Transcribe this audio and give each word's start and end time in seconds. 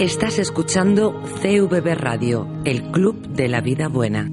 Estás 0.00 0.38
escuchando 0.38 1.12
CVB 1.42 1.94
Radio, 1.94 2.48
el 2.64 2.90
Club 2.90 3.20
de 3.28 3.48
la 3.48 3.60
Vida 3.60 3.88
Buena. 3.88 4.30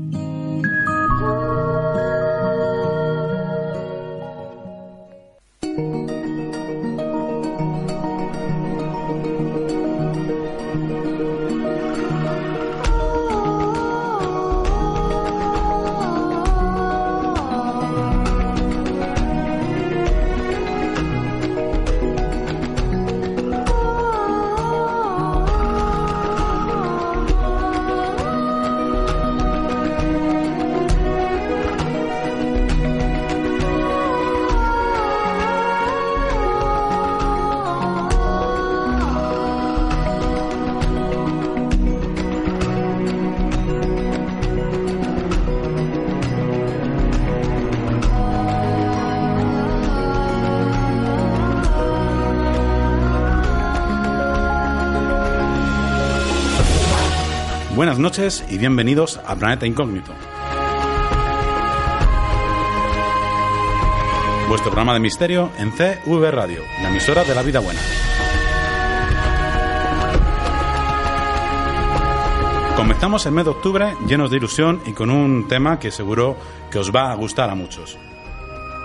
Y 58.17 58.57
bienvenidos 58.57 59.19
a 59.27 59.35
Planeta 59.35 59.67
Incógnito. 59.67 60.11
Vuestro 64.49 64.71
programa 64.71 64.95
de 64.95 64.99
misterio 64.99 65.51
en 65.59 65.71
CV 65.71 66.31
Radio, 66.31 66.63
la 66.81 66.89
emisora 66.89 67.23
de 67.23 67.35
la 67.35 67.43
vida 67.43 67.59
buena. 67.59 67.79
Comenzamos 72.75 73.23
el 73.27 73.33
mes 73.33 73.45
de 73.45 73.51
octubre 73.51 73.93
llenos 74.07 74.31
de 74.31 74.38
ilusión 74.38 74.81
y 74.88 74.93
con 74.93 75.11
un 75.11 75.47
tema 75.47 75.77
que 75.77 75.91
seguro 75.91 76.38
que 76.71 76.79
os 76.79 76.91
va 76.91 77.11
a 77.11 77.15
gustar 77.15 77.51
a 77.51 77.55
muchos. 77.55 77.99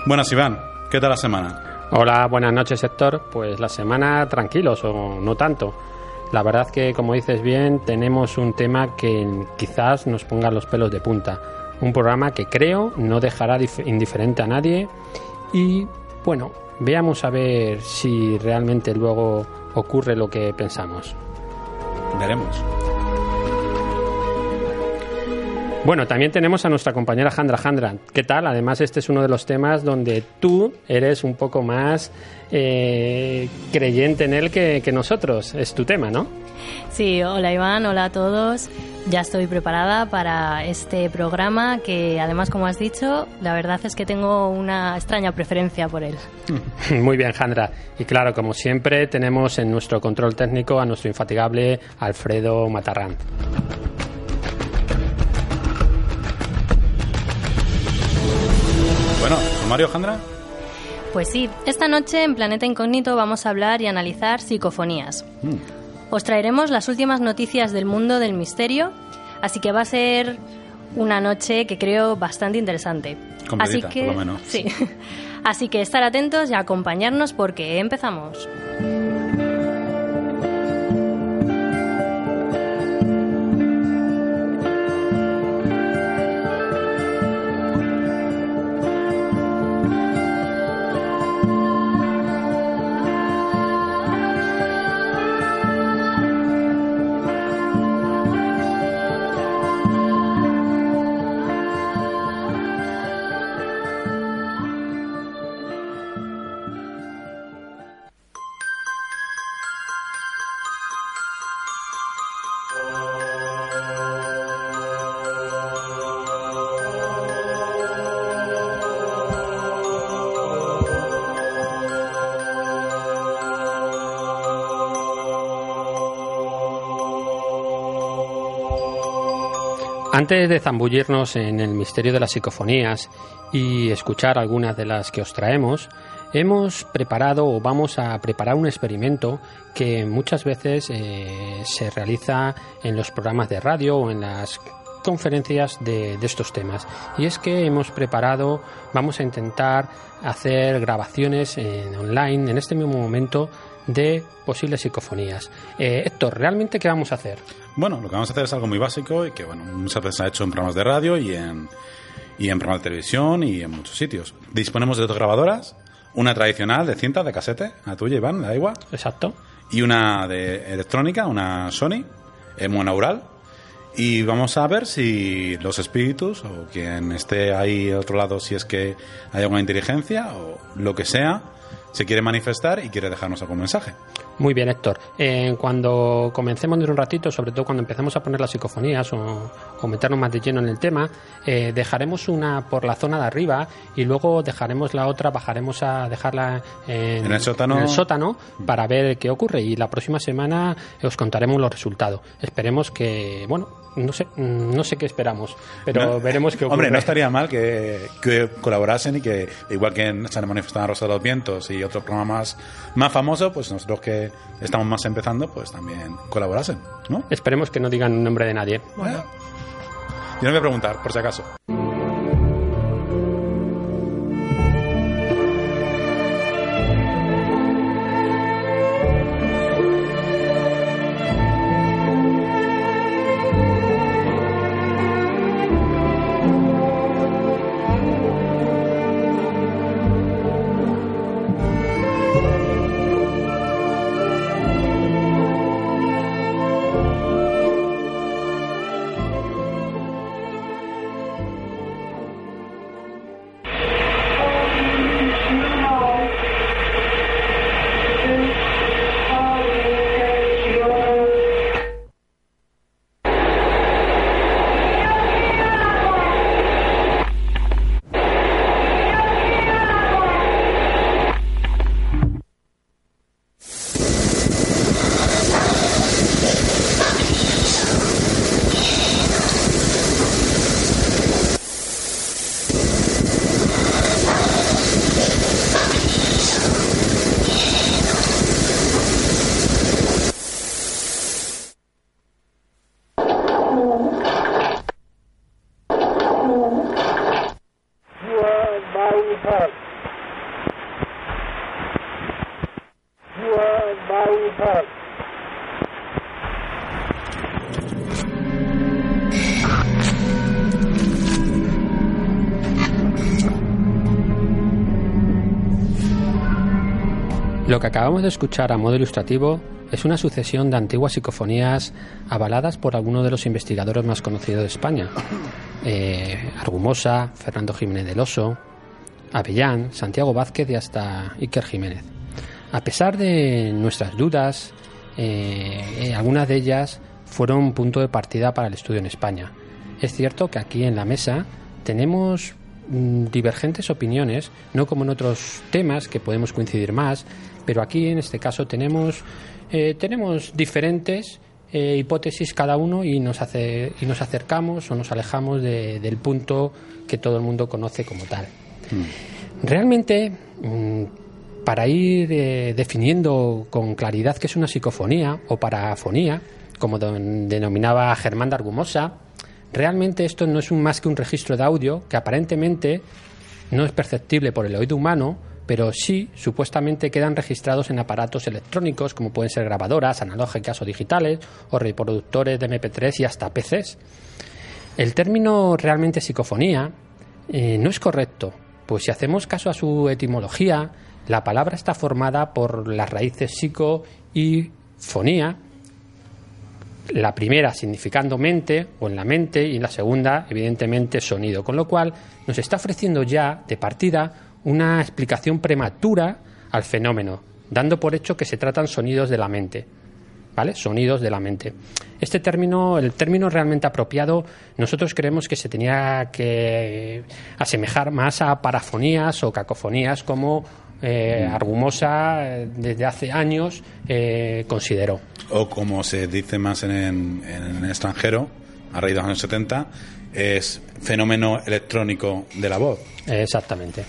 Buenas 0.05 0.31
Iván, 0.31 0.61
¿qué 0.91 1.01
tal 1.01 1.09
la 1.09 1.17
semana? 1.17 1.89
Hola, 1.93 2.27
buenas 2.27 2.53
noches 2.53 2.85
Héctor. 2.85 3.29
Pues 3.31 3.61
la 3.61 3.69
semana 3.71 4.27
tranquilos 4.27 4.85
o 4.85 5.21
no 5.21 5.35
tanto. 5.37 5.72
La 6.33 6.43
verdad 6.43 6.71
que, 6.71 6.95
como 6.95 7.13
dices 7.13 7.43
bien, 7.43 7.81
tenemos 7.81 8.39
un 8.39 8.55
tema 8.55 8.97
que 8.97 9.47
quizás 9.57 10.07
nos 10.07 10.25
ponga 10.25 10.51
los 10.51 10.65
pelos 10.65 10.91
de 10.91 11.01
punta. 11.01 11.41
Un 11.81 11.93
programa 11.93 12.33
que 12.33 12.47
creo 12.47 12.93
no 12.97 13.21
dejará 13.21 13.59
indiferente 13.85 14.43
a 14.43 14.47
nadie 14.47 14.89
y, 15.53 15.87
bueno, 16.25 16.51
veamos 16.81 17.25
a 17.25 17.31
ver 17.31 17.83
si 17.83 18.39
realmente 18.39 18.95
luego 18.95 19.47
ocurre 19.75 20.17
lo 20.17 20.29
que 20.29 20.55
pensamos. 20.55 21.15
Veremos. 22.19 22.63
Bueno, 25.85 26.07
también 26.07 26.31
tenemos 26.31 26.65
a 26.65 26.69
nuestra 26.69 26.93
compañera 26.93 27.33
Jandra. 27.33 27.57
Jandra, 27.57 27.97
¿qué 28.13 28.23
tal? 28.23 28.47
Además, 28.47 28.81
este 28.81 29.01
es 29.01 29.09
uno 29.09 29.21
de 29.21 29.29
los 29.29 29.47
temas 29.47 29.83
donde 29.83 30.23
tú 30.39 30.73
eres 30.87 31.25
un 31.25 31.35
poco 31.35 31.61
más 31.61 32.13
eh, 32.53 33.49
creyente 33.73 34.25
en 34.25 34.35
él 34.35 34.53
que, 34.53 34.81
que, 34.85 34.93
nosotros. 34.93 35.55
Es 35.57 35.75
tu 35.75 35.85
tema, 35.85 36.09
¿no? 36.09 36.29
Sí, 36.93 37.21
hola 37.25 37.53
Iván, 37.53 37.85
hola 37.85 38.05
a 38.05 38.11
todos. 38.11 38.71
Ya 39.11 39.23
estoy 39.23 39.49
preparada 39.49 40.07
para 40.07 40.65
este 40.65 41.11
programa 41.11 41.79
que, 41.79 42.21
además, 42.21 42.49
como 42.49 42.67
has 42.67 42.79
dicho, 42.79 43.27
la 43.41 43.53
verdad 43.53 43.81
es 43.83 43.97
que 43.97 44.07
tengo 44.07 44.51
una 44.51 44.95
extraña 44.95 45.33
preferencia 45.33 45.89
por 45.89 46.05
él. 46.05 46.15
Muy 47.01 47.17
bien, 47.17 47.33
Jandra. 47.33 47.73
Y 47.99 48.05
claro, 48.05 48.33
como 48.33 48.55
siempre, 48.55 49.09
tenemos 49.09 49.59
en 49.59 49.73
nuestro 49.73 50.01
control 50.01 50.37
técnico 50.37 50.79
a 50.79 50.87
nuestro 50.87 51.09
infatigable 51.09 51.81
Alfredo 51.99 52.69
Matarrán. 52.69 53.17
Mario 59.73 59.89
Jandra. 59.89 60.19
Pues 61.15 61.29
sí, 61.29 61.49
esta 61.65 61.89
noche 61.89 62.25
en 62.25 62.35
Planeta 62.35 62.67
Incógnito 62.67 63.17
vamos 63.17 63.47
a 63.47 63.51
hablar 63.51 63.81
y 63.81 63.87
analizar 63.87 64.39
psicofonías. 64.39 65.25
Mm. 65.41 65.55
Os 66.11 66.25
traeremos 66.25 66.71
las 66.71 66.91
últimas 66.91 67.23
noticias 67.23 67.73
del 67.73 67.87
mundo 67.87 68.19
del 68.19 68.35
misterio, 68.35 68.93
así 69.41 69.61
que 69.61 69.73
va 69.73 69.81
a 69.81 69.87
ser 69.87 70.37
una 70.95 71.23
noche 71.23 71.67
que 71.67 71.79
creo 71.79 72.17
bastante 72.17 72.59
interesante. 72.59 73.17
Completita, 73.49 73.89
así 73.89 73.95
que 73.95 74.05
por 74.05 74.13
lo 74.13 74.19
menos. 74.19 74.43
sí. 74.47 74.67
Así 75.45 75.69
que 75.69 75.81
estar 75.81 76.05
atentos 76.05 76.51
y 76.51 76.55
acompañarnos 76.55 77.33
porque 77.33 77.81
empezamos. 77.81 78.49
Antes 130.15 130.47
de 130.47 130.61
zambullirnos 130.61 131.37
en 131.37 131.59
el 131.59 131.71
misterio 131.71 132.13
de 132.13 132.21
las 132.21 132.33
psicofonías 132.33 133.09
y 133.51 133.91
escuchar 133.91 134.39
algunas 134.39 134.77
de 134.77 134.85
las 134.85 135.11
que 135.11 135.23
os 135.23 135.33
traemos, 135.33 135.89
hemos 136.35 136.85
preparado 136.85 137.47
o 137.47 137.63
vamos 137.63 137.99
a 137.99 138.19
preparar 138.19 138.57
un 138.57 138.67
experimento 138.67 139.41
que 139.75 140.05
muchas 140.05 140.45
veces 140.45 140.91
eh, 140.91 141.63
se 141.65 141.89
realiza 141.89 142.55
en 142.83 142.95
los 142.95 143.11
programas 143.11 143.49
de 143.49 143.61
radio 143.61 143.97
o 143.97 144.11
en 144.11 144.21
las 144.21 144.61
conferencias 145.03 145.79
de, 145.81 146.19
estos 146.21 146.53
temas. 146.53 146.87
Y 147.17 147.25
es 147.25 147.39
que 147.39 147.65
hemos 147.65 147.91
preparado, 147.91 148.63
vamos 148.93 149.19
a 149.19 149.23
intentar 149.23 149.89
hacer 150.23 150.79
grabaciones 150.79 151.57
en 151.57 151.95
online 151.95 152.51
en 152.51 152.59
este 152.59 152.75
mismo 152.75 152.99
momento 152.99 153.49
de 153.87 154.23
posibles 154.45 154.81
psicofonías. 154.81 155.51
Eh, 155.79 156.03
Héctor, 156.07 156.39
¿realmente 156.39 156.79
qué 156.79 156.89
vamos 156.89 157.13
a 157.13 157.17
hacer? 157.17 157.39
Bueno, 157.77 158.01
lo 158.01 158.09
que 158.09 158.15
vamos 158.15 158.31
a 158.31 158.33
hacer 158.33 158.45
es 158.45 158.53
algo 158.53 158.67
muy 158.67 158.79
básico 158.79 159.27
y 159.27 159.33
que 159.33 159.45
bueno, 159.45 159.65
muchas 159.65 160.03
veces 160.03 160.17
se 160.17 160.25
ha 160.25 160.29
hecho 160.29 160.45
en 160.45 160.51
programas 160.51 160.75
de 160.75 160.85
radio 160.85 161.17
y 161.17 161.35
en, 161.35 161.69
y 162.39 162.49
en 162.49 162.59
programas 162.59 162.83
de 162.83 162.91
televisión 162.91 163.43
y 163.43 163.63
en 163.63 163.71
muchos 163.71 163.97
sitios. 163.97 164.35
Disponemos 164.53 164.99
de 164.99 165.07
dos 165.07 165.17
grabadoras, 165.17 165.77
una 166.15 166.35
tradicional 166.35 166.87
de 166.87 166.95
cinta, 166.95 167.23
de 167.23 167.33
casete, 167.33 167.73
la 167.87 167.97
tuya, 167.97 168.17
Iván, 168.17 168.43
la 168.43 168.55
igual. 168.55 168.75
Exacto. 168.93 169.35
Y 169.71 169.83
una 169.83 170.29
de 170.29 170.73
electrónica, 170.73 171.27
una 171.27 171.71
Sony, 171.71 172.05
eh, 172.57 172.69
monaural. 172.69 173.23
Y 173.95 174.23
vamos 174.23 174.57
a 174.57 174.67
ver 174.67 174.87
si 174.87 175.57
los 175.59 175.79
espíritus 175.79 176.45
o 176.45 176.67
quien 176.73 177.13
esté 177.13 177.55
ahí 177.55 177.91
al 177.91 177.99
otro 177.99 178.17
lado, 178.17 178.41
si 178.41 178.55
es 178.55 178.65
que 178.65 178.97
hay 179.33 179.43
alguna 179.43 179.61
inteligencia 179.61 180.33
o 180.35 180.59
lo 180.77 180.95
que 180.95 181.05
sea, 181.05 181.43
se 181.93 182.05
quiere 182.05 182.23
manifestar 182.23 182.85
y 182.85 182.89
quiere 182.89 183.09
dejarnos 183.11 183.41
algún 183.43 183.59
mensaje. 183.59 183.93
Muy 184.39 184.55
bien, 184.55 184.69
Héctor. 184.69 184.99
Eh, 185.19 185.55
cuando 185.59 186.31
comencemos 186.33 186.79
en 186.81 186.91
un 186.91 186.97
ratito, 186.97 187.31
sobre 187.31 187.53
todo 187.53 187.65
cuando 187.65 187.83
empecemos 187.83 188.17
a 188.17 188.23
poner 188.23 188.41
las 188.41 188.51
psicofonías 188.51 189.13
o, 189.13 189.53
o 189.81 189.87
meternos 189.87 190.19
más 190.19 190.33
de 190.33 190.41
lleno 190.41 190.61
en 190.61 190.69
el 190.69 190.79
tema, 190.79 191.09
eh, 191.47 191.73
dejaremos 191.75 192.29
una 192.29 192.69
por 192.69 192.85
la 192.85 192.95
zona 192.95 193.19
de 193.21 193.27
arriba 193.27 193.69
y 193.95 194.05
luego 194.05 194.43
dejaremos 194.43 194.95
la 194.95 195.07
otra, 195.07 195.31
bajaremos 195.31 195.83
a 195.83 196.09
dejarla 196.09 196.63
en, 196.89 197.27
En 197.27 197.33
el 197.33 197.41
sótano. 197.41 197.77
en 197.77 197.83
el 197.83 197.89
sótano 197.89 198.37
para 198.65 198.87
ver 198.87 199.19
qué 199.19 199.31
ocurre 199.31 199.61
y 199.61 199.77
la 199.77 199.89
próxima 199.89 200.19
semana 200.19 200.77
os 201.03 201.17
contaremos 201.17 201.61
los 201.61 201.71
resultados. 201.71 202.21
Esperemos 202.41 202.91
que, 202.91 203.45
bueno, 203.49 203.69
no 203.97 204.13
sé, 204.13 204.25
mm, 204.37 204.75
no 204.75 204.83
sé 204.85 204.97
qué 204.97 205.05
esperamos, 205.07 205.55
pero 205.85 206.15
No, 206.15 206.21
veremos 206.21 206.57
qué 206.57 206.65
ocurre. 206.65 206.75
Hombre, 206.75 206.91
no 206.91 206.99
estaría 206.99 207.29
mal 207.29 207.49
que, 207.49 208.07
que 208.23 208.49
colaborasen 208.61 209.17
y 209.17 209.21
que, 209.21 209.49
igual 209.71 209.93
que 209.93 210.03
se 210.31 210.39
han 210.39 210.49
manifestado 210.49 210.87
Rosa 210.89 211.07
de 211.07 211.13
los 211.13 211.23
Vientos 211.23 211.71
y 211.71 211.82
y 211.83 211.85
otros 211.85 212.05
programas 212.05 212.57
más 212.95 213.13
famosos, 213.13 213.53
pues 213.53 213.71
nosotros 213.71 214.01
que 214.01 214.33
estamos 214.61 214.87
más 214.87 215.05
empezando, 215.05 215.49
pues 215.53 215.71
también 215.71 216.17
colaborasen, 216.29 216.79
¿no? 217.09 217.25
Esperemos 217.29 217.71
que 217.71 217.81
no 217.81 217.91
digan 217.91 218.23
nombre 218.23 218.47
de 218.47 218.55
nadie. 218.55 218.81
Bueno. 218.97 219.25
Yo 220.41 220.49
no 220.49 220.51
voy 220.51 220.59
a 220.59 220.61
preguntar, 220.61 221.03
por 221.03 221.13
si 221.13 221.19
acaso. 221.19 221.45
Acabamos 317.93 318.23
de 318.23 318.29
escuchar 318.29 318.73
a 318.73 318.79
modo 318.79 318.97
ilustrativo 318.97 319.61
es 319.91 320.07
una 320.07 320.17
sucesión 320.17 320.71
de 320.71 320.79
antiguas 320.79 321.13
psicofonías 321.13 321.93
avaladas 322.31 322.79
por 322.79 322.97
algunos 322.97 323.23
de 323.23 323.31
los 323.31 323.45
investigadores 323.45 324.03
más 324.03 324.23
conocidos 324.23 324.63
de 324.63 324.69
España. 324.69 325.11
Eh, 325.85 326.39
Argumosa, 326.61 327.33
Fernando 327.35 327.75
Jiménez 327.75 328.07
del 328.07 328.21
Oso, 328.21 328.57
Avellán, 329.33 329.93
Santiago 329.93 330.33
Vázquez 330.33 330.71
y 330.71 330.77
hasta 330.77 331.35
Iker 331.41 331.65
Jiménez. 331.65 332.05
A 332.71 332.81
pesar 332.83 333.19
de 333.19 333.73
nuestras 333.75 334.17
dudas, 334.17 334.73
eh, 335.17 335.85
eh, 335.99 336.15
algunas 336.15 336.47
de 336.47 336.55
ellas 336.55 337.01
fueron 337.27 337.73
punto 337.73 337.99
de 337.99 338.07
partida 338.07 338.55
para 338.55 338.69
el 338.69 338.75
estudio 338.75 339.01
en 339.01 339.07
España. 339.07 339.51
Es 340.01 340.15
cierto 340.15 340.49
que 340.49 340.61
aquí 340.61 340.85
en 340.85 340.95
la 340.95 341.05
mesa 341.05 341.47
tenemos 341.83 342.55
divergentes 342.89 343.91
opiniones, 343.91 344.51
no 344.75 344.87
como 344.87 345.05
en 345.05 345.11
otros 345.11 345.63
temas 345.71 346.09
que 346.09 346.21
podemos 346.21 346.53
coincidir 346.53 346.93
más, 346.93 347.25
pero 347.65 347.81
aquí 347.83 348.09
en 348.09 348.19
este 348.19 348.39
caso 348.39 348.67
tenemos, 348.67 349.23
eh, 349.71 349.95
tenemos 349.99 350.53
diferentes 350.57 351.41
eh, 351.73 351.97
hipótesis 351.97 352.53
cada 352.53 352.77
uno 352.77 353.03
y 353.03 353.19
nos, 353.19 353.41
hace, 353.41 353.93
y 354.01 354.05
nos 354.05 354.21
acercamos 354.21 354.91
o 354.91 354.95
nos 354.95 355.11
alejamos 355.11 355.63
de- 355.63 356.01
del 356.01 356.19
punto 356.19 356.71
que 357.09 357.17
todo 357.17 357.37
el 357.37 357.43
mundo 357.43 357.67
conoce 357.69 358.05
como 358.05 358.25
tal. 358.25 358.47
Realmente, 359.63 360.33
mm, 360.63 361.05
para 361.65 361.87
ir 361.87 362.31
eh, 362.33 362.75
definiendo 362.77 363.67
con 363.71 363.95
claridad 363.95 364.37
qué 364.37 364.49
es 364.49 364.57
una 364.57 364.67
psicofonía 364.67 365.41
o 365.49 365.57
parafonía, 365.57 366.43
como 366.79 366.99
don- 366.99 367.49
denominaba 367.49 368.15
Germán 368.17 368.51
de 368.51 368.57
Argumosa, 368.57 369.15
realmente 369.73 370.25
esto 370.25 370.47
no 370.47 370.59
es 370.59 370.71
más 370.73 371.01
que 371.01 371.09
un 371.09 371.17
registro 371.17 371.57
de 371.57 371.65
audio 371.65 372.03
que 372.09 372.17
aparentemente 372.17 373.03
no 373.71 373.85
es 373.85 373.93
perceptible 373.93 374.53
por 374.53 374.67
el 374.67 374.77
oído 374.77 374.97
humano, 374.97 375.39
pero 375.67 375.93
sí 375.93 376.29
supuestamente 376.35 377.11
quedan 377.11 377.37
registrados 377.37 377.91
en 377.91 377.99
aparatos 377.99 378.47
electrónicos 378.47 379.15
como 379.15 379.33
pueden 379.33 379.51
ser 379.51 379.65
grabadoras 379.65 380.21
analógicas 380.23 380.83
o 380.83 380.85
digitales 380.85 381.39
o 381.71 381.79
reproductores 381.79 382.59
de 382.59 382.69
MP3 382.69 383.21
y 383.21 383.25
hasta 383.25 383.53
PCs. 383.53 383.99
El 384.97 385.15
término 385.15 385.77
realmente 385.77 386.21
psicofonía 386.21 386.91
eh, 387.49 387.79
no 387.79 387.89
es 387.89 387.99
correcto, 387.99 388.53
pues 388.87 389.05
si 389.05 389.11
hacemos 389.11 389.47
caso 389.47 389.71
a 389.71 389.75
su 389.75 390.09
etimología, 390.11 390.91
la 391.29 391.45
palabra 391.45 391.77
está 391.77 391.95
formada 391.95 392.53
por 392.53 392.89
las 392.89 393.09
raíces 393.09 393.53
psico 393.55 394.03
y 394.35 394.71
fonía, 394.99 395.57
la 397.11 397.35
primera 397.35 397.73
significando 397.73 398.39
mente 398.39 398.87
o 399.01 399.09
en 399.09 399.17
la 399.17 399.25
mente 399.25 399.63
y 399.67 399.79
la 399.79 399.89
segunda 399.89 400.47
evidentemente 400.49 401.21
sonido, 401.21 401.63
con 401.65 401.77
lo 401.77 401.87
cual 401.87 402.13
nos 402.47 402.59
está 402.59 402.77
ofreciendo 402.77 403.23
ya 403.23 403.63
de 403.67 403.77
partida 403.77 404.33
una 404.65 405.01
explicación 405.01 405.59
prematura 405.59 406.39
al 406.71 406.83
fenómeno, 406.85 407.43
dando 407.71 407.99
por 407.99 408.15
hecho 408.15 408.37
que 408.37 408.45
se 408.45 408.57
tratan 408.57 408.87
sonidos 408.87 409.29
de 409.29 409.39
la 409.39 409.49
mente. 409.49 409.87
¿Vale? 410.55 410.75
Sonidos 410.75 411.23
de 411.23 411.31
la 411.31 411.41
mente. 411.41 411.73
Este 412.21 412.39
término, 412.39 412.99
el 412.99 413.15
término 413.15 413.49
realmente 413.49 413.87
apropiado, 413.87 414.45
nosotros 414.77 415.15
creemos 415.15 415.49
que 415.49 415.57
se 415.57 415.71
tenía 415.71 416.29
que 416.31 417.25
asemejar 417.59 418.11
más 418.11 418.43
a 418.43 418.61
parafonías 418.61 419.43
o 419.45 419.51
cacofonías 419.51 420.23
como 420.23 420.63
eh, 421.03 421.49
Argumosa 421.51 422.43
eh, 422.47 422.69
desde 422.77 423.05
hace 423.05 423.33
años 423.33 423.83
eh, 424.09 424.65
consideró. 424.69 425.21
O 425.51 425.69
como 425.69 426.03
se 426.05 426.27
dice 426.29 426.59
más 426.59 426.83
en, 426.85 426.93
en 426.93 427.85
el 427.85 427.91
extranjero, 427.91 428.49
a 428.93 429.01
raíz 429.01 429.15
de 429.15 429.17
los 429.17 429.27
años 429.27 429.39
70, 429.41 429.87
es 430.33 430.81
fenómeno 431.01 431.61
electrónico 431.67 432.47
de 432.55 432.69
la 432.69 432.79
voz. 432.79 433.01
Exactamente. 433.27 434.05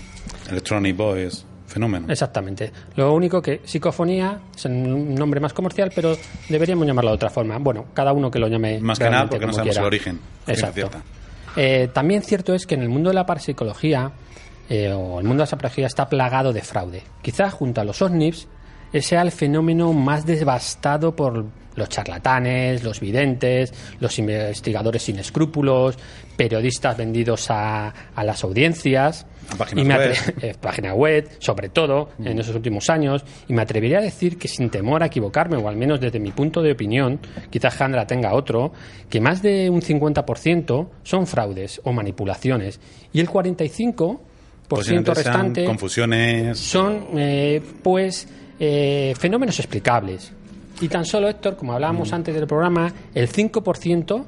Electronic 0.50 0.96
voice, 0.96 1.44
fenómeno. 1.66 2.06
Exactamente. 2.08 2.70
Lo 2.96 3.12
único 3.14 3.42
que 3.42 3.60
psicofonía 3.64 4.38
es 4.54 4.64
un 4.64 5.14
nombre 5.14 5.40
más 5.40 5.52
comercial, 5.52 5.90
pero 5.94 6.16
deberíamos 6.48 6.86
llamarlo 6.86 7.10
de 7.10 7.16
otra 7.16 7.30
forma. 7.30 7.58
Bueno, 7.58 7.86
cada 7.94 8.12
uno 8.12 8.30
que 8.30 8.38
lo 8.38 8.48
llame. 8.48 8.80
Más 8.80 8.98
que 8.98 9.10
nada 9.10 9.26
porque 9.28 9.46
no 9.46 9.52
sabemos 9.52 9.74
quiera. 9.74 9.80
el 9.80 9.86
origen. 9.86 10.20
Exacto. 10.46 10.74
cierta. 10.74 11.02
Eh, 11.56 11.88
también 11.92 12.22
cierto 12.22 12.54
es 12.54 12.66
que 12.66 12.74
en 12.74 12.82
el 12.82 12.88
mundo 12.88 13.10
de 13.10 13.14
la 13.14 13.26
parapsicología 13.26 14.12
eh, 14.68 14.92
o 14.92 15.18
el 15.20 15.26
mundo 15.26 15.42
de 15.42 15.42
la 15.42 15.46
psicología 15.46 15.86
está 15.86 16.08
plagado 16.08 16.52
de 16.52 16.62
fraude. 16.62 17.02
Quizás 17.22 17.52
junto 17.52 17.80
a 17.80 17.84
los 17.84 18.00
ovnis 18.02 18.48
ese 18.94 19.08
sea 19.08 19.22
el 19.22 19.32
fenómeno 19.32 19.92
más 19.92 20.24
devastado 20.24 21.16
por 21.16 21.46
los 21.74 21.88
charlatanes, 21.88 22.84
los 22.84 23.00
videntes, 23.00 23.74
los 23.98 24.16
investigadores 24.20 25.02
sin 25.02 25.18
escrúpulos, 25.18 25.98
periodistas 26.36 26.96
vendidos 26.96 27.50
a, 27.50 27.92
a 28.14 28.22
las 28.22 28.44
audiencias. 28.44 29.26
A 29.50 29.56
páginas 29.56 29.84
Y 29.84 29.88
me 29.88 29.96
web. 29.96 30.16
eh, 30.42 30.54
página 30.60 30.94
web, 30.94 31.28
sobre 31.40 31.70
todo 31.70 32.10
en 32.24 32.38
esos 32.38 32.54
últimos 32.54 32.88
años, 32.88 33.24
y 33.48 33.52
me 33.52 33.62
atrevería 33.62 33.98
a 33.98 34.02
decir 34.02 34.38
que 34.38 34.46
sin 34.46 34.70
temor 34.70 35.02
a 35.02 35.06
equivocarme, 35.06 35.56
o 35.56 35.68
al 35.68 35.76
menos 35.76 35.98
desde 35.98 36.20
mi 36.20 36.30
punto 36.30 36.62
de 36.62 36.70
opinión, 36.70 37.18
quizás 37.50 37.74
Jandra 37.74 38.06
tenga 38.06 38.32
otro, 38.32 38.72
que 39.10 39.20
más 39.20 39.42
de 39.42 39.68
un 39.68 39.82
50% 39.82 40.88
son 41.02 41.26
fraudes 41.26 41.80
o 41.82 41.92
manipulaciones, 41.92 42.78
y 43.12 43.18
el 43.18 43.28
45% 43.28 44.20
Posiblemente 44.68 45.14
sean 45.14 45.24
restante 45.34 45.64
confusiones. 45.64 46.58
son, 46.58 47.06
eh, 47.16 47.62
pues, 47.82 48.26
eh, 48.58 49.14
fenómenos 49.18 49.58
explicables. 49.58 50.32
Y 50.80 50.88
tan 50.88 51.04
solo, 51.04 51.28
Héctor, 51.28 51.56
como 51.56 51.72
hablábamos 51.72 52.10
Mm. 52.10 52.14
antes 52.14 52.34
del 52.34 52.46
programa, 52.46 52.92
el 53.14 53.28
5% 53.28 54.26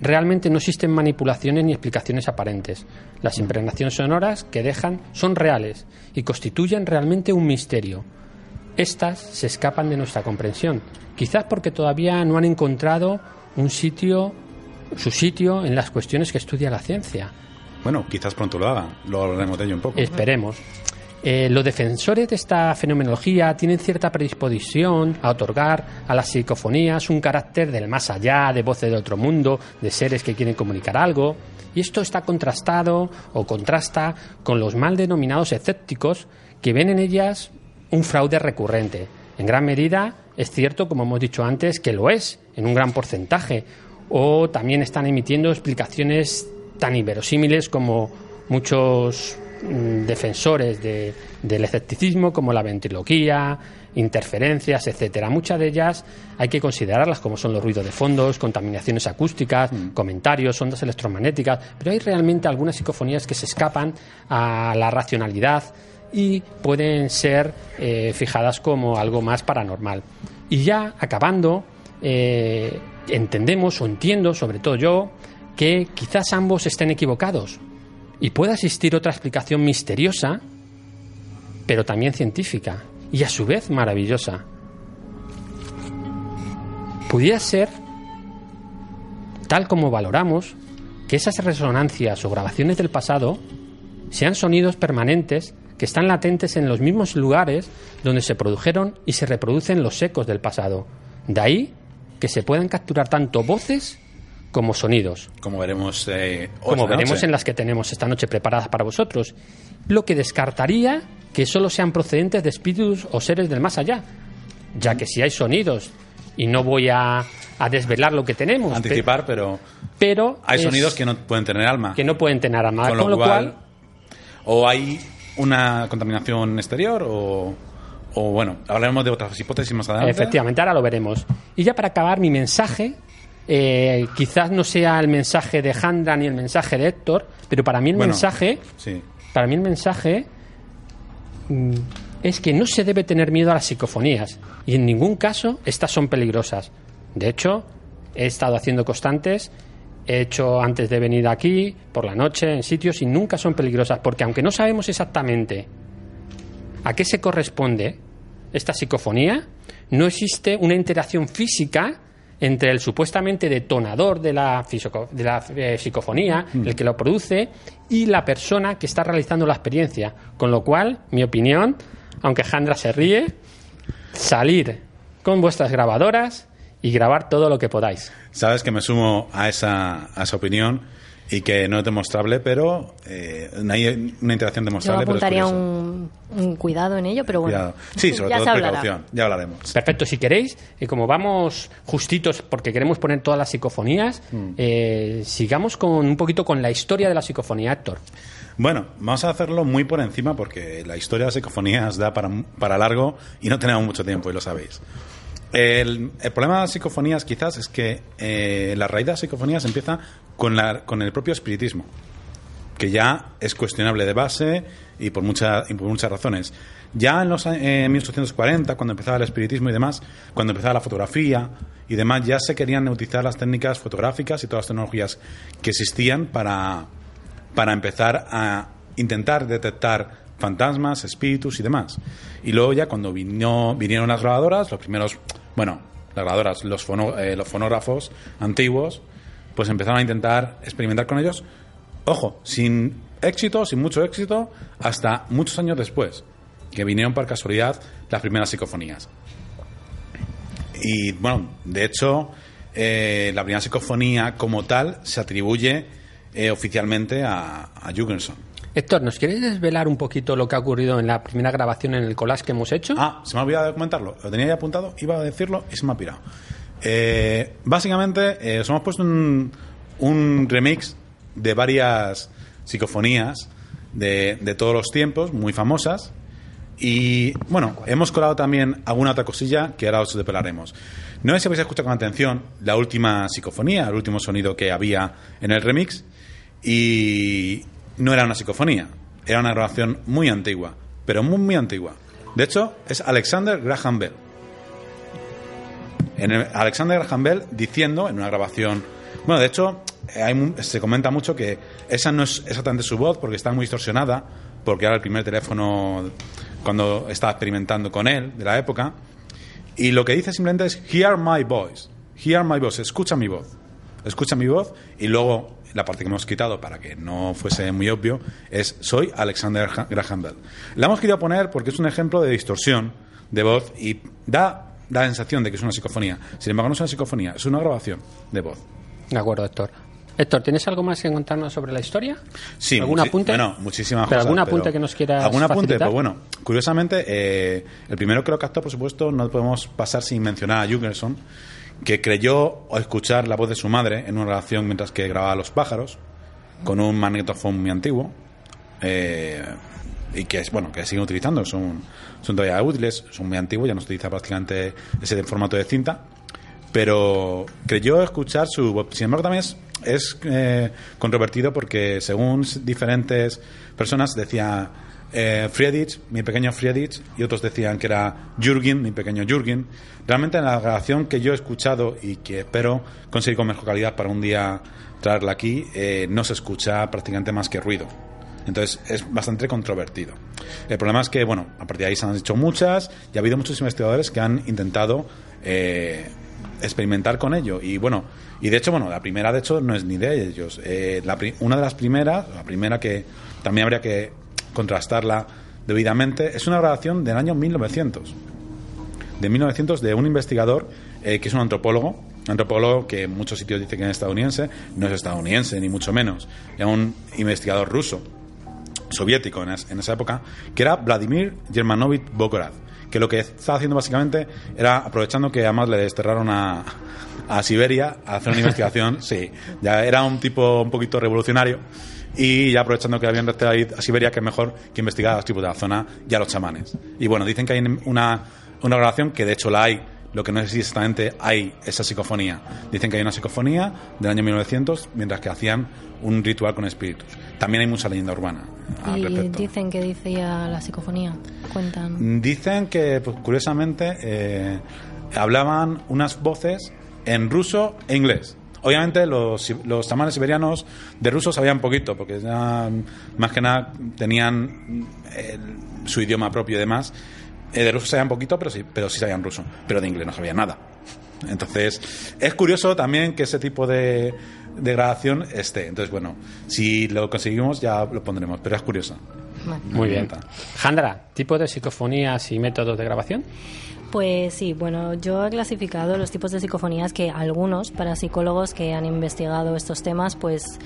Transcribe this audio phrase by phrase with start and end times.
[0.00, 2.84] realmente no existen manipulaciones ni explicaciones aparentes.
[3.22, 8.04] Las impregnaciones sonoras que dejan son reales y constituyen realmente un misterio.
[8.76, 10.82] Estas se escapan de nuestra comprensión,
[11.14, 13.20] quizás porque todavía no han encontrado
[13.56, 14.32] un sitio,
[14.96, 17.30] su sitio en las cuestiones que estudia la ciencia.
[17.84, 18.96] Bueno, quizás pronto lo hagan.
[19.06, 20.00] Luego hablaremos de ello un poco.
[20.00, 20.56] Esperemos.
[21.22, 27.20] eh, los defensores de esta fenomenología tienen cierta predisposición a otorgar a las psicofonías un
[27.20, 31.36] carácter del más allá, de voces de otro mundo, de seres que quieren comunicar algo.
[31.74, 36.26] Y esto está contrastado o contrasta con los mal denominados escépticos
[36.60, 37.50] que ven en ellas
[37.90, 39.08] un fraude recurrente.
[39.38, 42.92] En gran medida es cierto, como hemos dicho antes, que lo es, en un gran
[42.92, 43.64] porcentaje.
[44.08, 46.48] O también están emitiendo explicaciones
[46.84, 48.10] tan inverosímiles como
[48.50, 53.58] muchos mm, defensores del escepticismo, como la ventriloquía,
[53.94, 55.30] interferencias, etcétera.
[55.30, 56.04] Muchas de ellas
[56.36, 59.88] hay que considerarlas como son los ruidos de fondos, contaminaciones acústicas, mm.
[59.94, 63.94] comentarios, ondas electromagnéticas, pero hay realmente algunas psicofonías que se escapan
[64.28, 65.64] a la racionalidad
[66.12, 70.02] y pueden ser eh, fijadas como algo más paranormal.
[70.50, 71.64] Y ya acabando,
[72.02, 75.12] eh, entendemos o entiendo, sobre todo yo,
[75.56, 77.60] que quizás ambos estén equivocados
[78.20, 80.40] y pueda existir otra explicación misteriosa,
[81.66, 84.44] pero también científica y a su vez maravillosa.
[87.08, 87.68] Pudiera ser,
[89.46, 90.54] tal como valoramos,
[91.06, 93.38] que esas resonancias o grabaciones del pasado
[94.10, 97.68] sean sonidos permanentes que están latentes en los mismos lugares
[98.02, 100.86] donde se produjeron y se reproducen los ecos del pasado.
[101.26, 101.74] De ahí
[102.20, 103.98] que se puedan capturar tanto voces
[104.54, 105.30] como sonidos.
[105.40, 109.34] Como veremos, eh, como veremos en las que tenemos esta noche preparadas para vosotros.
[109.88, 114.04] Lo que descartaría que solo sean procedentes de espíritus o seres del más allá,
[114.78, 115.90] ya que si hay sonidos
[116.36, 117.24] y no voy a,
[117.68, 118.76] desvelar lo que tenemos.
[118.76, 119.58] Anticipar, pero.
[119.98, 120.38] Pero.
[120.44, 121.92] Hay sonidos que no pueden tener alma.
[121.92, 122.88] Que no pueden tener alma.
[122.88, 123.56] Con lo, cual.
[124.44, 125.00] O hay
[125.36, 127.54] una contaminación exterior o,
[128.14, 130.12] o bueno, hablaremos de otras hipótesis más adelante.
[130.12, 131.26] Efectivamente, ahora lo veremos.
[131.56, 132.94] Y ya para acabar, mi mensaje,
[133.46, 137.80] eh, quizás no sea el mensaje de Handra ni el mensaje de Héctor, pero para
[137.80, 139.02] mí el mensaje, sí.
[139.32, 140.26] para mí el mensaje
[141.48, 141.74] mm,
[142.22, 145.90] es que no se debe tener miedo a las psicofonías y en ningún caso estas
[145.90, 146.70] son peligrosas.
[147.14, 147.64] De hecho,
[148.14, 149.50] he estado haciendo constantes
[150.06, 154.00] he hecho antes de venir aquí, por la noche, en sitios y nunca son peligrosas,
[154.00, 155.66] porque aunque no sabemos exactamente
[156.84, 157.98] a qué se corresponde
[158.52, 159.46] esta psicofonía,
[159.90, 162.00] no existe una interacción física
[162.40, 164.64] entre el supuestamente detonador de la,
[165.10, 166.66] de la eh, psicofonía, mm.
[166.68, 167.48] el que lo produce,
[167.88, 170.14] y la persona que está realizando la experiencia.
[170.36, 171.76] Con lo cual, mi opinión,
[172.22, 173.26] aunque Jandra se ríe,
[174.12, 174.82] salir
[175.22, 176.48] con vuestras grabadoras
[176.82, 178.12] y grabar todo lo que podáis.
[178.30, 180.82] Sabes que me sumo a esa, a esa opinión
[181.30, 185.04] y que no es demostrable, pero eh, hay una interacción demostrable.
[185.04, 187.72] Yo apuntaría un, un, cuidado en ello, pero bueno.
[187.96, 189.72] Sí, sobre todo precaución, ya hablaremos.
[189.72, 194.50] Perfecto, si queréis, y como vamos justitos porque queremos poner todas las psicofonías, mm.
[194.58, 197.98] eh, sigamos con un poquito con la historia de la psicofonía, Héctor.
[198.56, 202.30] Bueno, vamos a hacerlo muy por encima porque la historia de las psicofonías da para,
[202.58, 204.80] para largo y no tenemos mucho tiempo, y lo sabéis.
[205.54, 210.00] El, problema de las psicofonías quizás es que eh, la raíz de las psicofonías empieza
[210.36, 211.84] con, la, con el propio espiritismo,
[212.78, 214.64] que ya es cuestionable de base
[214.98, 216.52] y por, por muchas razones.
[216.92, 220.00] Ya en los 1840, cuando empezaba el espiritismo y demás,
[220.32, 221.50] cuando empezaba la fotografía
[221.88, 225.18] y demás, ya se querían utilizar las técnicas fotográficas y todas las tecnologías
[225.60, 226.86] que existían para,
[227.54, 231.98] para empezar a intentar detectar fantasmas, espíritus y demás.
[232.44, 235.18] Y luego ya cuando vinieron las grabadoras, los primeros
[235.56, 235.80] bueno,
[236.14, 236.86] las grabadoras, los,
[237.18, 238.10] eh, los fonógrafos
[238.40, 239.02] antiguos,
[239.54, 241.44] pues empezaron a intentar experimentar con ellos,
[242.04, 246.24] ojo, sin éxito, sin mucho éxito, hasta muchos años después,
[246.70, 247.80] que vinieron por casualidad
[248.10, 249.08] las primeras psicofonías.
[250.82, 252.30] Y bueno, de hecho,
[252.74, 255.86] eh, la primera psicofonía como tal se atribuye
[256.34, 257.92] eh, oficialmente a, a
[258.74, 262.02] Héctor, ¿nos quieres desvelar un poquito lo que ha ocurrido en la primera grabación en
[262.02, 262.94] el collage que hemos hecho?
[262.98, 264.16] Ah, se me ha olvidado de comentarlo.
[264.22, 266.18] Lo tenía ya apuntado, iba a decirlo y se me ha pirado.
[266.86, 269.50] Eh, básicamente, eh, os hemos puesto un,
[270.48, 270.96] remix
[271.34, 272.30] de varias
[272.64, 273.48] psicofonías
[273.94, 276.12] de, todos los tiempos, muy famosas.
[276.76, 280.74] Y bueno, hemos colado también alguna otra cosilla que ahora os depelaremos.
[281.22, 285.14] No sé si habéis escuchado con atención la última psicofonía, el último sonido que había
[285.40, 286.04] en el remix.
[286.62, 287.62] Y,
[287.96, 288.88] no era una psicofonía,
[289.24, 290.74] era una grabación muy antigua,
[291.06, 291.94] pero muy, muy antigua.
[292.34, 294.23] De hecho, es Alexander Graham Bell.
[296.24, 298.82] En Alexander Graham Bell diciendo en una grabación.
[299.26, 299.82] Bueno, de hecho,
[300.58, 301.58] se comenta mucho que
[301.90, 304.24] esa no es exactamente su voz porque está muy distorsionada,
[304.64, 306.10] porque era el primer teléfono
[306.62, 308.94] cuando estaba experimentando con él de la época.
[309.76, 311.90] Y lo que dice simplemente es: Hear my voice.
[312.16, 312.80] Hear my voice.
[312.80, 313.58] Escucha mi voz.
[314.06, 314.72] Escucha mi voz.
[314.98, 319.12] Y luego la parte que hemos quitado para que no fuese muy obvio, es soy
[319.14, 320.36] Alexander Graham Bell.
[320.76, 322.92] La hemos querido poner porque es un ejemplo de distorsión
[323.30, 326.18] de voz y da, da la sensación de que es una psicofonía.
[326.38, 328.00] Sin embargo, no es una psicofonía, es una grabación
[328.32, 328.58] de voz.
[329.10, 329.70] De acuerdo, Héctor.
[330.16, 332.16] Héctor, ¿tienes algo más que contarnos sobre la historia?
[332.58, 333.32] Sí, ¿Algún apunte?
[333.32, 334.26] Bueno, muchísimas ¿Pero cosas.
[334.26, 335.74] algún apunte que nos quieras ¿Algún apunte?
[335.74, 335.88] facilitar?
[335.88, 340.22] Pues bueno, curiosamente, eh, el primero que lo captó, por supuesto, no podemos pasar sin
[340.22, 341.16] mencionar a Jürgenson,
[341.84, 345.50] que creyó escuchar la voz de su madre en una grabación mientras que grababa Los
[345.50, 345.98] pájaros,
[346.62, 348.12] con un magnetofón muy antiguo,
[348.82, 349.44] eh,
[350.14, 351.82] y que, bueno, que siguen utilizando, son,
[352.20, 356.00] son todavía útiles, son muy antiguos, ya no se utiliza prácticamente ese formato de cinta,
[356.72, 358.86] pero creyó escuchar su.
[358.90, 363.40] Sin embargo, también es, es eh, controvertido porque según diferentes
[363.76, 364.70] personas decía
[365.12, 369.66] eh, Friedrich, mi pequeño Friedrich, y otros decían que era Jürgen, mi pequeño Jürgen.
[370.06, 373.94] Realmente en la grabación que yo he escuchado y que espero conseguir con mejor calidad
[373.94, 374.60] para un día
[375.00, 377.86] traerla aquí, eh, no se escucha prácticamente más que ruido.
[378.46, 380.14] Entonces es bastante controvertido.
[380.68, 383.20] El problema es que, bueno, a partir de ahí se han hecho muchas y ha
[383.20, 385.06] habido muchos investigadores que han intentado
[385.42, 386.06] eh,
[386.62, 387.60] experimentar con ello.
[387.62, 388.04] Y bueno,
[388.40, 390.60] y de hecho, bueno, la primera de hecho no es ni de ellos.
[390.64, 393.04] Eh, la una de las primeras, la primera que
[393.42, 394.12] también habría que
[394.52, 395.26] contrastarla
[395.66, 398.14] debidamente, es una grabación del año 1900.
[399.20, 400.68] De 1900 de un investigador
[401.02, 404.86] eh, que es un antropólogo, antropólogo que en muchos sitios dice que es estadounidense, no
[404.86, 406.28] es estadounidense, ni mucho menos.
[406.56, 408.02] Era un investigador ruso
[408.94, 410.22] soviético en, es- en esa época,
[410.54, 412.52] que era Vladimir Germanovich Bokorad,
[412.90, 416.64] que lo que estaba haciendo básicamente era aprovechando que además le desterraron a,
[417.28, 421.58] a Siberia a hacer una investigación, sí, ya era un tipo un poquito revolucionario
[422.16, 425.16] y ya aprovechando que habían desterrado ahí a Siberia, que es mejor que investigar a
[425.16, 426.78] los tipos de la zona y a los chamanes.
[427.00, 428.22] Y bueno, dicen que hay una,
[428.62, 429.82] una grabación que de hecho la hay,
[430.12, 432.40] lo que no sé si exactamente hay esa psicofonía.
[432.70, 435.66] Dicen que hay una psicofonía del año 1900 mientras que hacían
[436.02, 437.08] un ritual con espíritus.
[437.40, 438.44] También hay mucha leyenda urbana
[438.84, 439.38] al Y respecto.
[439.38, 441.14] dicen que decía la psicofonía.
[441.52, 442.20] Cuentan.
[442.20, 444.58] Dicen que, pues, curiosamente, eh,
[445.14, 446.72] hablaban unas voces
[447.06, 448.36] en ruso e inglés.
[448.62, 450.64] Obviamente los, los chamanes siberianos
[450.98, 452.70] de ruso sabían poquito, porque ya,
[453.18, 456.92] más que nada tenían el- su idioma propio y demás.
[457.52, 459.44] Eh, de ruso sabían poquito, pero sí, pero sí sabían ruso.
[459.68, 460.56] Pero de inglés no sabían nada.
[461.28, 464.14] Entonces, es curioso también que ese tipo de,
[464.56, 465.66] de grabación esté.
[465.66, 466.14] Entonces, bueno,
[466.46, 468.96] si lo conseguimos ya lo pondremos, pero es curioso.
[469.46, 469.62] Vale.
[469.70, 470.08] Muy bien.
[470.56, 473.24] Jandra, ¿tipo de psicofonías y métodos de grabación?
[473.90, 478.86] Pues sí, bueno, yo he clasificado los tipos de psicofonías que algunos parapsicólogos que han
[478.86, 480.58] investigado estos temas, pues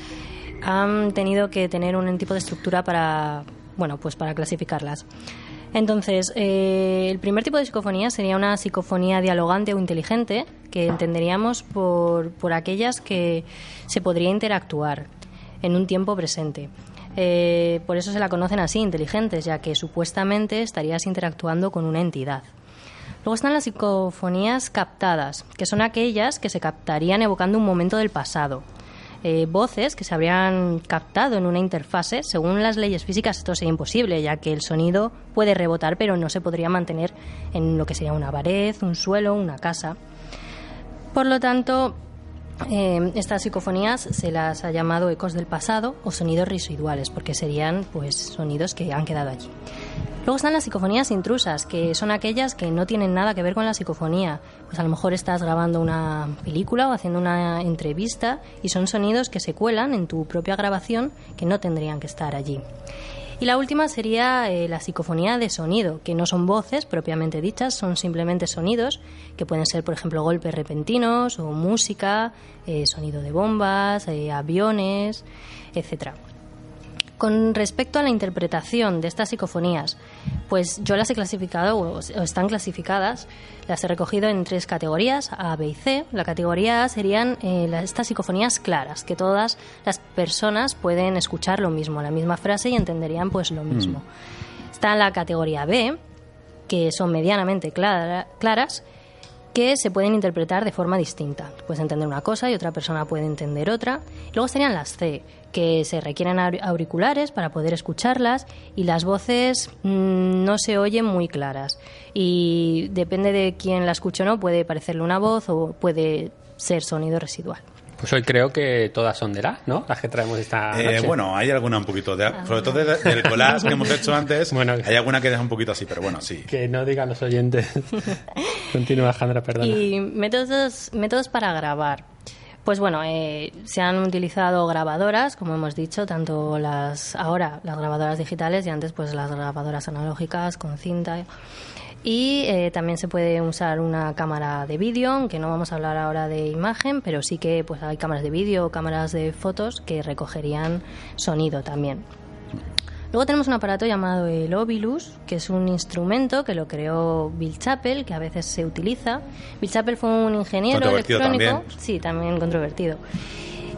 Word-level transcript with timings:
han 0.62 1.12
tenido 1.12 1.50
que 1.50 1.68
tener 1.68 1.94
un 1.94 2.16
tipo 2.16 2.32
de 2.32 2.38
estructura 2.38 2.82
para, 2.84 3.44
bueno, 3.76 3.98
pues 3.98 4.16
para 4.16 4.34
clasificarlas. 4.34 5.04
Entonces, 5.74 6.32
eh, 6.34 7.08
el 7.10 7.18
primer 7.18 7.44
tipo 7.44 7.58
de 7.58 7.66
psicofonía 7.66 8.10
sería 8.10 8.36
una 8.36 8.56
psicofonía 8.56 9.20
dialogante 9.20 9.74
o 9.74 9.78
inteligente, 9.78 10.46
que 10.70 10.86
entenderíamos 10.86 11.62
por, 11.62 12.30
por 12.30 12.52
aquellas 12.52 13.00
que 13.00 13.44
se 13.86 14.00
podría 14.00 14.30
interactuar 14.30 15.06
en 15.62 15.76
un 15.76 15.86
tiempo 15.86 16.16
presente. 16.16 16.68
Eh, 17.16 17.80
por 17.86 17.96
eso 17.96 18.12
se 18.12 18.18
la 18.18 18.28
conocen 18.28 18.60
así, 18.60 18.78
inteligentes, 18.78 19.44
ya 19.44 19.60
que 19.60 19.74
supuestamente 19.74 20.62
estarías 20.62 21.06
interactuando 21.06 21.70
con 21.70 21.84
una 21.84 22.00
entidad. 22.00 22.44
Luego 23.24 23.34
están 23.34 23.52
las 23.52 23.64
psicofonías 23.64 24.70
captadas, 24.70 25.44
que 25.56 25.66
son 25.66 25.80
aquellas 25.80 26.38
que 26.38 26.48
se 26.48 26.60
captarían 26.60 27.20
evocando 27.22 27.58
un 27.58 27.64
momento 27.64 27.96
del 27.96 28.10
pasado. 28.10 28.62
Eh, 29.24 29.46
voces 29.50 29.96
que 29.96 30.04
se 30.04 30.14
habrían 30.14 30.78
captado 30.78 31.36
en 31.36 31.46
una 31.46 31.58
interfase. 31.58 32.22
Según 32.22 32.62
las 32.62 32.76
leyes 32.76 33.04
físicas 33.04 33.38
esto 33.38 33.54
sería 33.54 33.70
imposible, 33.70 34.22
ya 34.22 34.36
que 34.36 34.52
el 34.52 34.62
sonido 34.62 35.10
puede 35.34 35.54
rebotar, 35.54 35.96
pero 35.96 36.16
no 36.16 36.28
se 36.28 36.40
podría 36.40 36.68
mantener 36.68 37.12
en 37.52 37.78
lo 37.78 37.84
que 37.84 37.94
sería 37.94 38.12
una 38.12 38.30
pared, 38.30 38.76
un 38.82 38.94
suelo, 38.94 39.34
una 39.34 39.58
casa. 39.58 39.96
Por 41.12 41.26
lo 41.26 41.40
tanto, 41.40 41.96
eh, 42.70 43.12
estas 43.16 43.42
psicofonías 43.42 44.02
se 44.02 44.30
las 44.30 44.64
ha 44.64 44.70
llamado 44.70 45.10
ecos 45.10 45.32
del 45.32 45.46
pasado 45.46 45.96
o 46.04 46.12
sonidos 46.12 46.46
residuales, 46.46 47.10
porque 47.10 47.34
serían 47.34 47.84
pues 47.92 48.14
sonidos 48.14 48.74
que 48.74 48.92
han 48.92 49.04
quedado 49.04 49.30
allí. 49.30 49.50
Luego 50.28 50.36
están 50.36 50.52
las 50.52 50.64
psicofonías 50.64 51.10
intrusas, 51.10 51.64
que 51.64 51.94
son 51.94 52.10
aquellas 52.10 52.54
que 52.54 52.70
no 52.70 52.86
tienen 52.86 53.14
nada 53.14 53.32
que 53.34 53.42
ver 53.42 53.54
con 53.54 53.64
la 53.64 53.72
psicofonía. 53.72 54.40
Pues 54.66 54.78
a 54.78 54.82
lo 54.82 54.90
mejor 54.90 55.14
estás 55.14 55.42
grabando 55.42 55.80
una 55.80 56.28
película 56.44 56.88
o 56.88 56.92
haciendo 56.92 57.18
una 57.18 57.62
entrevista 57.62 58.40
y 58.62 58.68
son 58.68 58.86
sonidos 58.86 59.30
que 59.30 59.40
se 59.40 59.54
cuelan 59.54 59.94
en 59.94 60.06
tu 60.06 60.26
propia 60.26 60.54
grabación 60.54 61.12
que 61.36 61.46
no 61.46 61.60
tendrían 61.60 61.98
que 61.98 62.06
estar 62.06 62.36
allí. 62.36 62.60
Y 63.40 63.44
la 63.44 63.56
última 63.56 63.86
sería 63.88 64.50
eh, 64.50 64.68
la 64.68 64.80
psicofonía 64.80 65.38
de 65.38 65.48
sonido, 65.48 66.00
que 66.02 66.14
no 66.14 66.26
son 66.26 66.44
voces 66.44 66.86
propiamente 66.86 67.40
dichas, 67.40 67.72
son 67.72 67.96
simplemente 67.96 68.48
sonidos, 68.48 69.00
que 69.36 69.46
pueden 69.46 69.64
ser, 69.64 69.84
por 69.84 69.94
ejemplo, 69.94 70.24
golpes 70.24 70.52
repentinos 70.52 71.38
o 71.38 71.52
música, 71.52 72.32
eh, 72.66 72.84
sonido 72.84 73.22
de 73.22 73.30
bombas, 73.30 74.08
eh, 74.08 74.32
aviones, 74.32 75.24
etcétera. 75.72 76.16
Con 77.18 77.52
respecto 77.54 77.98
a 77.98 78.02
la 78.04 78.10
interpretación 78.10 79.00
de 79.00 79.08
estas 79.08 79.28
psicofonías, 79.30 79.96
pues 80.48 80.80
yo 80.84 80.94
las 80.96 81.10
he 81.10 81.14
clasificado, 81.16 81.76
o 81.76 81.98
están 81.98 82.46
clasificadas, 82.48 83.26
las 83.66 83.82
he 83.82 83.88
recogido 83.88 84.28
en 84.28 84.44
tres 84.44 84.66
categorías, 84.66 85.30
A, 85.36 85.56
B 85.56 85.66
y 85.66 85.74
C. 85.74 86.04
La 86.12 86.24
categoría 86.24 86.84
A 86.84 86.88
serían 86.88 87.36
eh, 87.42 87.66
las- 87.68 87.82
estas 87.84 88.06
psicofonías 88.06 88.60
claras, 88.60 89.02
que 89.02 89.16
todas 89.16 89.58
las 89.84 89.98
personas 89.98 90.76
pueden 90.76 91.16
escuchar 91.16 91.58
lo 91.58 91.70
mismo, 91.70 92.00
la 92.02 92.12
misma 92.12 92.36
frase 92.36 92.68
y 92.70 92.76
entenderían 92.76 93.30
pues 93.30 93.50
lo 93.50 93.64
mismo. 93.64 94.00
Está 94.70 94.94
la 94.94 95.10
categoría 95.12 95.64
B, 95.66 95.98
que 96.68 96.92
son 96.92 97.10
medianamente 97.10 97.72
clara- 97.72 98.28
claras, 98.38 98.84
que 99.54 99.76
se 99.76 99.90
pueden 99.90 100.14
interpretar 100.14 100.64
de 100.64 100.72
forma 100.72 100.96
distinta. 100.98 101.50
Puedes 101.66 101.80
entender 101.80 102.06
una 102.06 102.20
cosa 102.20 102.50
y 102.50 102.54
otra 102.54 102.72
persona 102.72 103.04
puede 103.06 103.24
entender 103.26 103.70
otra. 103.70 104.00
Luego 104.34 104.46
estarían 104.46 104.74
las 104.74 104.96
C, 104.96 105.22
que 105.52 105.84
se 105.84 106.00
requieren 106.00 106.36
aur- 106.38 106.60
auriculares 106.62 107.32
para 107.32 107.50
poder 107.50 107.72
escucharlas 107.72 108.46
y 108.76 108.84
las 108.84 109.04
voces 109.04 109.70
mm, 109.82 110.44
no 110.44 110.58
se 110.58 110.78
oyen 110.78 111.04
muy 111.04 111.26
claras. 111.28 111.78
Y 112.14 112.88
depende 112.92 113.32
de 113.32 113.56
quién 113.58 113.84
la 113.86 113.92
escuche 113.92 114.22
o 114.22 114.26
no, 114.26 114.38
puede 114.38 114.64
parecerle 114.64 115.02
una 115.02 115.18
voz 115.18 115.48
o 115.48 115.72
puede 115.72 116.30
ser 116.56 116.82
sonido 116.82 117.18
residual. 117.18 117.60
Pues 117.98 118.12
hoy 118.12 118.22
creo 118.22 118.52
que 118.52 118.90
todas 118.94 119.18
son 119.18 119.32
de 119.32 119.42
la, 119.42 119.58
¿no? 119.66 119.84
Las 119.88 120.00
que 120.00 120.08
traemos 120.08 120.38
esta 120.38 120.80
Eh, 120.80 120.84
noche. 120.96 121.06
bueno, 121.06 121.36
hay 121.36 121.50
alguna 121.50 121.78
un 121.78 121.84
poquito, 121.84 122.16
de, 122.16 122.30
sobre 122.46 122.62
todo 122.62 122.78
de- 122.78 122.96
del 122.96 123.22
collage 123.24 123.66
que 123.66 123.72
hemos 123.74 123.90
hecho 123.90 124.14
antes, 124.14 124.52
Bueno. 124.52 124.74
hay 124.84 124.94
alguna 124.94 125.20
que 125.20 125.30
deja 125.30 125.42
un 125.42 125.48
poquito 125.48 125.72
así, 125.72 125.84
pero 125.84 126.00
bueno, 126.00 126.20
sí. 126.20 126.44
Que 126.46 126.68
no 126.68 126.84
digan 126.84 127.08
los 127.08 127.20
oyentes. 127.22 127.68
Continúa, 128.72 129.12
Jandra, 129.12 129.42
perdona. 129.42 129.66
Y 129.66 130.00
métodos, 130.00 130.90
métodos 130.92 131.28
para 131.28 131.52
grabar. 131.52 132.04
Pues 132.64 132.80
bueno, 132.80 133.02
eh, 133.02 133.50
se 133.64 133.80
han 133.80 133.96
utilizado 133.96 134.66
grabadoras, 134.66 135.36
como 135.36 135.54
hemos 135.54 135.74
dicho, 135.74 136.04
tanto 136.04 136.58
las 136.58 137.16
ahora 137.16 137.60
las 137.64 137.78
grabadoras 137.78 138.18
digitales 138.18 138.66
y 138.66 138.70
antes 138.70 138.92
pues 138.92 139.14
las 139.14 139.30
grabadoras 139.30 139.88
analógicas 139.88 140.58
con 140.58 140.76
cinta. 140.76 141.24
Y 142.04 142.44
eh, 142.46 142.70
también 142.70 142.96
se 142.96 143.08
puede 143.08 143.40
usar 143.40 143.80
una 143.80 144.14
cámara 144.14 144.66
de 144.66 144.78
vídeo, 144.78 145.10
aunque 145.10 145.38
no 145.38 145.50
vamos 145.50 145.72
a 145.72 145.74
hablar 145.74 145.96
ahora 145.96 146.28
de 146.28 146.46
imagen, 146.46 147.02
pero 147.02 147.22
sí 147.22 147.38
que 147.38 147.64
pues 147.64 147.82
hay 147.82 147.96
cámaras 147.96 148.22
de 148.22 148.30
vídeo 148.30 148.66
o 148.66 148.70
cámaras 148.70 149.12
de 149.12 149.32
fotos 149.32 149.80
que 149.80 150.02
recogerían 150.02 150.82
sonido 151.16 151.62
también. 151.62 152.04
Luego 153.10 153.24
tenemos 153.24 153.48
un 153.48 153.54
aparato 153.54 153.86
llamado 153.86 154.26
el 154.26 154.52
Ovilus, 154.52 155.14
que 155.26 155.36
es 155.36 155.48
un 155.48 155.66
instrumento 155.68 156.44
que 156.44 156.54
lo 156.54 156.68
creó 156.68 157.30
Bill 157.30 157.58
Chappell, 157.58 158.04
que 158.04 158.12
a 158.12 158.18
veces 158.18 158.44
se 158.44 158.66
utiliza. 158.66 159.22
Bill 159.60 159.70
Chappell 159.70 159.96
fue 159.96 160.10
un 160.10 160.34
ingeniero 160.34 160.90
electrónico. 160.90 161.24
también. 161.24 161.62
Sí, 161.78 162.00
también 162.00 162.38
controvertido. 162.38 162.98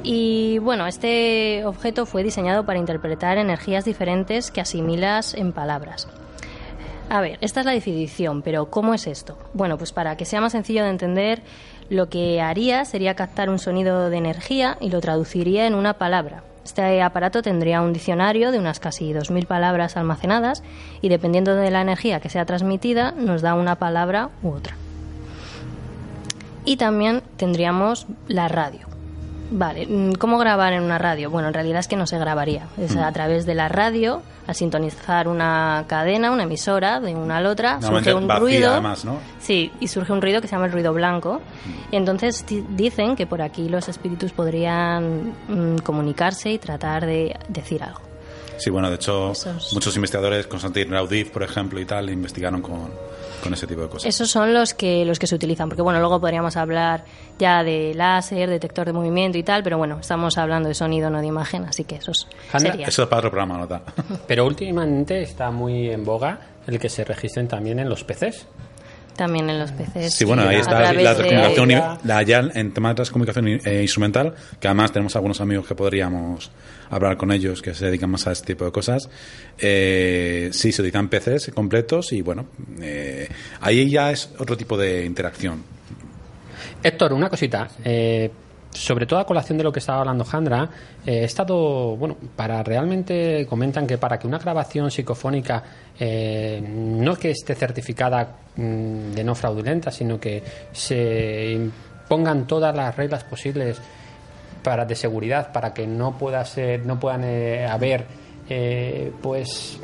Y 0.02 0.58
bueno, 0.58 0.86
este 0.86 1.64
objeto 1.64 2.06
fue 2.06 2.24
diseñado 2.24 2.66
para 2.66 2.80
interpretar 2.80 3.38
energías 3.38 3.84
diferentes 3.84 4.50
que 4.50 4.60
asimilas 4.60 5.34
en 5.34 5.52
palabras. 5.52 6.08
A 7.10 7.20
ver, 7.20 7.38
esta 7.40 7.58
es 7.58 7.66
la 7.66 7.72
definición, 7.72 8.40
pero 8.40 8.70
¿cómo 8.70 8.94
es 8.94 9.08
esto? 9.08 9.36
Bueno, 9.52 9.76
pues 9.76 9.92
para 9.92 10.16
que 10.16 10.24
sea 10.24 10.40
más 10.40 10.52
sencillo 10.52 10.84
de 10.84 10.90
entender, 10.90 11.42
lo 11.88 12.08
que 12.08 12.40
haría 12.40 12.84
sería 12.84 13.16
captar 13.16 13.50
un 13.50 13.58
sonido 13.58 14.10
de 14.10 14.16
energía 14.16 14.78
y 14.80 14.90
lo 14.90 15.00
traduciría 15.00 15.66
en 15.66 15.74
una 15.74 15.94
palabra. 15.94 16.44
Este 16.64 17.02
aparato 17.02 17.42
tendría 17.42 17.82
un 17.82 17.92
diccionario 17.92 18.52
de 18.52 18.60
unas 18.60 18.78
casi 18.78 19.12
2.000 19.12 19.46
palabras 19.46 19.96
almacenadas 19.96 20.62
y 21.00 21.08
dependiendo 21.08 21.56
de 21.56 21.72
la 21.72 21.80
energía 21.80 22.20
que 22.20 22.28
sea 22.28 22.44
transmitida 22.44 23.10
nos 23.10 23.42
da 23.42 23.54
una 23.54 23.74
palabra 23.74 24.30
u 24.44 24.50
otra. 24.50 24.76
Y 26.64 26.76
también 26.76 27.22
tendríamos 27.36 28.06
la 28.28 28.46
radio. 28.46 28.89
Vale, 29.52 29.86
mm, 29.86 30.12
¿cómo 30.12 30.38
grabar 30.38 30.72
en 30.72 30.82
una 30.84 30.96
radio? 30.98 31.28
Bueno, 31.30 31.48
en 31.48 31.54
realidad 31.54 31.80
es 31.80 31.88
que 31.88 31.96
no 31.96 32.06
se 32.06 32.18
grabaría. 32.18 32.68
Es 32.78 32.94
a 32.96 33.10
través 33.12 33.46
de 33.46 33.54
la 33.54 33.68
radio, 33.68 34.22
al 34.46 34.54
sintonizar 34.54 35.26
una 35.26 35.84
cadena, 35.88 36.30
una 36.30 36.44
emisora 36.44 37.00
de 37.00 37.14
una 37.16 37.38
a 37.38 37.40
la 37.40 37.50
otra, 37.50 37.80
surge 37.82 38.14
un 38.14 38.28
ruido. 38.28 38.70
además, 38.70 39.04
¿no? 39.04 39.18
Sí, 39.40 39.72
y 39.80 39.88
surge 39.88 40.12
un 40.12 40.22
ruido 40.22 40.40
que 40.40 40.46
se 40.46 40.52
llama 40.54 40.66
el 40.66 40.72
ruido 40.72 40.92
blanco. 40.92 41.40
Y 41.90 41.96
entonces 41.96 42.46
di- 42.46 42.64
dicen 42.70 43.16
que 43.16 43.26
por 43.26 43.42
aquí 43.42 43.68
los 43.68 43.88
espíritus 43.88 44.32
podrían 44.32 45.34
mm, 45.48 45.78
comunicarse 45.78 46.50
y 46.52 46.58
tratar 46.58 47.04
de 47.06 47.36
decir 47.48 47.82
algo. 47.82 48.00
Sí, 48.56 48.70
bueno, 48.70 48.88
de 48.90 48.96
hecho, 48.96 49.32
muchos 49.72 49.96
investigadores, 49.96 50.46
Constantin 50.46 50.90
Raudif, 50.90 51.30
por 51.30 51.42
ejemplo, 51.42 51.80
y 51.80 51.86
tal, 51.86 52.10
investigaron 52.10 52.60
con, 52.62 52.90
con 53.40 53.54
ese 53.54 53.66
tipo 53.66 53.82
de 53.82 53.88
cosas. 53.88 54.06
Esos 54.06 54.30
son 54.30 54.54
los 54.54 54.74
que 54.74 55.04
los 55.04 55.18
que 55.18 55.26
se 55.26 55.34
utilizan, 55.34 55.68
porque 55.68 55.82
bueno, 55.82 56.00
luego 56.00 56.20
podríamos 56.20 56.56
hablar 56.56 57.04
ya 57.38 57.62
de 57.62 57.94
láser, 57.94 58.48
detector 58.48 58.86
de 58.86 58.92
movimiento 58.92 59.38
y 59.38 59.42
tal, 59.42 59.62
pero 59.62 59.78
bueno, 59.78 59.98
estamos 60.00 60.38
hablando 60.38 60.68
de 60.68 60.74
sonido, 60.74 61.10
no 61.10 61.20
de 61.20 61.26
imagen, 61.26 61.64
así 61.64 61.84
que 61.84 61.96
esos 61.96 62.28
serían. 62.56 62.88
Eso 62.88 63.02
es 63.02 63.08
para 63.08 63.20
otro 63.20 63.30
programa, 63.30 63.58
nota. 63.58 63.82
Pero 64.26 64.46
últimamente 64.46 65.22
está 65.22 65.50
muy 65.50 65.90
en 65.90 66.04
boga 66.04 66.38
el 66.66 66.78
que 66.78 66.88
se 66.88 67.04
registren 67.04 67.48
también 67.48 67.78
en 67.78 67.88
los 67.88 68.04
PCs. 68.04 68.46
También 69.16 69.50
en 69.50 69.58
los 69.58 69.70
peces. 69.72 70.14
Sí, 70.14 70.24
bueno, 70.24 70.42
ahí 70.48 70.56
está 70.56 70.80
la 70.80 70.92
de- 70.92 71.02
transcomunicación, 71.02 71.70
i- 71.72 72.06
la, 72.06 72.22
ya 72.22 72.38
en 72.54 72.72
temas 72.72 72.92
de 72.92 72.94
transcomunicación 72.96 73.48
eh, 73.48 73.82
instrumental, 73.82 74.34
que 74.58 74.66
además 74.68 74.92
tenemos 74.92 75.14
algunos 75.16 75.40
amigos 75.40 75.66
que 75.66 75.74
podríamos 75.74 76.50
hablar 76.88 77.16
con 77.16 77.30
ellos 77.30 77.60
que 77.60 77.74
se 77.74 77.86
dedican 77.86 78.10
más 78.10 78.26
a 78.26 78.32
este 78.32 78.46
tipo 78.48 78.64
de 78.64 78.72
cosas. 78.72 79.08
Eh, 79.58 80.48
sí, 80.52 80.72
se 80.72 80.80
utilizan 80.82 81.08
PCs 81.08 81.50
completos 81.54 82.12
y 82.12 82.22
bueno, 82.22 82.46
eh, 82.80 83.28
ahí 83.60 83.90
ya 83.90 84.10
es 84.10 84.30
otro 84.38 84.56
tipo 84.56 84.76
de 84.78 85.04
interacción. 85.04 85.62
Héctor, 86.82 87.12
una 87.12 87.28
cosita. 87.28 87.68
eh, 87.84 88.30
sobre 88.72 89.06
todo 89.06 89.18
a 89.18 89.26
colación 89.26 89.58
de 89.58 89.64
lo 89.64 89.72
que 89.72 89.80
estaba 89.80 90.00
hablando 90.00 90.24
Jandra, 90.24 90.68
eh, 91.04 91.20
he 91.20 91.24
estado, 91.24 91.96
bueno, 91.96 92.16
para 92.36 92.62
realmente 92.62 93.46
comentan 93.48 93.86
que 93.86 93.98
para 93.98 94.18
que 94.18 94.26
una 94.26 94.38
grabación 94.38 94.90
psicofónica 94.90 95.62
eh, 95.98 96.62
no 96.62 97.16
que 97.16 97.30
esté 97.30 97.54
certificada 97.54 98.36
mm, 98.56 99.12
de 99.12 99.24
no 99.24 99.34
fraudulenta, 99.34 99.90
sino 99.90 100.20
que 100.20 100.42
se 100.72 101.52
impongan 101.52 102.46
todas 102.46 102.74
las 102.74 102.96
reglas 102.96 103.24
posibles 103.24 103.80
para 104.62 104.84
de 104.84 104.94
seguridad 104.94 105.52
para 105.52 105.72
que 105.74 105.86
no 105.86 106.16
pueda 106.16 106.44
ser, 106.44 106.84
no 106.86 107.00
puedan 107.00 107.24
eh, 107.24 107.66
haber, 107.66 108.06
eh, 108.48 109.12
pues, 109.22 109.78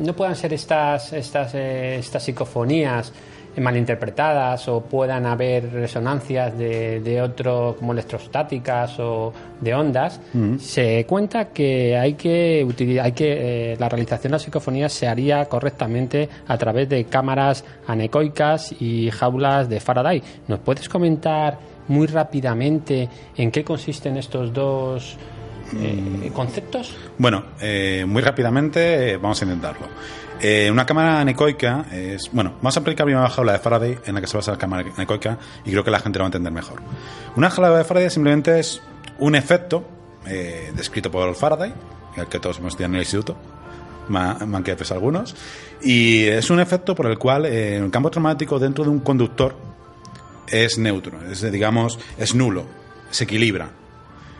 no 0.00 0.14
puedan 0.14 0.36
ser 0.36 0.52
estas 0.52 1.12
estas 1.12 1.54
estas 1.54 2.22
psicofonías 2.22 3.12
malinterpretadas 3.60 4.68
o 4.68 4.82
puedan 4.82 5.26
haber 5.26 5.72
resonancias 5.72 6.56
de, 6.56 7.00
de 7.00 7.22
otro 7.22 7.76
como 7.78 7.92
electrostáticas 7.92 8.98
o 8.98 9.32
de 9.60 9.74
ondas 9.74 10.20
se 10.58 11.04
cuenta 11.06 11.46
que 11.46 11.96
hay 11.96 12.14
que 12.14 12.64
utilizar 12.66 13.06
hay 13.06 13.12
que 13.12 13.72
eh, 13.72 13.76
la 13.78 13.88
realización 13.88 14.30
de 14.30 14.34
las 14.34 14.42
psicofonías 14.42 14.92
se 14.92 15.06
haría 15.06 15.46
correctamente 15.46 16.28
a 16.46 16.58
través 16.58 16.88
de 16.88 17.04
cámaras 17.04 17.64
anecoicas 17.86 18.74
y 18.80 19.10
jaulas 19.10 19.68
de 19.68 19.80
Faraday. 19.80 20.22
Nos 20.48 20.60
puedes 20.60 20.88
comentar 20.88 21.58
muy 21.88 22.06
rápidamente 22.06 23.08
en 23.36 23.50
qué 23.50 23.64
consisten 23.64 24.16
estos 24.16 24.52
dos 24.52 25.16
eh, 25.74 26.30
conceptos 26.32 26.96
Bueno, 27.18 27.44
eh, 27.60 28.04
muy 28.06 28.22
rápidamente 28.22 29.12
eh, 29.12 29.16
vamos 29.16 29.40
a 29.42 29.44
intentarlo. 29.44 29.86
Eh, 30.40 30.70
una 30.70 30.84
cámara 30.84 31.20
anecoica 31.20 31.86
es. 31.90 32.30
Bueno, 32.30 32.54
vamos 32.56 32.76
a 32.76 32.80
aplicar 32.80 33.06
primero 33.06 33.22
la 33.22 33.30
jaula 33.30 33.52
de 33.52 33.58
Faraday 33.58 33.98
en 34.04 34.14
la 34.14 34.20
que 34.20 34.26
se 34.26 34.36
basa 34.36 34.52
la 34.52 34.58
cámara 34.58 34.84
anecoica 34.94 35.38
y 35.64 35.70
creo 35.70 35.82
que 35.82 35.90
la 35.90 35.98
gente 35.98 36.18
lo 36.18 36.24
va 36.24 36.26
a 36.26 36.28
entender 36.28 36.52
mejor. 36.52 36.82
Una 37.36 37.48
jaula 37.48 37.76
de 37.76 37.84
Faraday 37.84 38.10
simplemente 38.10 38.58
es 38.58 38.82
un 39.18 39.34
efecto 39.34 39.84
eh, 40.26 40.72
descrito 40.76 41.10
por 41.10 41.34
Faraday, 41.34 41.72
que 42.28 42.38
todos 42.38 42.58
hemos 42.58 42.74
estudiado 42.74 42.92
en 42.92 42.96
el 42.96 43.02
instituto, 43.02 43.36
manque 44.08 44.76
pues 44.76 44.90
algunos, 44.92 45.34
y 45.82 46.24
es 46.24 46.50
un 46.50 46.60
efecto 46.60 46.94
por 46.94 47.06
el 47.06 47.18
cual 47.18 47.46
eh, 47.46 47.76
el 47.76 47.90
campo 47.90 48.10
traumático 48.10 48.58
dentro 48.58 48.84
de 48.84 48.90
un 48.90 49.00
conductor 49.00 49.56
es 50.48 50.76
neutro, 50.76 51.18
es 51.30 51.50
digamos, 51.50 51.98
es 52.18 52.34
nulo, 52.34 52.66
se 53.10 53.24
equilibra. 53.24 53.70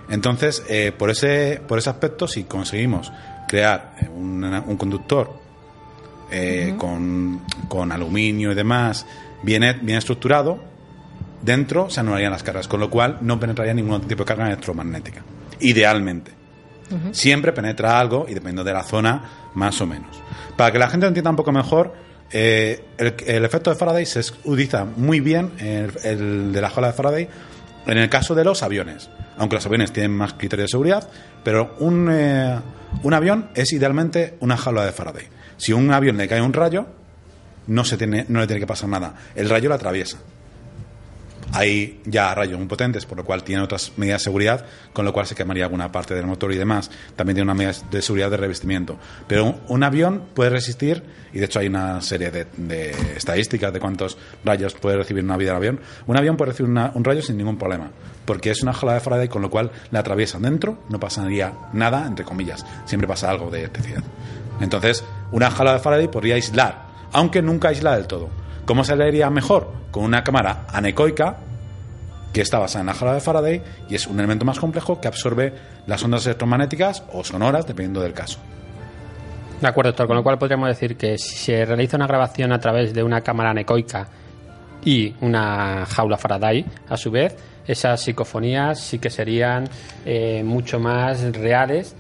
Entonces, 0.09 0.63
por, 0.97 1.11
ese, 1.11 1.61
por 1.67 1.79
ese 1.79 1.91
aspecto, 1.91 2.29
si 2.29 2.45
conseguimos 2.45 3.11
crear 3.49 3.97
un 4.15 4.77
conductor 4.79 5.46
eh, 6.31 6.75
con, 6.77 7.43
con 7.69 7.93
aluminio 7.93 8.53
y 8.53 8.55
demás 8.55 9.07
bien, 9.43 9.79
bien 9.83 9.99
estructurado, 9.99 10.59
dentro 11.43 11.89
se 11.91 12.01
anularían 12.01 12.33
las 12.33 12.43
cargas, 12.43 12.69
con 12.69 12.81
lo 12.81 12.91
cual 12.91 13.19
no 13.21 13.39
penetraría 13.39 13.75
ningún 13.75 14.03
tipo 14.03 14.25
de 14.25 14.29
carga 14.29 14.47
electromagnética. 14.47 15.23
Idealmente. 15.61 16.33
Siempre 17.11 17.53
penetra 17.53 17.99
algo 17.99 18.27
y 18.29 18.35
dependiendo 18.35 18.63
de 18.63 18.73
la 18.73 18.85
zona, 18.85 19.51
más 19.55 19.81
o 19.81 19.87
menos. 19.87 20.23
Para 20.57 20.71
que 20.71 20.79
la 20.79 20.89
gente 20.89 21.07
lo 21.07 21.09
entienda 21.09 21.31
un 21.31 21.37
poco 21.37 21.51
mejor, 21.51 21.93
eh, 22.31 22.85
el, 22.97 23.15
el 23.27 23.45
efecto 23.45 23.71
de 23.71 23.77
Faraday 23.77 24.07
se 24.07 24.21
utiliza 24.45 24.85
muy 24.85 25.19
bien, 25.19 25.51
el, 25.59 25.91
el 26.05 26.53
de 26.53 26.61
la 26.61 26.71
jaula 26.71 26.89
de 26.89 26.93
Faraday, 26.93 27.29
en 27.87 27.99
el 27.99 28.09
caso 28.09 28.37
de 28.37 28.45
los 28.45 28.63
aviones. 28.63 29.11
Aunque 29.39 29.57
los 29.57 29.67
aviones 29.67 29.93
tienen 29.93 30.13
más 30.13 30.35
criterios 30.35 30.69
de 30.69 30.73
seguridad, 30.73 31.09
pero 31.45 31.77
un, 31.81 32.09
eh, 32.11 32.59
un 33.03 33.15
avión 33.15 33.51
es 33.55 33.73
idealmente 33.73 34.37
una 34.41 34.57
jaula 34.57 34.85
de 34.85 34.93
Faraday. 34.93 35.27
Si 35.57 35.73
a 35.73 35.77
un 35.77 35.91
avión 35.93 36.17
le 36.17 36.29
cae 36.29 36.41
un 36.41 36.53
rayo, 36.53 36.87
no, 37.67 37.85
se 37.85 37.97
tiene, 37.97 38.27
no 38.29 38.41
le 38.41 38.47
tiene 38.47 38.61
que 38.61 38.67
pasar 38.67 38.89
nada. 38.89 39.15
El 39.35 39.49
rayo 39.49 39.69
lo 39.69 39.75
atraviesa. 39.75 40.19
Hay 41.57 42.03
ya 42.05 42.35
rayos 42.35 42.59
muy 42.59 42.69
potentes, 42.69 43.07
por 43.07 43.17
lo 43.17 43.25
cual 43.25 43.43
tiene 43.43 43.63
otras 43.63 43.93
medidas 43.97 44.21
de 44.21 44.25
seguridad, 44.25 44.67
con 44.93 45.07
lo 45.07 45.15
cual 45.15 45.27
se 45.27 45.35
quemaría 45.35 45.65
alguna 45.65 45.91
parte 45.91 46.15
del 46.15 46.27
motor 46.27 46.53
y 46.53 46.59
demás. 46.59 46.91
También 47.17 47.37
tiene 47.37 47.51
una 47.51 47.55
medida 47.55 47.73
de 47.91 48.03
seguridad 48.03 48.31
de 48.31 48.37
revestimiento. 48.37 48.99
Pero 49.27 49.59
un, 49.67 49.83
avión 49.83 50.25
puede 50.35 50.51
resistir, 50.51 51.03
y 51.33 51.39
de 51.39 51.47
hecho 51.47 51.59
hay 51.59 51.69
una 51.69 52.03
serie 52.03 52.31
de, 52.31 52.91
estadísticas 53.17 53.73
de 53.73 53.81
cuántos 53.81 54.19
rayos 54.45 54.75
puede 54.75 54.99
recibir 54.99 55.25
una 55.25 55.39
vida 55.39 55.53
del 55.53 55.57
avión. 55.57 55.81
Un 56.07 56.19
avión 56.19 56.37
puede 56.37 56.51
recibir 56.51 56.71
un 56.71 57.05
rayo 57.05 57.23
sin 57.23 57.39
ningún 57.39 57.57
problema, 57.57 57.91
porque 58.27 58.51
es 58.51 58.63
una 58.63 58.75
jaula 58.75 58.93
de 58.93 59.01
Faraday, 59.01 59.29
con 59.29 59.41
lo 59.41 59.49
cual 59.49 59.71
la 59.93 60.01
atraviesan 60.01 60.43
dentro, 60.43 60.81
no 60.91 61.01
pasaría 61.01 61.55
nada, 61.73 62.07
entre 62.07 62.27
comillas. 62.27 62.67
Siempre 62.85 63.09
pasa 63.09 63.31
algo 63.31 63.51
de 63.51 63.61
electricidad. 63.61 64.05
Entonces, 64.61 65.03
una 65.33 65.51
jaula 65.51 65.73
de 65.73 65.79
Faraday 65.79 66.09
podría 66.09 66.35
aislar, 66.35 66.85
aunque 67.15 67.41
nunca 67.41 67.69
aísla 67.69 67.97
del 67.97 68.07
todo. 68.07 68.29
¿Cómo 68.67 68.85
se 68.85 68.97
le 68.97 69.05
haría 69.05 69.31
mejor? 69.31 69.73
Con 69.93 70.03
una 70.03 70.25
cámara 70.25 70.67
anecoica 70.69 71.39
que 72.37 72.43
está 72.43 72.59
basada 72.59 72.83
en 72.83 72.87
la 72.89 72.93
jaula 72.93 73.15
de 73.15 73.21
Faraday 73.21 73.63
y 73.89 73.95
es 73.95 74.07
un 74.07 74.19
elemento 74.19 74.45
más 74.45 74.59
complejo 74.59 75.01
que 75.01 75.09
absorbe 75.09 75.55
las 75.87 76.05
ondas 76.05 76.27
electromagnéticas 76.27 77.03
o 77.15 77.25
sonoras, 77.25 77.67
dependiendo 77.67 78.03
del 78.03 78.13
caso. 78.13 78.41
De 79.59 79.67
acuerdo, 79.67 79.93
doctor. 79.93 80.07
Con 80.07 80.17
lo 80.17 80.23
cual 80.23 80.37
podríamos 80.37 80.69
decir 80.69 80.99
que 80.99 81.17
si 81.17 81.35
se 81.35 81.65
realiza 81.65 81.97
una 81.97 82.07
grabación 82.07 82.53
a 82.53 82.61
través 82.61 82.93
de 82.93 83.03
una 83.03 83.23
cámara 83.23 83.53
anecoica 83.53 84.09
y 84.85 85.15
una 85.23 85.87
jaula 85.87 86.19
Faraday, 86.19 86.67
a 86.91 86.99
su 86.99 87.11
vez, 87.11 87.35
esas 87.67 88.03
psicofonías 88.03 88.83
sí 88.83 88.99
que 88.99 89.09
serían 89.09 89.67
eh, 90.05 90.43
mucho 90.45 90.79
más 90.79 91.23
reales 91.35 91.97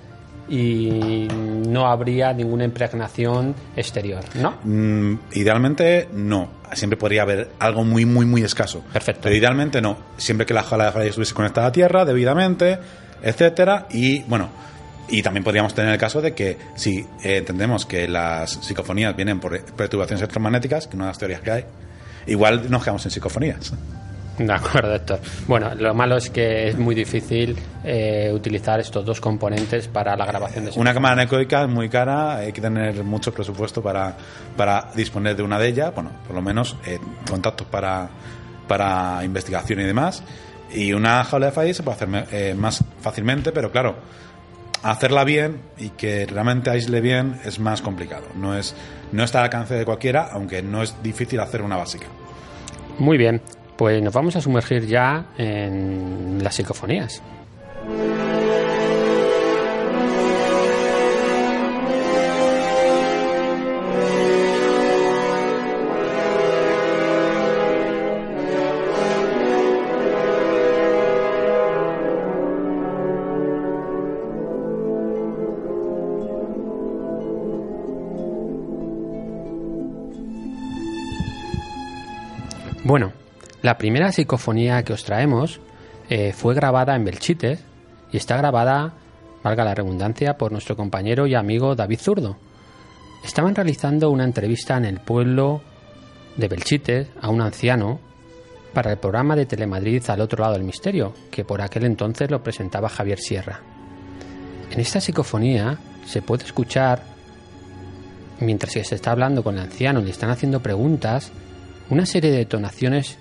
y 0.51 1.29
no 1.66 1.87
habría 1.87 2.35
ninguna 2.35 2.64
impregnación 2.64 3.55
exterior, 3.75 4.22
¿no? 4.35 4.57
Mm, 4.64 5.18
idealmente 5.33 6.09
no. 6.12 6.55
Siempre 6.74 6.96
podría 6.96 7.22
haber 7.22 7.50
algo 7.59 7.85
muy, 7.85 8.05
muy, 8.05 8.26
muy 8.26 8.42
escaso. 8.42 8.83
Perfecto. 8.92 9.22
Pero 9.24 9.37
idealmente 9.37 9.81
no. 9.81 9.98
Siempre 10.16 10.46
que 10.46 10.55
la 10.55 10.62
jala 10.62 10.87
de 10.87 10.92
fallas 10.92 11.09
estuviese 11.09 11.35
conectada 11.35 11.68
a 11.68 11.72
tierra 11.72 12.05
debidamente, 12.05 12.79
etcétera. 13.22 13.87
Y 13.90 14.22
bueno, 14.24 14.50
y 15.09 15.22
también 15.22 15.44
podríamos 15.44 15.74
tener 15.74 15.92
el 15.92 15.98
caso 15.98 16.20
de 16.20 16.35
que 16.35 16.59
si 16.74 16.98
eh, 17.22 17.37
entendemos 17.38 17.87
que 17.87 18.09
las 18.09 18.50
psicofonías 18.50 19.14
vienen 19.14 19.40
por 19.40 19.61
perturbaciones 19.74 20.20
electromagnéticas, 20.22 20.87
que 20.87 20.96
una 20.96 21.07
de 21.07 21.11
las 21.11 21.18
teorías 21.18 21.40
que 21.40 21.50
hay, 21.50 21.64
igual 22.26 22.70
nos 22.70 22.83
quedamos 22.83 23.05
en 23.05 23.11
psicofonías. 23.11 23.72
De 24.38 24.53
acuerdo, 24.53 24.94
Héctor. 24.94 25.20
Bueno, 25.46 25.75
lo 25.75 25.94
malo 25.94 26.16
es 26.16 26.29
que 26.29 26.68
es 26.68 26.79
muy 26.79 26.94
difícil 26.94 27.57
eh, 27.85 28.31
utilizar 28.35 28.79
estos 28.81 29.05
dos 29.05 29.20
componentes 29.20 29.88
para 29.88 30.14
la 30.14 30.27
grabación 30.27 30.66
de 30.66 30.72
Una 30.77 30.92
cámara 30.92 31.14
anecoica 31.14 31.62
es 31.62 31.68
muy 31.68 31.88
cara, 31.88 32.37
hay 32.37 32.53
que 32.53 32.61
tener 32.61 33.03
mucho 33.03 33.33
presupuesto 33.33 33.83
para, 33.83 34.14
para 34.57 34.90
disponer 34.94 35.37
de 35.37 35.42
una 35.42 35.59
de 35.59 35.68
ellas, 35.68 35.94
bueno, 35.94 36.11
por 36.27 36.37
lo 36.37 36.42
menos 36.42 36.77
eh, 36.87 36.99
contactos 37.29 37.66
para, 37.68 38.09
para 38.68 39.25
investigación 39.25 39.81
y 39.81 39.85
demás. 39.85 40.22
Y 40.72 40.92
una 40.92 41.25
jaula 41.25 41.46
de 41.46 41.53
fallas 41.53 41.77
se 41.77 41.83
puede 41.83 41.96
hacer 41.96 42.27
eh, 42.33 42.55
más 42.55 42.85
fácilmente, 43.01 43.53
pero 43.53 43.70
claro, 43.70 43.96
hacerla 44.83 45.25
bien 45.25 45.62
y 45.79 45.90
que 45.90 46.27
realmente 46.27 46.70
aísle 46.70 47.01
bien 47.01 47.40
es 47.44 47.59
más 47.59 47.81
complicado. 47.81 48.27
No, 48.35 48.57
es, 48.57 48.75
no 49.12 49.25
está 49.25 49.38
al 49.38 49.44
alcance 49.44 49.75
de 49.75 49.85
cualquiera, 49.85 50.29
aunque 50.31 50.62
no 50.62 50.83
es 50.83 51.03
difícil 51.03 51.40
hacer 51.40 51.62
una 51.62 51.77
básica. 51.77 52.07
Muy 52.99 53.18
bien, 53.18 53.40
pues 53.76 54.02
nos 54.02 54.12
vamos 54.12 54.36
a 54.36 54.40
sumergir 54.40 54.86
ya 54.86 55.26
en 55.36 56.38
las 56.42 56.54
psicofonías. 56.54 57.22
La 83.66 83.79
primera 83.79 84.12
psicofonía 84.12 84.85
que 84.85 84.92
os 84.92 85.02
traemos 85.02 85.59
eh, 86.09 86.33
fue 86.33 86.55
grabada 86.55 86.94
en 86.94 87.05
Belchite 87.05 87.59
y 88.12 88.16
está 88.16 88.37
grabada, 88.37 88.92
valga 89.42 89.64
la 89.64 89.74
redundancia, 89.74 90.38
por 90.38 90.52
nuestro 90.52 90.76
compañero 90.76 91.26
y 91.26 91.35
amigo 91.35 91.74
David 91.74 91.98
Zurdo. 91.98 92.37
Estaban 93.24 93.57
realizando 93.57 94.11
una 94.11 94.22
entrevista 94.22 94.76
en 94.76 94.85
el 94.85 95.00
pueblo 95.00 95.62
de 96.37 96.46
Belchite 96.46 97.09
a 97.20 97.29
un 97.29 97.40
anciano 97.40 97.98
para 98.72 98.92
el 98.92 98.98
programa 98.98 99.35
de 99.35 99.46
Telemadrid 99.46 100.09
al 100.11 100.20
otro 100.20 100.42
lado 100.42 100.52
del 100.52 100.62
misterio, 100.62 101.12
que 101.33 101.44
por 101.44 101.61
aquel 101.61 101.87
entonces 101.87 102.31
lo 102.31 102.44
presentaba 102.44 102.88
Javier 102.88 103.18
Sierra. 103.18 103.62
En 104.70 104.79
esta 104.79 105.00
psicofonía 105.00 105.76
se 106.05 106.22
puede 106.22 106.44
escuchar, 106.44 107.02
mientras 108.38 108.74
que 108.74 108.85
se 108.85 108.94
está 108.94 109.11
hablando 109.11 109.42
con 109.42 109.57
el 109.57 109.62
anciano 109.62 109.98
y 109.98 110.05
le 110.05 110.12
están 110.12 110.31
haciendo 110.31 110.61
preguntas, 110.62 111.33
una 111.90 112.07
serie 112.07 112.31
de 112.31 112.38
detonaciones 112.38 113.18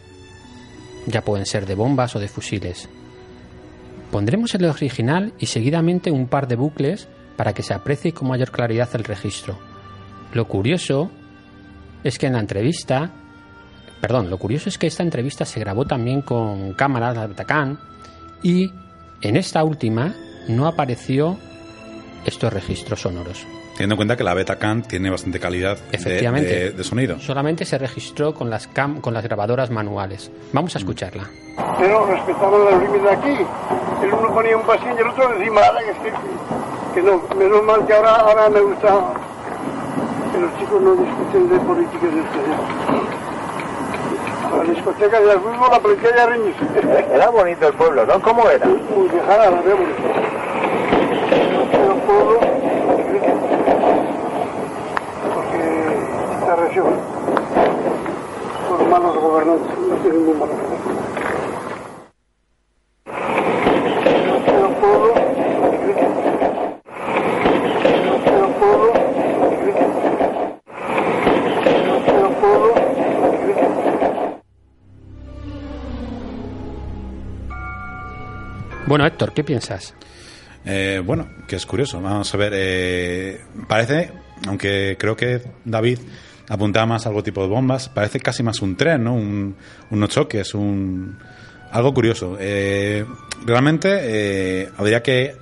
ya 1.06 1.22
pueden 1.22 1.46
ser 1.46 1.66
de 1.66 1.76
bombas 1.76 2.16
o 2.16 2.20
de 2.20 2.28
fusiles. 2.28 2.90
Pondremos 4.12 4.56
el 4.56 4.66
original 4.66 5.34
y 5.40 5.48
seguidamente 5.48 6.12
un 6.12 6.28
par 6.28 6.48
de 6.48 6.56
bucles 6.56 7.08
para 7.36 7.54
que 7.54 7.64
se 7.64 7.74
aprecie 7.74 8.14
con 8.14 8.28
mayor 8.28 8.52
claridad 8.52 8.90
el 8.94 9.04
registro. 9.04 9.58
Lo 10.34 10.48
curioso 10.48 11.12
es 12.04 12.18
que 12.18 12.28
en 12.28 12.34
la 12.34 12.40
entrevista, 12.40 13.12
perdón, 14.00 14.30
lo 14.30 14.38
curioso 14.38 14.70
es 14.70 14.78
que 14.78 14.88
esta 14.88 15.04
entrevista 15.04 15.46
se 15.46 15.60
grabó 15.60 15.86
también 15.86 16.22
con 16.22 16.74
cámaras 16.74 17.16
de 17.16 17.28
Betacam 17.28 17.78
y 18.44 18.72
en 19.22 19.38
esta 19.38 19.64
última 19.64 20.14
no 20.48 20.68
apareció 20.68 21.38
estos 22.26 22.54
registros 22.54 23.02
sonoros. 23.02 23.46
Teniendo 23.76 23.96
en 23.96 23.98
cuenta 23.98 24.16
que 24.16 24.24
la 24.24 24.34
Betacam 24.34 24.84
tiene 24.84 25.10
bastante 25.10 25.38
calidad 25.38 25.78
de, 25.78 26.72
de, 26.72 26.84
sonido. 26.86 27.20
Solamente 27.20 27.66
se 27.66 27.78
registró 27.78 28.34
con 28.34 28.50
las, 28.50 28.68
cam, 28.68 29.02
con 29.02 29.14
las 29.14 29.26
grabadoras 29.26 29.70
manuales. 29.70 30.32
Vamos 30.54 30.74
a 30.76 30.80
escucharla. 30.80 31.30
Pero 31.78 32.06
respetaban 32.06 32.64
los 32.64 32.82
límites 32.82 33.12
aquí. 33.12 33.36
El 34.02 34.14
uno 34.14 34.34
ponía 34.34 34.56
un 34.56 34.64
pasillo 34.64 34.96
y 34.98 35.02
el 35.02 35.08
otro 35.10 35.34
encima. 35.36 35.62
Que, 36.04 37.02
que 37.02 37.06
no, 37.06 37.22
menos 37.36 37.64
mal 37.64 37.86
que 37.86 37.94
ahora, 37.94 38.16
ahora 38.16 38.50
me 38.50 38.62
gusta 38.62 39.14
que 40.32 40.40
los 40.40 40.58
chicos 40.58 40.82
no 40.82 40.96
discuten 40.96 41.50
de 41.50 41.60
políticas 41.60 42.14
de 42.14 42.22
este 42.22 42.40
La 44.58 44.64
discoteca 44.74 45.20
de 45.20 45.34
fútbol, 45.34 45.70
la 45.70 45.80
policía 45.82 46.16
ya 46.16 46.26
reñís. 46.28 46.56
Era 47.14 47.30
bonito 47.30 47.68
el 47.68 47.74
pueblo, 47.74 48.06
¿no? 48.06 48.22
¿Cómo 48.22 48.50
era? 48.50 48.66
Muy 48.68 49.10
viajada, 49.10 49.52
la 49.52 49.62
veo 49.62 49.76
bonita. 49.76 50.02
Era 51.74 51.94
un 51.94 52.00
pueblo 52.00 52.56
región. 56.76 56.94
Los 58.70 58.90
malos 58.90 59.16
gobernantes 59.16 59.78
no 59.78 59.96
tienen 59.98 60.20
ningún 60.20 60.40
valor. 60.40 60.56
Bueno, 78.88 79.08
Héctor, 79.08 79.34
¿qué 79.34 79.44
piensas? 79.44 79.96
Eh, 80.64 81.02
bueno, 81.04 81.28
que 81.48 81.56
es 81.56 81.66
curioso. 81.66 82.00
Vamos 82.02 82.34
a 82.34 82.38
ver. 82.38 82.54
Eh, 82.56 83.42
parece, 83.68 84.12
aunque 84.48 84.96
creo 84.98 85.16
que 85.16 85.42
David 85.66 86.00
apuntaba 86.50 86.86
más 86.86 87.06
a 87.06 87.10
algo 87.10 87.24
tipo 87.24 87.42
de 87.42 87.48
bombas, 87.48 87.90
parece 87.90 88.20
casi 88.20 88.44
más 88.44 88.62
un 88.62 88.76
tren, 88.76 89.04
¿no? 89.04 89.16
Un, 89.16 89.56
unos 89.92 90.10
choques, 90.10 90.54
un 90.54 91.18
algo 91.72 91.94
curioso. 91.94 92.38
Eh, 92.40 93.06
realmente 93.46 93.90
eh, 94.02 94.70
habría 94.78 95.02
que, 95.02 95.36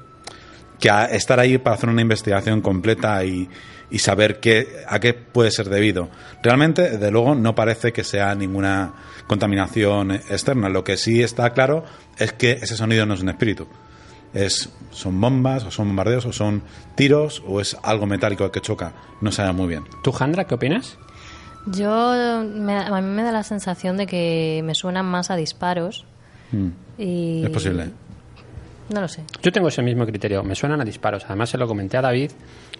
que 0.79 0.89
estar 1.11 1.39
ahí 1.39 1.57
para 1.57 1.75
hacer 1.75 1.89
una 1.89 2.01
investigación 2.01 2.61
completa 2.61 3.23
y, 3.23 3.49
y 3.91 3.99
saber 3.99 4.39
qué, 4.39 4.83
a 4.87 4.99
qué 4.99 5.13
puede 5.13 5.51
ser 5.51 5.69
debido. 5.69 6.09
Realmente, 6.41 6.89
desde 6.89 7.11
luego, 7.11 7.35
no 7.35 7.53
parece 7.53 7.91
que 7.91 8.03
sea 8.03 8.33
ninguna 8.35 8.93
contaminación 9.27 10.11
externa. 10.11 10.69
Lo 10.69 10.83
que 10.83 10.97
sí 10.97 11.21
está 11.21 11.51
claro 11.51 11.83
es 12.17 12.33
que 12.33 12.53
ese 12.53 12.75
sonido 12.75 13.05
no 13.05 13.13
es 13.13 13.21
un 13.21 13.29
espíritu 13.29 13.67
es 14.33 14.69
son 14.91 15.19
bombas 15.19 15.63
o 15.65 15.71
son 15.71 15.87
bombardeos 15.87 16.25
o 16.25 16.33
son 16.33 16.61
tiros 16.95 17.43
o 17.47 17.59
es 17.61 17.77
algo 17.83 18.05
metálico 18.05 18.51
que 18.51 18.61
choca. 18.61 18.93
No 19.21 19.31
sabe 19.31 19.53
muy 19.53 19.67
bien. 19.67 19.83
Tú 20.03 20.11
Jandra 20.11 20.45
qué 20.45 20.55
opinas 20.55 20.97
yo 21.65 22.43
me, 22.45 22.75
a 22.77 23.01
mí 23.01 23.07
me 23.07 23.23
da 23.23 23.31
la 23.31 23.43
sensación 23.43 23.95
de 23.95 24.05
que 24.05 24.61
me 24.65 24.75
suenan 24.75 25.05
más 25.05 25.31
a 25.31 25.35
disparos 25.35 26.05
Mm. 26.51 26.67
y 26.99 27.43
es 27.45 27.49
posible. 27.49 27.89
no 28.93 29.01
lo 29.01 29.07
sé. 29.07 29.23
Yo 29.41 29.51
tengo 29.51 29.69
ese 29.69 29.81
mismo 29.81 30.05
criterio. 30.05 30.43
Me 30.43 30.53
suenan 30.55 30.81
a 30.81 30.85
disparos. 30.85 31.23
Además 31.25 31.49
se 31.49 31.57
lo 31.57 31.65
comenté 31.67 31.97
a 31.97 32.01
David 32.01 32.31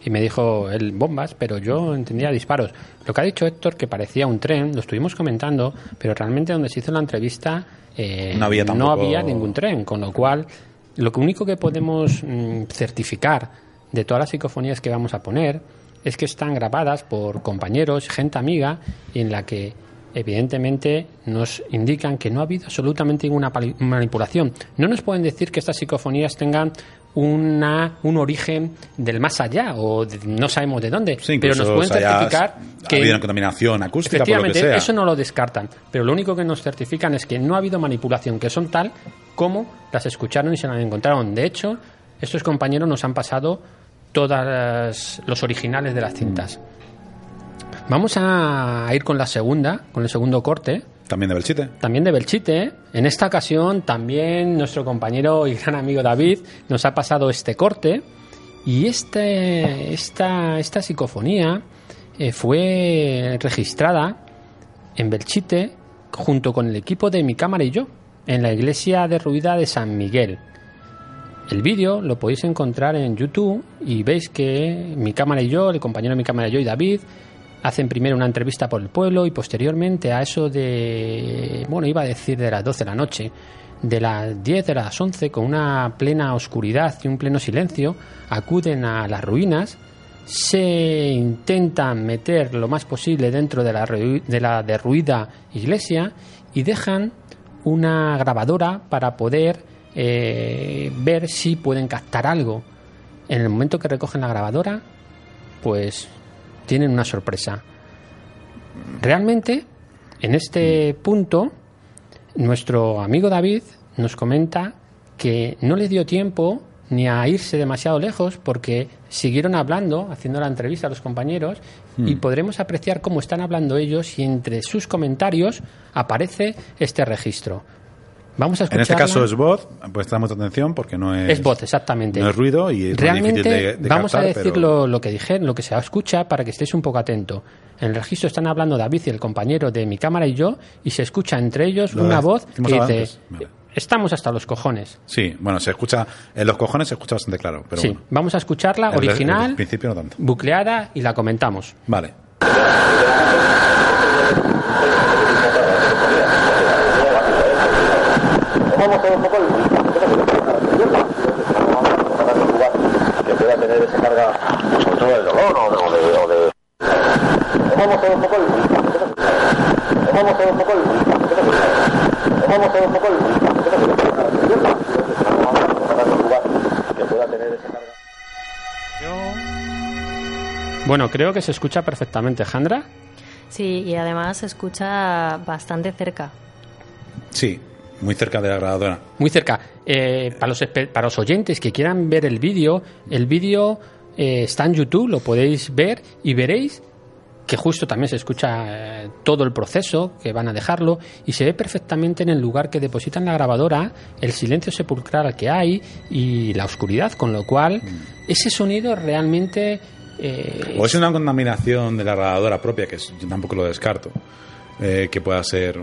y 0.04 0.10
me 0.12 0.22
dijo 0.22 0.70
él 0.70 0.92
bombas 0.92 1.34
pero 1.34 1.58
yo 1.58 1.96
entendía 1.96 2.30
disparos. 2.30 2.72
Lo 3.08 3.13
que 3.13 3.22
ha 3.22 3.24
dicho 3.24 3.48
Héctor 3.48 3.76
que 3.78 3.88
parecía 3.88 4.28
un 4.28 4.38
tren 4.39 4.74
lo 4.76 4.82
estuvimos 4.82 5.16
comentando 5.16 5.74
pero 5.98 6.13
realmente 6.13 6.52
donde 6.54 6.68
se 6.70 6.82
hizo 6.82 6.92
la 6.92 7.00
entrevista 7.00 7.66
eh, 7.98 8.36
No 8.38 8.46
había 8.46 8.66
tampoco- 8.66 8.92
había 8.92 9.24
ningún 9.24 9.54
tren 9.54 9.86
con 9.86 10.02
lo 10.02 10.12
cual 10.12 10.46
lo 10.96 11.12
único 11.16 11.46
que 11.46 11.58
podemos 11.58 12.24
mm, 12.24 12.64
certificar 12.70 13.50
de 13.92 14.06
todas 14.06 14.22
las 14.22 14.30
psicofonías 14.30 14.82
que 14.82 14.90
vamos 14.90 15.14
a 15.14 15.22
poner 15.22 15.62
es 16.04 16.18
que 16.18 16.26
están 16.26 16.54
grabadas 16.54 17.04
por 17.04 17.42
compañeros, 17.42 18.10
gente 18.10 18.38
amiga, 18.38 18.80
y 19.14 19.20
en 19.22 19.32
la 19.32 19.46
que 19.46 19.74
evidentemente 20.14 21.08
nos 21.26 21.64
indican 21.72 22.18
que 22.18 22.30
no 22.30 22.40
ha 22.40 22.44
habido 22.44 22.66
absolutamente 22.66 23.28
ninguna 23.28 23.52
manipulación. 23.80 24.54
No 24.78 24.88
nos 24.88 25.02
pueden 25.02 25.24
decir 25.24 25.52
que 25.52 25.60
estas 25.60 25.78
psicofonías 25.78 26.36
tengan 26.36 26.72
una, 27.15 27.93
un 28.04 28.17
origen 28.17 28.76
del 28.97 29.19
más 29.19 29.39
allá 29.39 29.76
o 29.76 30.06
de- 30.06 30.19
no 30.26 30.49
sabemos 30.49 30.82
de 30.82 30.89
dónde, 30.89 31.17
Sí, 31.21 31.38
pero 31.39 31.56
nos 31.56 31.69
pueden 31.69 31.89
certificar 31.89 32.56
ha 32.84 32.88
que 32.88 32.95
habido 32.97 33.12
una 33.13 33.19
contaminación 33.19 33.84
acústica 33.84 34.17
por 34.19 34.19
lo 34.19 34.26
que 34.26 34.32
Efectivamente, 34.49 34.60
sea 34.69 34.78
eso 34.78 34.93
no 34.93 35.06
lo 35.06 35.15
descartan, 35.15 35.69
pero 35.91 36.04
lo 36.04 36.12
único 36.13 36.36
que 36.36 36.43
nos 36.43 36.62
certifican 36.62 37.13
es 37.13 37.26
que 37.26 37.38
no 37.39 37.56
ha 37.56 37.60
habido 37.60 37.80
manipulación, 37.80 38.39
que 38.39 38.49
son 38.49 38.69
tal 38.69 38.91
como 39.36 39.71
las 39.91 40.06
escucharon 40.06 40.54
y 40.54 40.58
se 40.58 40.67
las 40.67 40.80
encontraron. 40.80 41.36
De 41.36 41.45
hecho, 41.45 41.78
estos 42.19 42.41
compañeros 42.43 42.88
nos 42.89 43.04
han 43.04 43.13
pasado 43.13 43.62
todos 44.12 45.19
los 45.26 45.43
originales 45.43 45.93
de 45.95 46.02
las 46.02 46.13
cintas. 46.13 46.60
Vamos 47.89 48.13
a 48.17 48.88
ir 48.93 49.04
con 49.04 49.17
la 49.17 49.26
segunda, 49.26 49.82
con 49.91 50.04
el 50.04 50.10
segundo 50.10 50.41
corte, 50.41 50.84
también 51.13 51.30
de 51.30 51.36
Belchite 51.36 51.69
también 51.80 52.04
de 52.04 52.12
Belchite. 52.12 52.71
En 52.91 53.06
esta 53.06 53.28
ocasión 53.28 53.84
también 53.84 54.58
nuestro 54.58 54.84
compañero 54.84 55.45
y 55.45 55.54
gran 55.54 55.76
amigo 55.76 56.02
David 56.02 56.39
nos 56.69 56.86
ha 56.86 56.95
pasado 56.95 57.30
este 57.30 57.54
corte 57.54 58.02
y 58.65 58.88
este, 58.88 59.93
esta, 59.93 60.58
esta 60.58 60.82
psicofonía 60.82 61.62
eh, 62.17 62.32
fue 62.32 63.38
registrada 63.39 64.26
en 64.95 65.12
Belchite 65.12 65.76
junto 66.12 66.52
con 66.52 66.67
el 66.67 66.76
equipo 66.78 67.12
de 67.12 67.21
Mi 67.21 67.36
Cámara 67.36 67.63
y 67.63 67.69
yo, 67.69 67.88
en 68.26 68.41
la 68.41 68.52
iglesia 68.52 69.08
derruida 69.08 69.56
de 69.56 69.67
San 69.67 69.95
Miguel. 69.95 70.39
El 71.52 71.62
vídeo 71.62 72.02
lo 72.02 72.17
podéis 72.17 72.43
encontrar 72.43 72.95
en 72.95 73.15
YouTube 73.15 73.63
y 73.86 74.02
veis 74.02 74.30
que 74.30 74.95
Mi 74.97 75.13
Cámara 75.13 75.43
y 75.43 75.49
yo, 75.49 75.69
el 75.69 75.80
compañero 75.80 76.13
de 76.13 76.17
Mi 76.17 76.23
Cámara 76.23 76.47
y 76.47 76.52
yo 76.54 76.60
y 76.60 76.63
David, 76.63 77.02
hacen 77.63 77.88
primero 77.88 78.15
una 78.15 78.26
entrevista 78.26 78.67
por 78.69 78.82
el 78.82 78.89
pueblo 78.89 79.26
y 79.26 79.32
posteriormente 79.32 80.12
a 80.12 80.21
eso 80.21 80.49
de, 80.49 81.65
bueno, 81.69 81.88
iba 81.88 82.02
a 82.02 82.06
decir 82.06 82.38
de 82.38 82.52
las 82.52 82.63
12 82.63 82.84
de 82.84 82.89
la 82.89 82.95
noche, 82.95 83.32
de 83.82 84.02
las 84.02 84.43
10 84.43 84.65
de 84.67 84.76
las 84.76 84.99
11, 84.99 85.32
con 85.32 85.45
una 85.45 85.95
plena 85.97 86.36
oscuridad 86.36 86.97
y 87.04 87.08
un 87.08 87.17
pleno 87.17 87.39
silencio, 87.39 87.95
acuden 88.30 88.84
a 88.84 89.08
las 89.08 89.23
ruinas, 89.23 89.78
se 90.26 91.08
intentan 91.12 92.06
meter 92.06 92.54
lo 92.54 92.67
más 92.67 92.86
posible 92.86 93.32
dentro 93.32 93.63
de 93.63 93.73
la, 93.73 93.86
de 93.86 94.41
la 94.41 94.62
derruida 94.62 95.30
iglesia 95.54 96.12
y 96.54 96.63
dejan 96.63 97.12
una 97.63 98.17
grabadora 98.17 98.82
para 98.89 99.15
poder 99.15 99.63
eh, 99.95 100.91
ver 100.97 101.30
si 101.30 101.56
pueden 101.56 101.88
captar 101.88 102.28
algo. 102.28 102.62
En 103.30 103.41
el 103.41 103.49
momento 103.49 103.80
que 103.80 103.88
recogen 103.88 104.21
la 104.21 104.28
grabadora, 104.28 104.82
pues 105.62 106.10
tienen 106.65 106.91
una 106.91 107.06
sorpresa. 107.06 107.63
Realmente, 109.02 109.65
en 110.21 110.36
este 110.36 110.93
punto, 110.93 111.52
nuestro 112.36 113.02
amigo 113.02 113.30
David 113.30 113.63
nos 113.97 114.15
comenta 114.15 114.73
que 115.17 115.58
no 115.62 115.76
le 115.76 115.88
dio 115.88 116.06
tiempo 116.06 116.62
ni 116.89 117.08
a 117.08 117.28
irse 117.28 117.58
demasiado 117.58 117.99
lejos 117.99 118.38
porque 118.38 118.88
siguieron 119.10 119.56
hablando, 119.56 120.10
haciendo 120.12 120.39
la 120.39 120.47
entrevista 120.47 120.88
a 120.88 120.89
los 120.89 121.02
compañeros 121.02 121.60
y 121.97 122.15
podremos 122.15 122.60
apreciar 122.60 123.02
cómo 123.02 123.19
están 123.19 123.41
hablando 123.41 123.78
ellos 123.78 124.17
y 124.17 124.23
entre 124.23 124.62
sus 124.62 124.88
comentarios 124.88 125.62
aparece 125.93 126.56
este 126.80 127.06
registro. 127.06 127.63
Vamos 128.36 128.62
a 128.62 128.65
En 128.72 128.80
este 128.80 128.96
caso 128.96 129.24
es 129.24 129.34
voz, 129.36 129.67
pues 129.93 130.12
mucha 130.13 130.34
atención 130.34 130.74
porque 130.74 130.98
no 130.98 131.13
es. 131.15 131.30
Es 131.30 131.43
voz, 131.43 131.62
exactamente. 131.62 132.19
No 132.19 132.30
es 132.30 132.36
ruido 132.36 132.72
y 132.72 132.91
es 132.91 132.98
Realmente, 132.98 133.32
muy 133.32 133.43
difícil 133.43 133.65
de, 133.67 133.78
de 133.78 133.89
vamos 133.89 134.12
captar, 134.12 134.24
a 134.24 134.28
decir 134.34 134.54
pero- 134.54 134.62
lo, 134.62 134.88
lo 134.88 135.00
que 135.02 135.12
dije, 135.12 135.39
lo 135.39 135.54
que 135.54 135.62
se 135.62 135.78
escucha 135.78 136.28
para 136.28 136.43
que 136.43 136.50
estéis 136.50 136.74
un 136.74 136.82
poco 136.82 136.98
atento. 136.98 137.43
En 137.80 137.89
el 137.89 137.96
registro 137.96 138.28
están 138.28 138.48
hablando 138.48 138.78
David 138.78 139.02
y 139.06 139.10
el 139.12 139.19
compañero 139.19 139.69
de 139.72 139.86
mi 139.86 139.98
cámara 139.98 140.26
y 140.26 140.34
yo, 140.34 140.58
y 140.84 140.89
se 140.89 141.04
escucha 141.04 141.38
entre 141.38 141.65
ellos 141.65 141.93
Lo 141.93 142.04
una 142.06 142.22
voz 142.22 142.46
que 142.46 142.62
dice: 142.62 143.19
Vale. 143.30 143.48
Estamos 143.76 144.13
hasta 144.13 144.32
los 144.32 144.46
cojones. 144.46 145.00
Sí, 145.06 145.36
bueno, 145.39 145.60
se 145.60 145.72
escucha. 145.72 146.06
En 146.36 146.46
los 146.48 146.58
cojones 146.58 146.88
se 146.88 146.93
escucha 146.96 147.15
bastante 147.15 147.38
claro, 147.39 147.63
pero 147.69 147.82
sí, 147.82 147.89
bueno. 147.89 148.04
vamos 148.10 148.34
a 148.36 148.38
escucharla 148.38 148.89
El- 148.89 148.98
original, 148.98 149.52
el 149.52 149.56
principio 149.56 149.89
no 149.89 149.96
tanto. 149.96 150.15
bucleada 150.19 150.89
y 150.93 151.02
la 151.02 151.13
comentamos. 151.13 151.76
Vale. 151.88 152.13
que 163.26 163.34
pueda 163.36 163.56
tener 163.56 163.84
esa 163.84 164.02
carga, 164.02 164.34
sobre 164.82 164.98
todo 164.98 165.10
del 165.10 165.26
dolor 165.26 165.58
o 165.58 165.72
de... 165.72 165.78
O 165.78 165.92
de, 165.92 165.98
o 166.18 166.28
de... 166.28 166.52
Vamos 167.78 167.98
a 168.04 168.08
un 168.14 168.22
poco 168.22 168.36
el... 168.36 168.44
Vamos 170.14 170.32
a 170.32 170.44
un 170.52 170.58
poco 170.58 170.72
el... 170.74 170.80
Vamos 172.48 172.70
a 172.70 172.74
ver 172.74 172.88
un 172.88 172.94
poco 172.94 173.08
el... 173.08 173.18
que 176.96 177.06
pueda 177.06 177.26
tener 177.28 177.54
esa 177.54 177.68
carga. 177.68 177.80
Bueno, 180.86 181.10
creo 181.10 181.34
que 181.34 181.42
se 181.42 181.52
escucha 181.52 181.82
perfectamente, 181.82 182.44
Jandra. 182.46 182.84
Sí, 183.50 183.84
y 183.86 183.96
además 183.96 184.38
se 184.38 184.48
escucha 184.48 185.38
bastante 185.46 185.92
cerca. 185.92 186.32
Sí, 187.30 187.60
muy 188.02 188.16
cerca 188.16 188.42
de 188.42 188.50
la 188.50 188.58
grabadora. 188.58 189.00
Muy 189.18 189.30
cerca. 189.30 189.60
Eh, 189.86 190.36
para, 190.40 190.50
los, 190.50 190.64
para 190.92 191.08
los 191.08 191.20
oyentes 191.20 191.60
que 191.60 191.72
quieran 191.72 192.10
ver 192.10 192.26
el 192.26 192.40
vídeo, 192.40 192.82
el 193.10 193.26
vídeo 193.26 193.80
eh, 194.17 194.43
está 194.43 194.65
en 194.65 194.73
YouTube, 194.73 195.08
lo 195.10 195.19
podéis 195.19 195.73
ver 195.73 196.02
y 196.23 196.34
veréis 196.34 196.82
que 197.45 197.58
justo 197.58 197.86
también 197.86 198.08
se 198.08 198.15
escucha 198.15 199.04
eh, 199.04 199.10
todo 199.23 199.43
el 199.43 199.52
proceso, 199.52 200.13
que 200.23 200.32
van 200.32 200.47
a 200.47 200.54
dejarlo, 200.54 200.97
y 201.26 201.34
se 201.34 201.43
ve 201.43 201.54
perfectamente 201.54 202.23
en 202.23 202.30
el 202.30 202.39
lugar 202.39 202.69
que 202.69 202.80
depositan 202.80 203.26
la 203.26 203.34
grabadora, 203.34 203.91
el 204.21 204.32
silencio 204.32 204.71
sepulcral 204.71 205.36
que 205.36 205.49
hay 205.49 205.82
y 206.10 206.54
la 206.54 206.63
oscuridad, 206.63 207.12
con 207.13 207.34
lo 207.34 207.45
cual 207.45 207.82
ese 208.30 208.49
sonido 208.49 208.95
realmente... 208.95 209.80
eh, 210.19 210.78
O 210.80 210.86
es 210.86 210.95
una 210.95 211.12
contaminación 211.12 211.97
de 211.97 212.06
la 212.06 212.15
grabadora 212.15 212.62
propia, 212.62 212.88
que 212.88 212.95
es- 212.95 213.13
yo 213.21 213.28
tampoco 213.28 213.56
lo 213.56 213.65
descarto. 213.65 214.10
Eh, 214.82 215.10
que 215.12 215.22
pueda 215.22 215.44
ser 215.44 215.80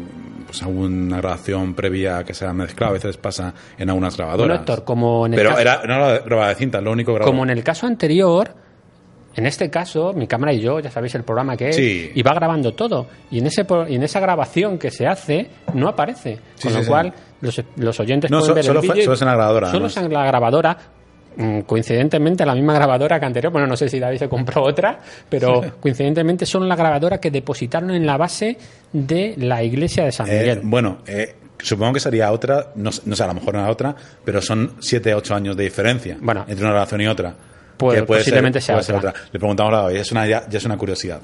pues, 0.47 0.63
alguna 0.63 1.19
grabación 1.19 1.75
previa 1.75 2.25
que 2.25 2.35
se 2.35 2.45
ha 2.47 2.53
mezclado. 2.53 2.91
A 2.91 2.95
veces 2.95 3.17
pasa 3.17 3.55
en 3.79 3.89
algunas 3.89 4.17
grabadoras. 4.17 4.47
Bueno, 4.49 4.61
Héctor, 4.61 4.85
como 4.85 5.27
en 5.27 5.35
el 5.35 5.37
Pero 5.39 5.51
caso- 5.51 5.61
era, 5.63 5.83
no 5.87 5.95
era 5.95 6.19
grabada 6.21 6.49
de 6.51 6.55
cinta, 6.57 6.81
lo 6.81 6.93
único 6.93 7.13
grabado. 7.15 7.31
Como 7.31 7.45
en 7.45 7.51
el 7.51 7.63
caso 7.65 7.87
anterior, 7.87 8.55
en 9.37 9.47
este 9.47 9.71
caso, 9.71 10.13
mi 10.13 10.27
cámara 10.27 10.53
y 10.53 10.61
yo, 10.61 10.81
ya 10.81 10.91
sabéis 10.91 11.15
el 11.15 11.23
programa 11.23 11.57
que 11.57 11.69
es, 11.69 11.77
Sí. 11.77 12.11
y 12.15 12.23
va 12.23 12.35
grabando 12.35 12.75
todo. 12.75 13.07
Y 13.31 13.39
en, 13.39 13.47
ese, 13.47 13.65
y 13.89 13.95
en 13.95 14.03
esa 14.03 14.19
grabación 14.19 14.77
que 14.77 14.91
se 14.91 15.07
hace, 15.07 15.49
no 15.75 15.89
aparece. 15.89 16.41
Sí, 16.57 16.65
Con 16.65 16.73
sí, 16.73 16.79
lo 16.81 16.87
cual, 16.87 17.15
los, 17.41 17.63
los 17.77 18.01
oyentes 18.01 18.29
No, 18.31 18.39
pueden 18.41 18.51
so- 18.51 18.55
ver 18.57 18.65
solo 18.65 18.81
el 18.81 18.89
vídeo 18.89 19.05
solo 19.05 19.15
es 19.15 19.23
en 19.23 19.29
la 19.29 19.35
grabadora, 19.35 19.71
Solo 19.71 19.87
es 19.87 19.97
en 19.97 20.13
la 20.13 20.27
grabadora. 20.27 20.77
Mm, 21.37 21.61
Coincidentemente, 21.61 22.45
la 22.47 22.55
misma 22.55 22.75
grabadora 22.75 23.19
que 23.21 23.27
anterior, 23.27 23.53
bueno, 23.53 23.67
no 23.67 23.77
sé 23.77 23.89
si 23.89 23.99
David 23.99 24.19
se 24.19 24.29
compró 24.29 24.63
otra, 24.65 24.99
pero 25.29 25.63
coincidentemente 25.81 26.47
son 26.47 26.69
la 26.69 26.77
grabadora 26.77 27.19
que 27.19 27.31
depositaron 27.31 27.91
en 27.93 28.07
la 28.07 28.17
base 28.17 28.57
de 28.93 29.35
la 29.39 29.63
iglesia 29.63 30.05
de 30.05 30.13
San 30.13 30.29
Eh, 30.29 30.39
Miguel. 30.41 30.61
bueno, 30.65 30.99
eh, 31.07 31.35
supongo 31.59 31.93
que 31.95 32.01
sería 32.01 32.33
otra, 32.33 32.73
no, 32.77 32.91
sé- 32.93 33.03
no 33.05 33.15
sé, 33.17 33.23
a 33.23 33.27
lo 33.29 33.35
mejor 33.35 33.55
era 33.57 33.69
otra, 33.71 33.95
pero 34.25 34.41
son 34.43 34.73
7, 34.81 35.15
8 35.15 35.35
años 35.35 35.57
de 35.57 35.65
diferencia 35.65 36.17
Bueno. 36.21 36.45
entre 36.49 36.65
una 36.65 36.73
grabación 36.73 37.01
y 37.03 37.07
otra. 37.07 37.35
Pues 37.77 38.01
Que 38.01 38.07
puede 38.07 38.21
posiblemente 38.21 38.61
ser, 38.61 38.83
sea 38.85 38.95
puede 38.99 39.09
otra. 39.09 39.23
Le 39.33 39.39
preguntamos 39.39 39.73
a 39.73 39.77
David, 39.85 39.97
es 39.97 40.13
una, 40.13 40.27
ya, 40.27 40.47
ya 40.49 40.59
es 40.59 40.65
una 40.67 40.77
curiosidad. 40.77 41.21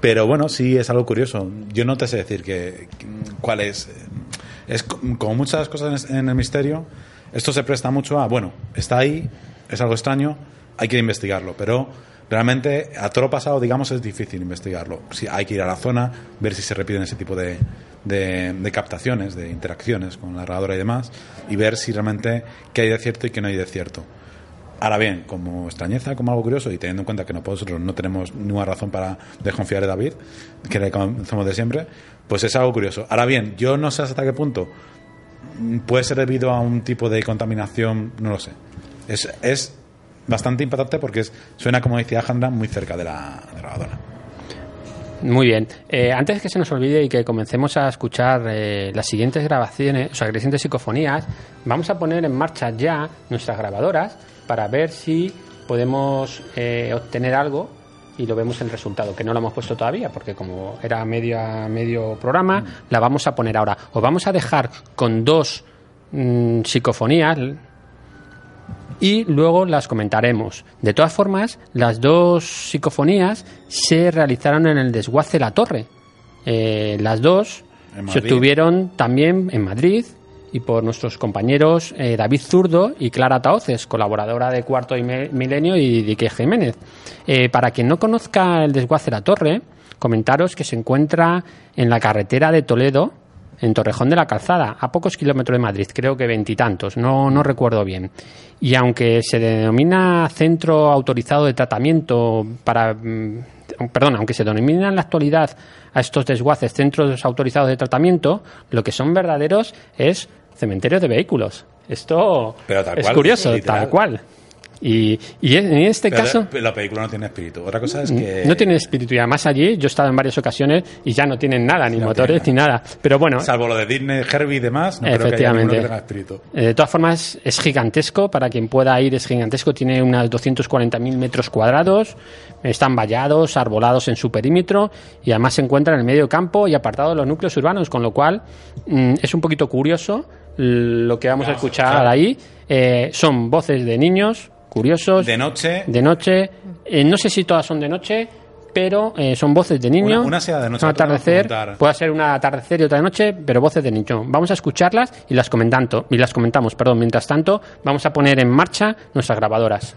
Pero 0.00 0.26
bueno, 0.26 0.48
sí 0.48 0.76
es 0.78 0.88
algo 0.90 1.04
curioso. 1.04 1.50
Yo 1.72 1.84
no 1.84 1.96
te 1.98 2.06
sé 2.06 2.16
decir 2.18 2.42
que, 2.42 2.88
que- 2.98 3.06
cuál 3.40 3.60
es. 3.60 3.88
eh, 3.88 3.92
Es 4.68 4.82
co- 4.84 5.00
como 5.18 5.34
muchas 5.34 5.68
cosas 5.68 6.08
en 6.10 6.28
el 6.28 6.34
misterio, 6.34 6.86
esto 7.32 7.52
se 7.52 7.62
presta 7.64 7.90
mucho 7.90 8.20
a, 8.20 8.26
bueno, 8.26 8.52
está 8.74 8.98
ahí, 8.98 9.28
es 9.68 9.80
algo 9.80 9.94
extraño, 9.94 10.36
hay 10.76 10.88
que 10.88 10.98
investigarlo, 10.98 11.54
pero 11.56 11.88
realmente 12.30 12.92
a 12.98 13.08
todo 13.10 13.22
lo 13.24 13.30
pasado, 13.30 13.60
digamos, 13.60 13.90
es 13.90 14.02
difícil 14.02 14.42
investigarlo. 14.42 15.02
Sí, 15.10 15.26
hay 15.30 15.44
que 15.44 15.54
ir 15.54 15.62
a 15.62 15.66
la 15.66 15.76
zona, 15.76 16.12
ver 16.40 16.54
si 16.54 16.62
se 16.62 16.74
repiten 16.74 17.02
ese 17.02 17.16
tipo 17.16 17.34
de, 17.34 17.58
de, 18.04 18.70
captaciones, 18.72 19.34
de 19.34 19.50
interacciones 19.50 20.16
con 20.16 20.36
la 20.36 20.44
grabadora 20.44 20.74
y 20.74 20.78
demás, 20.78 21.12
y 21.48 21.56
ver 21.56 21.76
si 21.76 21.92
realmente 21.92 22.44
qué 22.72 22.82
hay 22.82 22.88
de 22.88 22.98
cierto 22.98 23.26
y 23.26 23.30
qué 23.30 23.40
no 23.40 23.48
hay 23.48 23.56
de 23.56 23.66
cierto. 23.66 24.04
Ahora 24.80 24.96
bien, 24.96 25.24
como 25.26 25.66
extrañeza, 25.66 26.14
como 26.14 26.30
algo 26.30 26.42
curioso, 26.42 26.70
y 26.70 26.78
teniendo 26.78 27.02
en 27.02 27.06
cuenta 27.06 27.26
que 27.26 27.32
nosotros 27.32 27.80
no 27.80 27.94
tenemos 27.94 28.32
ninguna 28.34 28.64
razón 28.64 28.90
para 28.90 29.18
desconfiar 29.42 29.80
de 29.80 29.88
David, 29.88 30.12
que 30.70 30.78
le 30.78 30.90
conocemos 30.92 31.44
de 31.44 31.54
siempre, 31.54 31.86
pues 32.28 32.44
es 32.44 32.54
algo 32.54 32.72
curioso. 32.72 33.04
Ahora 33.08 33.26
bien, 33.26 33.56
yo 33.56 33.76
no 33.76 33.90
sé 33.90 34.02
hasta 34.02 34.22
qué 34.22 34.32
punto 34.32 34.68
puede 35.86 36.04
ser 36.04 36.18
debido 36.18 36.50
a 36.50 36.60
un 36.60 36.82
tipo 36.82 37.08
de 37.08 37.22
contaminación, 37.22 38.12
no 38.20 38.30
lo 38.30 38.38
sé. 38.38 38.52
Es, 39.06 39.28
es 39.42 39.74
bastante 40.26 40.64
impactante 40.64 40.98
porque 40.98 41.22
suena, 41.56 41.80
como 41.80 41.98
decía 41.98 42.18
Alejandra, 42.18 42.50
muy 42.50 42.68
cerca 42.68 42.96
de 42.96 43.04
la, 43.04 43.42
de 43.48 43.54
la 43.54 43.60
grabadora. 43.60 43.98
Muy 45.22 45.46
bien. 45.46 45.66
Eh, 45.88 46.12
antes 46.12 46.40
que 46.40 46.48
se 46.48 46.58
nos 46.58 46.70
olvide 46.70 47.02
y 47.02 47.08
que 47.08 47.24
comencemos 47.24 47.76
a 47.76 47.88
escuchar 47.88 48.42
eh, 48.48 48.92
las 48.94 49.06
siguientes 49.06 49.42
grabaciones, 49.42 50.12
o 50.12 50.14
sea, 50.14 50.28
las 50.28 50.36
siguientes 50.36 50.62
psicofonías, 50.62 51.26
vamos 51.64 51.90
a 51.90 51.98
poner 51.98 52.24
en 52.24 52.32
marcha 52.32 52.70
ya 52.70 53.08
nuestras 53.28 53.58
grabadoras 53.58 54.16
para 54.46 54.68
ver 54.68 54.90
si 54.90 55.32
podemos 55.66 56.42
eh, 56.54 56.92
obtener 56.94 57.34
algo 57.34 57.77
y 58.18 58.26
lo 58.26 58.34
vemos 58.34 58.60
el 58.60 58.68
resultado, 58.68 59.14
que 59.14 59.24
no 59.24 59.32
lo 59.32 59.38
hemos 59.38 59.52
puesto 59.52 59.76
todavía, 59.76 60.10
porque 60.10 60.34
como 60.34 60.78
era 60.82 61.04
medio, 61.04 61.40
a 61.40 61.68
medio 61.68 62.16
programa, 62.20 62.64
la 62.90 63.00
vamos 63.00 63.26
a 63.26 63.34
poner 63.34 63.56
ahora. 63.56 63.78
Os 63.92 64.02
vamos 64.02 64.26
a 64.26 64.32
dejar 64.32 64.70
con 64.94 65.24
dos 65.24 65.64
mm, 66.12 66.62
psicofonías 66.62 67.38
y 69.00 69.24
luego 69.24 69.64
las 69.64 69.86
comentaremos. 69.86 70.64
De 70.82 70.92
todas 70.92 71.12
formas, 71.12 71.58
las 71.72 72.00
dos 72.00 72.44
psicofonías 72.44 73.46
se 73.68 74.10
realizaron 74.10 74.66
en 74.66 74.78
el 74.78 74.90
desguace 74.90 75.38
La 75.38 75.52
Torre. 75.52 75.86
Eh, 76.44 76.96
las 77.00 77.22
dos 77.22 77.64
se 78.08 78.18
obtuvieron 78.18 78.90
también 78.96 79.48
en 79.52 79.62
Madrid 79.62 80.04
y 80.52 80.60
por 80.60 80.82
nuestros 80.84 81.18
compañeros 81.18 81.94
eh, 81.96 82.16
David 82.16 82.40
Zurdo 82.40 82.92
y 82.98 83.10
Clara 83.10 83.40
Taoces, 83.40 83.86
colaboradora 83.86 84.50
de 84.50 84.62
Cuarto 84.62 84.96
y 84.96 85.02
Milenio 85.02 85.76
y 85.76 86.02
Dique 86.02 86.30
Jiménez. 86.30 86.76
Eh, 87.26 87.48
para 87.48 87.70
quien 87.70 87.88
no 87.88 87.98
conozca 87.98 88.64
el 88.64 88.72
desguace 88.72 89.10
La 89.10 89.22
Torre, 89.22 89.62
comentaros 89.98 90.54
que 90.54 90.64
se 90.64 90.76
encuentra 90.76 91.44
en 91.76 91.90
la 91.90 92.00
carretera 92.00 92.50
de 92.50 92.62
Toledo, 92.62 93.12
en 93.60 93.74
Torrejón 93.74 94.08
de 94.08 94.16
la 94.16 94.26
Calzada, 94.26 94.76
a 94.78 94.92
pocos 94.92 95.16
kilómetros 95.16 95.56
de 95.56 95.62
Madrid, 95.62 95.86
creo 95.92 96.16
que 96.16 96.26
veintitantos, 96.26 96.96
no, 96.96 97.30
no 97.30 97.42
recuerdo 97.42 97.84
bien. 97.84 98.10
Y 98.60 98.74
aunque 98.74 99.20
se 99.22 99.38
denomina 99.38 100.28
centro 100.28 100.90
autorizado 100.90 101.44
de 101.44 101.54
tratamiento 101.54 102.46
para 102.64 102.94
mm, 102.94 103.38
perdón, 103.92 104.16
aunque 104.16 104.34
se 104.34 104.44
denominan 104.44 104.90
en 104.90 104.94
la 104.96 105.02
actualidad 105.02 105.50
a 105.94 106.00
estos 106.00 106.26
desguaces 106.26 106.72
centros 106.72 107.24
autorizados 107.24 107.68
de 107.68 107.76
tratamiento, 107.76 108.42
lo 108.70 108.82
que 108.82 108.92
son 108.92 109.14
verdaderos 109.14 109.74
es 109.96 110.28
cementerios 110.54 111.00
de 111.00 111.08
vehículos. 111.08 111.64
Esto 111.88 112.54
Pero 112.66 112.84
tal 112.84 112.98
es 112.98 113.06
cual, 113.06 113.14
curioso, 113.14 113.52
literal. 113.54 113.80
tal 113.80 113.88
cual. 113.88 114.20
Y, 114.80 115.18
y 115.40 115.56
en 115.56 115.72
este 115.78 116.08
Pero 116.10 116.22
caso... 116.22 116.46
la 116.52 116.72
película 116.72 117.02
no 117.02 117.08
tiene 117.08 117.26
espíritu. 117.26 117.64
Otra 117.64 117.80
cosa 117.80 118.02
es 118.02 118.12
que... 118.12 118.44
No 118.46 118.56
tienen 118.56 118.76
espíritu 118.76 119.14
y 119.14 119.18
además 119.18 119.44
allí 119.46 119.76
yo 119.76 119.86
he 119.86 119.88
estado 119.88 120.08
en 120.08 120.16
varias 120.16 120.38
ocasiones 120.38 120.84
y 121.04 121.12
ya 121.12 121.24
no 121.26 121.36
tienen 121.36 121.66
nada, 121.66 121.88
ni 121.88 121.98
No 121.98 122.06
motores 122.06 122.46
ni 122.46 122.52
nada. 122.52 122.82
Pero 123.02 123.18
bueno, 123.18 123.40
Salvo 123.40 123.66
lo 123.66 123.76
de 123.76 123.86
Disney, 123.86 124.22
Herbie 124.30 124.56
y 124.56 124.60
demás, 124.60 125.00
no 125.02 125.08
creo 125.08 125.18
que 125.18 125.24
haya 125.24 125.28
Efectivamente. 125.28 125.76
ninguno 125.76 125.82
que 125.82 125.88
tenga 125.88 125.96
espíritu. 125.98 126.40
eh, 126.54 126.66
de 126.66 126.74
todas 126.74 126.90
formas 126.90 127.38
es 127.42 127.60
gigantesco, 127.60 128.30
para 128.30 128.48
quien 128.48 128.68
pueda 128.68 129.00
ir 129.00 129.14
es 129.14 129.26
gigantesco, 129.26 129.74
tiene 129.74 130.02
unas 130.02 130.30
240.000 130.30 131.16
metros 131.16 131.50
cuadrados, 131.50 132.16
están 132.62 132.94
vallados, 132.94 133.56
arbolados 133.56 134.08
en 134.08 134.16
su 134.16 134.30
perímetro 134.30 134.90
y 135.24 135.30
además 135.32 135.54
se 135.54 135.62
encuentra 135.62 135.94
en 135.94 136.00
el 136.00 136.06
medio 136.06 136.28
campo 136.28 136.68
y 136.68 136.74
apartado 136.74 137.10
de 137.10 137.16
los 137.16 137.26
núcleos 137.26 137.56
urbanos, 137.56 137.90
con 137.90 138.02
lo 138.02 138.12
cual 138.12 138.42
mm, 138.86 139.14
es 139.22 139.34
un 139.34 139.40
poquito 139.40 139.68
curioso 139.68 140.24
lo 140.56 141.18
que 141.18 141.28
vamos 141.28 141.48
a 141.48 141.52
escuchar 141.52 142.06
ahí. 142.06 142.36
Eh, 142.68 143.10
son 143.12 143.48
voces 143.50 143.84
de 143.84 143.96
niños 143.96 144.50
curiosos, 144.68 145.24
De 145.26 145.36
noche, 145.36 145.84
de 145.86 146.02
noche. 146.02 146.50
Eh, 146.84 147.04
no 147.04 147.16
sé 147.16 147.28
si 147.30 147.44
todas 147.44 147.64
son 147.66 147.80
de 147.80 147.88
noche, 147.88 148.28
pero 148.72 149.12
eh, 149.16 149.34
son 149.34 149.52
voces 149.54 149.80
de 149.80 149.90
niño. 149.90 150.18
Una- 150.20 150.26
una 150.28 150.40
sea 150.40 150.60
de 150.60 150.70
noche, 150.70 150.84
Un 150.86 150.90
atardecer. 150.90 151.48
Puede 151.78 151.94
ser 151.94 152.10
un 152.10 152.20
atardecer 152.20 152.80
y 152.80 152.84
otra 152.84 152.98
de 152.98 153.02
noche, 153.02 153.32
pero 153.32 153.60
voces 153.60 153.82
de 153.82 153.90
niño. 153.90 154.24
Vamos 154.26 154.50
a 154.50 154.54
escucharlas 154.54 155.12
y 155.28 155.34
las 155.34 155.48
comentando, 155.50 156.06
y 156.10 156.16
las 156.16 156.32
comentamos, 156.32 156.74
perdón. 156.74 156.98
Mientras 156.98 157.26
tanto, 157.26 157.60
vamos 157.84 158.04
a 158.06 158.12
poner 158.12 158.38
en 158.40 158.48
marcha 158.50 158.94
nuestras 159.14 159.38
grabadoras. 159.38 159.96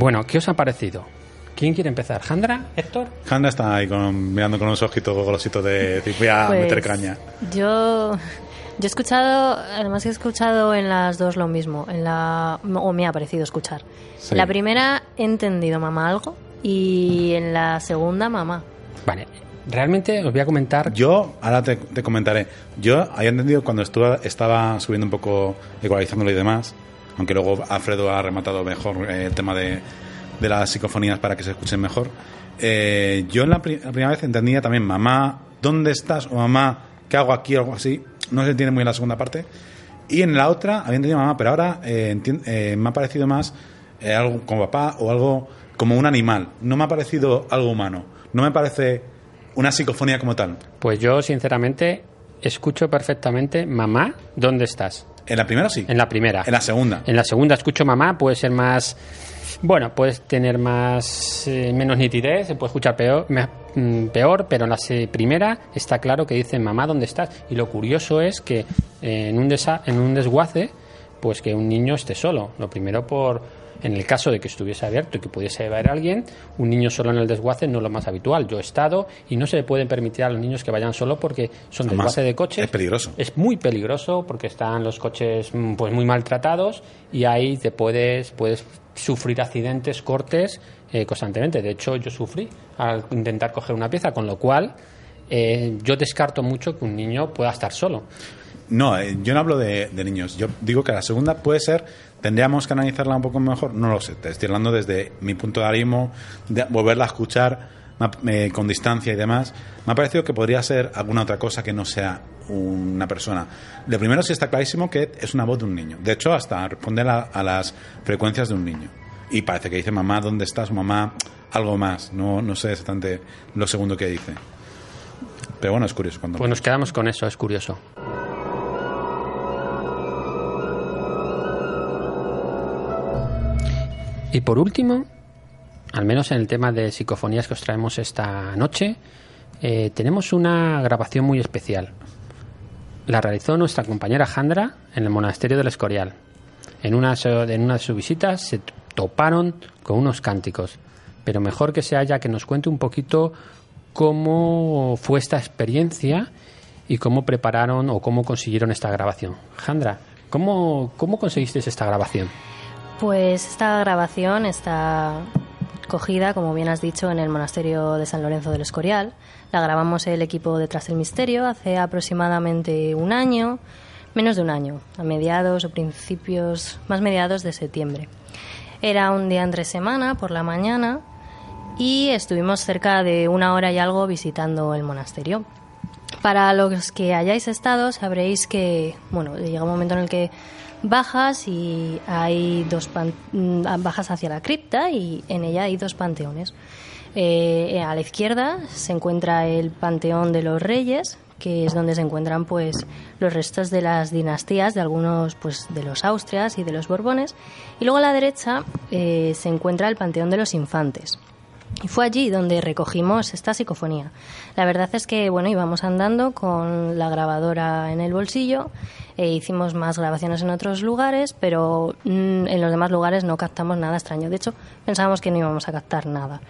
Bueno, 0.00 0.24
¿qué 0.26 0.38
os 0.38 0.48
ha 0.48 0.54
parecido? 0.54 1.04
¿Quién 1.54 1.74
quiere 1.74 1.88
empezar? 1.88 2.22
¿Jandra? 2.22 2.68
¿Héctor? 2.74 3.08
Handa 3.28 3.50
está 3.50 3.74
ahí 3.76 3.86
con- 3.86 4.32
mirando 4.32 4.58
con 4.58 4.68
unos 4.68 4.82
ojitos 4.82 5.14
golositos 5.14 5.62
de 5.62 6.02
voy 6.18 6.28
a 6.28 6.46
Pues, 6.46 6.60
meter 6.62 6.80
caña. 6.80 7.18
Yo, 7.52 8.12
yo 8.12 8.18
he 8.82 8.86
escuchado, 8.86 9.58
además 9.58 10.06
he 10.06 10.08
escuchado 10.08 10.74
en 10.74 10.88
las 10.88 11.18
dos 11.18 11.36
lo 11.36 11.48
mismo, 11.48 11.84
en 11.90 12.02
la, 12.02 12.58
o 12.76 12.92
me 12.94 13.06
ha 13.06 13.12
parecido 13.12 13.44
escuchar. 13.44 13.82
Sí. 14.18 14.34
La 14.34 14.46
primera 14.46 15.02
he 15.18 15.24
entendido 15.24 15.78
mamá 15.78 16.08
algo 16.08 16.34
y 16.62 17.34
en 17.34 17.52
la 17.52 17.78
segunda 17.80 18.30
mamá. 18.30 18.62
Vale, 19.04 19.26
realmente 19.68 20.24
os 20.24 20.32
voy 20.32 20.40
a 20.40 20.46
comentar. 20.46 20.94
Yo, 20.94 21.34
ahora 21.42 21.62
te, 21.62 21.76
te 21.76 22.02
comentaré. 22.02 22.46
Yo 22.80 23.02
había 23.14 23.28
entendido 23.28 23.62
cuando 23.62 23.82
estuve, 23.82 24.18
estaba 24.24 24.80
subiendo 24.80 25.04
un 25.08 25.10
poco, 25.10 25.56
ecualizándolo 25.82 26.30
y 26.30 26.34
demás, 26.34 26.74
aunque 27.20 27.34
luego 27.34 27.62
Alfredo 27.68 28.10
ha 28.10 28.22
rematado 28.22 28.64
mejor 28.64 29.08
eh, 29.10 29.26
el 29.26 29.34
tema 29.34 29.54
de, 29.54 29.78
de 30.40 30.48
las 30.48 30.70
psicofonías 30.70 31.18
para 31.18 31.36
que 31.36 31.42
se 31.44 31.50
escuchen 31.50 31.78
mejor. 31.78 32.08
Eh, 32.58 33.26
yo 33.30 33.44
pri- 33.60 33.78
la 33.78 33.92
primera 33.92 34.08
vez 34.10 34.22
entendía 34.22 34.60
también 34.62 34.82
mamá, 34.84 35.40
¿dónde 35.60 35.90
estás? 35.90 36.26
o 36.26 36.34
mamá, 36.36 36.78
¿qué 37.10 37.16
hago 37.18 37.32
aquí? 37.34 37.56
o 37.56 37.60
algo 37.60 37.74
así. 37.74 38.02
No 38.30 38.42
se 38.44 38.52
entiende 38.52 38.70
muy 38.70 38.78
bien 38.80 38.86
la 38.86 38.94
segunda 38.94 39.16
parte. 39.18 39.44
Y 40.08 40.22
en 40.22 40.34
la 40.34 40.48
otra 40.48 40.80
había 40.80 40.96
entendido 40.96 41.18
mamá, 41.18 41.36
pero 41.36 41.50
ahora 41.50 41.80
eh, 41.84 42.74
me 42.78 42.88
ha 42.88 42.92
parecido 42.92 43.26
más 43.26 43.52
algo 44.02 44.40
como 44.46 44.68
papá 44.70 44.96
o 44.98 45.10
algo 45.10 45.48
como 45.76 45.96
un 45.96 46.06
animal. 46.06 46.48
No 46.62 46.76
me 46.76 46.84
ha 46.84 46.88
parecido 46.88 47.46
algo 47.50 47.70
humano. 47.70 48.04
No 48.32 48.42
me 48.42 48.50
parece 48.50 49.02
una 49.56 49.70
psicofonía 49.72 50.18
como 50.18 50.34
tal. 50.34 50.56
Pues 50.78 50.98
yo, 51.00 51.20
sinceramente, 51.22 52.02
escucho 52.40 52.88
perfectamente 52.88 53.66
mamá, 53.66 54.14
¿dónde 54.36 54.64
estás? 54.64 55.06
En 55.30 55.36
la 55.38 55.46
primera 55.46 55.68
sí. 55.70 55.84
En 55.88 55.96
la 55.96 56.08
primera. 56.08 56.42
En 56.46 56.52
la 56.52 56.60
segunda. 56.60 57.02
En 57.06 57.16
la 57.16 57.24
segunda 57.24 57.54
escucho 57.54 57.84
mamá, 57.84 58.18
puede 58.18 58.36
ser 58.36 58.50
más. 58.50 58.96
Bueno, 59.62 59.94
puedes 59.94 60.22
tener 60.22 60.58
más 60.58 61.46
eh, 61.46 61.72
menos 61.74 61.96
nitidez, 61.98 62.46
se 62.46 62.54
puede 62.54 62.68
escuchar 62.70 62.96
peor, 62.96 63.26
me- 63.28 63.46
mm, 63.74 64.06
peor 64.08 64.46
pero 64.48 64.64
en 64.64 64.70
la 64.70 64.76
primera 65.10 65.58
está 65.74 65.98
claro 65.98 66.26
que 66.26 66.34
dice 66.34 66.58
mamá, 66.58 66.86
¿dónde 66.86 67.04
estás? 67.04 67.28
Y 67.50 67.54
lo 67.56 67.68
curioso 67.68 68.20
es 68.20 68.40
que 68.40 68.60
eh, 69.02 69.28
en, 69.28 69.38
un 69.38 69.48
desa- 69.50 69.82
en 69.86 69.98
un 69.98 70.14
desguace, 70.14 70.70
pues 71.20 71.42
que 71.42 71.54
un 71.54 71.68
niño 71.68 71.94
esté 71.94 72.14
solo. 72.14 72.52
Lo 72.58 72.68
primero 72.70 73.06
por. 73.06 73.59
En 73.82 73.94
el 73.94 74.04
caso 74.06 74.30
de 74.30 74.38
que 74.40 74.48
estuviese 74.48 74.86
abierto 74.86 75.18
y 75.18 75.20
que 75.20 75.28
pudiese 75.28 75.66
haber 75.66 75.90
alguien, 75.90 76.24
un 76.58 76.68
niño 76.68 76.90
solo 76.90 77.10
en 77.10 77.16
el 77.18 77.26
desguace 77.26 77.66
no 77.66 77.78
es 77.78 77.82
lo 77.82 77.90
más 77.90 78.06
habitual. 78.08 78.46
Yo 78.46 78.58
he 78.58 78.60
estado 78.60 79.06
y 79.28 79.36
no 79.36 79.46
se 79.46 79.56
le 79.56 79.62
puede 79.64 79.86
permitir 79.86 80.24
a 80.24 80.30
los 80.30 80.40
niños 80.40 80.62
que 80.64 80.70
vayan 80.70 80.92
solo 80.92 81.18
porque 81.18 81.50
son 81.70 81.86
Además, 81.88 82.06
desguaces 82.06 82.24
de 82.24 82.34
coches. 82.34 82.64
es 82.64 82.70
peligroso. 82.70 83.12
Es 83.16 83.36
muy 83.36 83.56
peligroso 83.56 84.24
porque 84.26 84.48
están 84.48 84.84
los 84.84 84.98
coches 84.98 85.50
mm, 85.54 85.74
pues 85.74 85.92
muy 85.92 86.04
maltratados 86.04 86.82
y 87.12 87.24
ahí 87.24 87.56
te 87.56 87.70
puedes 87.70 88.30
puedes 88.32 88.64
sufrir 88.94 89.40
accidentes, 89.40 90.02
cortes 90.02 90.60
eh, 90.92 91.06
constantemente. 91.06 91.62
De 91.62 91.70
hecho, 91.70 91.96
yo 91.96 92.10
sufrí 92.10 92.48
al 92.78 93.04
intentar 93.12 93.52
coger 93.52 93.74
una 93.74 93.88
pieza, 93.88 94.12
con 94.12 94.26
lo 94.26 94.36
cual 94.38 94.74
eh, 95.30 95.78
yo 95.82 95.96
descarto 95.96 96.42
mucho 96.42 96.76
que 96.78 96.84
un 96.84 96.96
niño 96.96 97.32
pueda 97.32 97.50
estar 97.50 97.72
solo. 97.72 98.02
No, 98.68 98.96
eh, 98.98 99.16
yo 99.22 99.34
no 99.34 99.40
hablo 99.40 99.56
de, 99.58 99.88
de 99.88 100.04
niños. 100.04 100.36
Yo 100.36 100.48
digo 100.60 100.84
que 100.84 100.92
la 100.92 101.02
segunda 101.02 101.34
puede 101.34 101.60
ser, 101.60 101.84
tendríamos 102.20 102.66
que 102.66 102.72
analizarla 102.72 103.16
un 103.16 103.22
poco 103.22 103.40
mejor. 103.40 103.74
No 103.74 103.90
lo 103.90 104.00
sé, 104.00 104.14
te 104.14 104.30
estoy 104.30 104.46
hablando 104.46 104.72
desde 104.72 105.12
mi 105.20 105.34
punto 105.34 105.60
de 105.60 105.66
ánimo, 105.66 106.12
de 106.48 106.64
volverla 106.68 107.04
a 107.04 107.06
escuchar 107.08 107.80
con 108.52 108.66
distancia 108.66 109.12
y 109.12 109.16
demás. 109.16 109.52
Me 109.86 109.92
ha 109.92 109.94
parecido 109.94 110.24
que 110.24 110.32
podría 110.32 110.62
ser 110.62 110.90
alguna 110.94 111.22
otra 111.22 111.38
cosa 111.38 111.62
que 111.62 111.72
no 111.72 111.84
sea 111.84 112.22
una 112.48 113.06
persona. 113.06 113.46
Lo 113.86 113.98
primero 113.98 114.22
sí 114.22 114.32
está 114.32 114.48
clarísimo 114.48 114.88
que 114.88 115.12
es 115.20 115.34
una 115.34 115.44
voz 115.44 115.58
de 115.58 115.64
un 115.66 115.74
niño. 115.74 115.98
De 116.02 116.12
hecho, 116.12 116.32
hasta 116.32 116.66
responde 116.66 117.02
a, 117.02 117.20
a 117.20 117.42
las 117.42 117.74
frecuencias 118.04 118.48
de 118.48 118.54
un 118.54 118.64
niño. 118.64 118.88
Y 119.30 119.42
parece 119.42 119.70
que 119.70 119.76
dice 119.76 119.92
mamá, 119.92 120.20
¿dónde 120.20 120.44
estás? 120.44 120.72
Mamá, 120.72 121.14
algo 121.52 121.76
más. 121.76 122.12
No, 122.12 122.42
no 122.42 122.56
sé 122.56 122.72
exactamente 122.72 123.20
lo 123.54 123.66
segundo 123.66 123.96
que 123.96 124.06
dice. 124.06 124.34
Pero 125.60 125.74
bueno, 125.74 125.86
es 125.86 125.94
curioso 125.94 126.20
cuando. 126.20 126.38
Pues 126.38 126.48
nos 126.48 126.60
quedamos 126.60 126.92
con 126.92 127.06
eso, 127.06 127.26
es 127.26 127.36
curioso. 127.36 127.78
Y 134.32 134.42
por 134.42 134.58
último, 134.60 135.06
al 135.92 136.04
menos 136.04 136.30
en 136.30 136.38
el 136.38 136.46
tema 136.46 136.70
de 136.70 136.92
psicofonías 136.92 137.48
que 137.48 137.54
os 137.54 137.60
traemos 137.60 137.98
esta 137.98 138.54
noche, 138.54 138.96
eh, 139.60 139.90
tenemos 139.92 140.32
una 140.32 140.80
grabación 140.82 141.24
muy 141.24 141.40
especial. 141.40 141.92
La 143.08 143.20
realizó 143.20 143.56
nuestra 143.56 143.82
compañera 143.82 144.26
Jandra 144.26 144.76
en 144.94 145.02
el 145.02 145.10
monasterio 145.10 145.56
del 145.56 145.66
Escorial. 145.66 146.14
En 146.82 146.94
una, 146.94 147.14
en 147.24 147.60
una 147.60 147.74
de 147.74 147.80
sus 147.80 147.96
visitas 147.96 148.40
se 148.40 148.60
toparon 148.94 149.56
con 149.82 149.98
unos 149.98 150.20
cánticos. 150.20 150.78
Pero 151.24 151.40
mejor 151.40 151.72
que 151.72 151.82
sea 151.82 152.02
ella 152.02 152.20
que 152.20 152.28
nos 152.28 152.46
cuente 152.46 152.68
un 152.68 152.78
poquito 152.78 153.32
cómo 153.92 154.96
fue 154.96 155.18
esta 155.18 155.38
experiencia 155.38 156.30
y 156.86 156.98
cómo 156.98 157.24
prepararon 157.26 157.90
o 157.90 158.00
cómo 158.00 158.22
consiguieron 158.22 158.70
esta 158.70 158.90
grabación. 158.90 159.34
Jandra, 159.56 159.98
¿cómo, 160.30 160.92
cómo 160.96 161.18
conseguisteis 161.18 161.66
esta 161.66 161.84
grabación? 161.84 162.28
Pues 163.00 163.46
esta 163.46 163.80
grabación 163.80 164.44
está 164.44 165.14
cogida, 165.88 166.34
como 166.34 166.52
bien 166.52 166.68
has 166.68 166.82
dicho, 166.82 167.10
en 167.10 167.18
el 167.18 167.30
monasterio 167.30 167.94
de 167.94 168.04
San 168.04 168.20
Lorenzo 168.20 168.50
del 168.50 168.60
Escorial. 168.60 169.14
La 169.52 169.62
grabamos 169.62 170.06
el 170.06 170.20
equipo 170.20 170.58
detrás 170.58 170.88
del 170.88 170.96
misterio 170.96 171.46
hace 171.46 171.78
aproximadamente 171.78 172.94
un 172.94 173.14
año, 173.14 173.58
menos 174.12 174.36
de 174.36 174.42
un 174.42 174.50
año, 174.50 174.82
a 174.98 175.02
mediados 175.02 175.64
o 175.64 175.70
principios, 175.70 176.78
más 176.88 177.00
mediados 177.00 177.42
de 177.42 177.54
septiembre. 177.54 178.10
Era 178.82 179.12
un 179.12 179.30
día 179.30 179.44
entre 179.44 179.64
semana, 179.64 180.16
por 180.16 180.30
la 180.30 180.42
mañana, 180.42 181.00
y 181.78 182.10
estuvimos 182.10 182.60
cerca 182.60 183.02
de 183.02 183.28
una 183.28 183.54
hora 183.54 183.72
y 183.72 183.78
algo 183.78 184.06
visitando 184.06 184.74
el 184.74 184.82
monasterio. 184.82 185.46
Para 186.20 186.52
los 186.52 186.92
que 186.92 187.14
hayáis 187.14 187.48
estado, 187.48 187.92
sabréis 187.92 188.46
que, 188.46 188.94
bueno, 189.10 189.38
llega 189.38 189.64
un 189.64 189.70
momento 189.70 189.94
en 189.94 190.00
el 190.00 190.08
que 190.10 190.30
bajas 190.82 191.46
y 191.48 192.00
hay 192.06 192.64
dos 192.64 192.88
mm, 193.32 193.62
bajas 193.78 194.10
hacia 194.10 194.28
la 194.28 194.40
cripta 194.40 194.90
y 194.90 195.24
en 195.28 195.44
ella 195.44 195.64
hay 195.64 195.76
dos 195.76 195.94
panteones. 195.94 196.54
Eh, 197.14 197.82
a 197.84 197.94
la 197.94 198.00
izquierda 198.00 198.58
se 198.68 198.92
encuentra 198.92 199.46
el 199.46 199.70
panteón 199.70 200.32
de 200.32 200.42
los 200.42 200.62
reyes, 200.62 201.18
que 201.38 201.66
es 201.66 201.74
donde 201.74 201.94
se 201.94 202.02
encuentran 202.02 202.44
pues 202.44 202.86
los 203.18 203.32
restos 203.32 203.70
de 203.70 203.82
las 203.82 204.12
dinastías 204.12 204.74
de 204.74 204.80
algunos 204.80 205.34
pues 205.34 205.66
de 205.70 205.82
los 205.82 206.04
Austrias 206.04 206.58
y 206.58 206.64
de 206.64 206.72
los 206.72 206.86
Borbones 206.86 207.34
y 207.80 207.84
luego 207.84 207.98
a 207.98 208.02
la 208.02 208.12
derecha 208.12 208.64
eh, 208.90 209.32
se 209.34 209.48
encuentra 209.48 209.88
el 209.88 209.96
panteón 209.96 210.30
de 210.30 210.36
los 210.36 210.54
infantes. 210.54 211.18
Y 211.82 211.88
fue 211.88 212.04
allí 212.04 212.30
donde 212.30 212.60
recogimos 212.60 213.32
esta 213.32 213.54
psicofonía. 213.54 214.10
La 214.56 214.64
verdad 214.64 214.90
es 214.92 215.06
que, 215.06 215.30
bueno, 215.30 215.48
íbamos 215.48 215.82
andando 215.82 216.32
con 216.32 216.98
la 216.98 217.08
grabadora 217.08 217.92
en 217.92 218.00
el 218.00 218.12
bolsillo, 218.12 218.70
e 219.16 219.28
hicimos 219.28 219.74
más 219.74 219.98
grabaciones 219.98 220.42
en 220.42 220.50
otros 220.50 220.82
lugares, 220.82 221.34
pero 221.38 221.94
mm, 222.04 222.46
en 222.46 222.60
los 222.60 222.70
demás 222.70 222.90
lugares 222.90 223.24
no 223.24 223.36
captamos 223.36 223.76
nada 223.76 223.96
extraño. 223.96 224.30
De 224.30 224.36
hecho, 224.36 224.54
pensábamos 224.84 225.20
que 225.20 225.30
no 225.30 225.38
íbamos 225.38 225.68
a 225.68 225.72
captar 225.72 226.06
nada. 226.06 226.40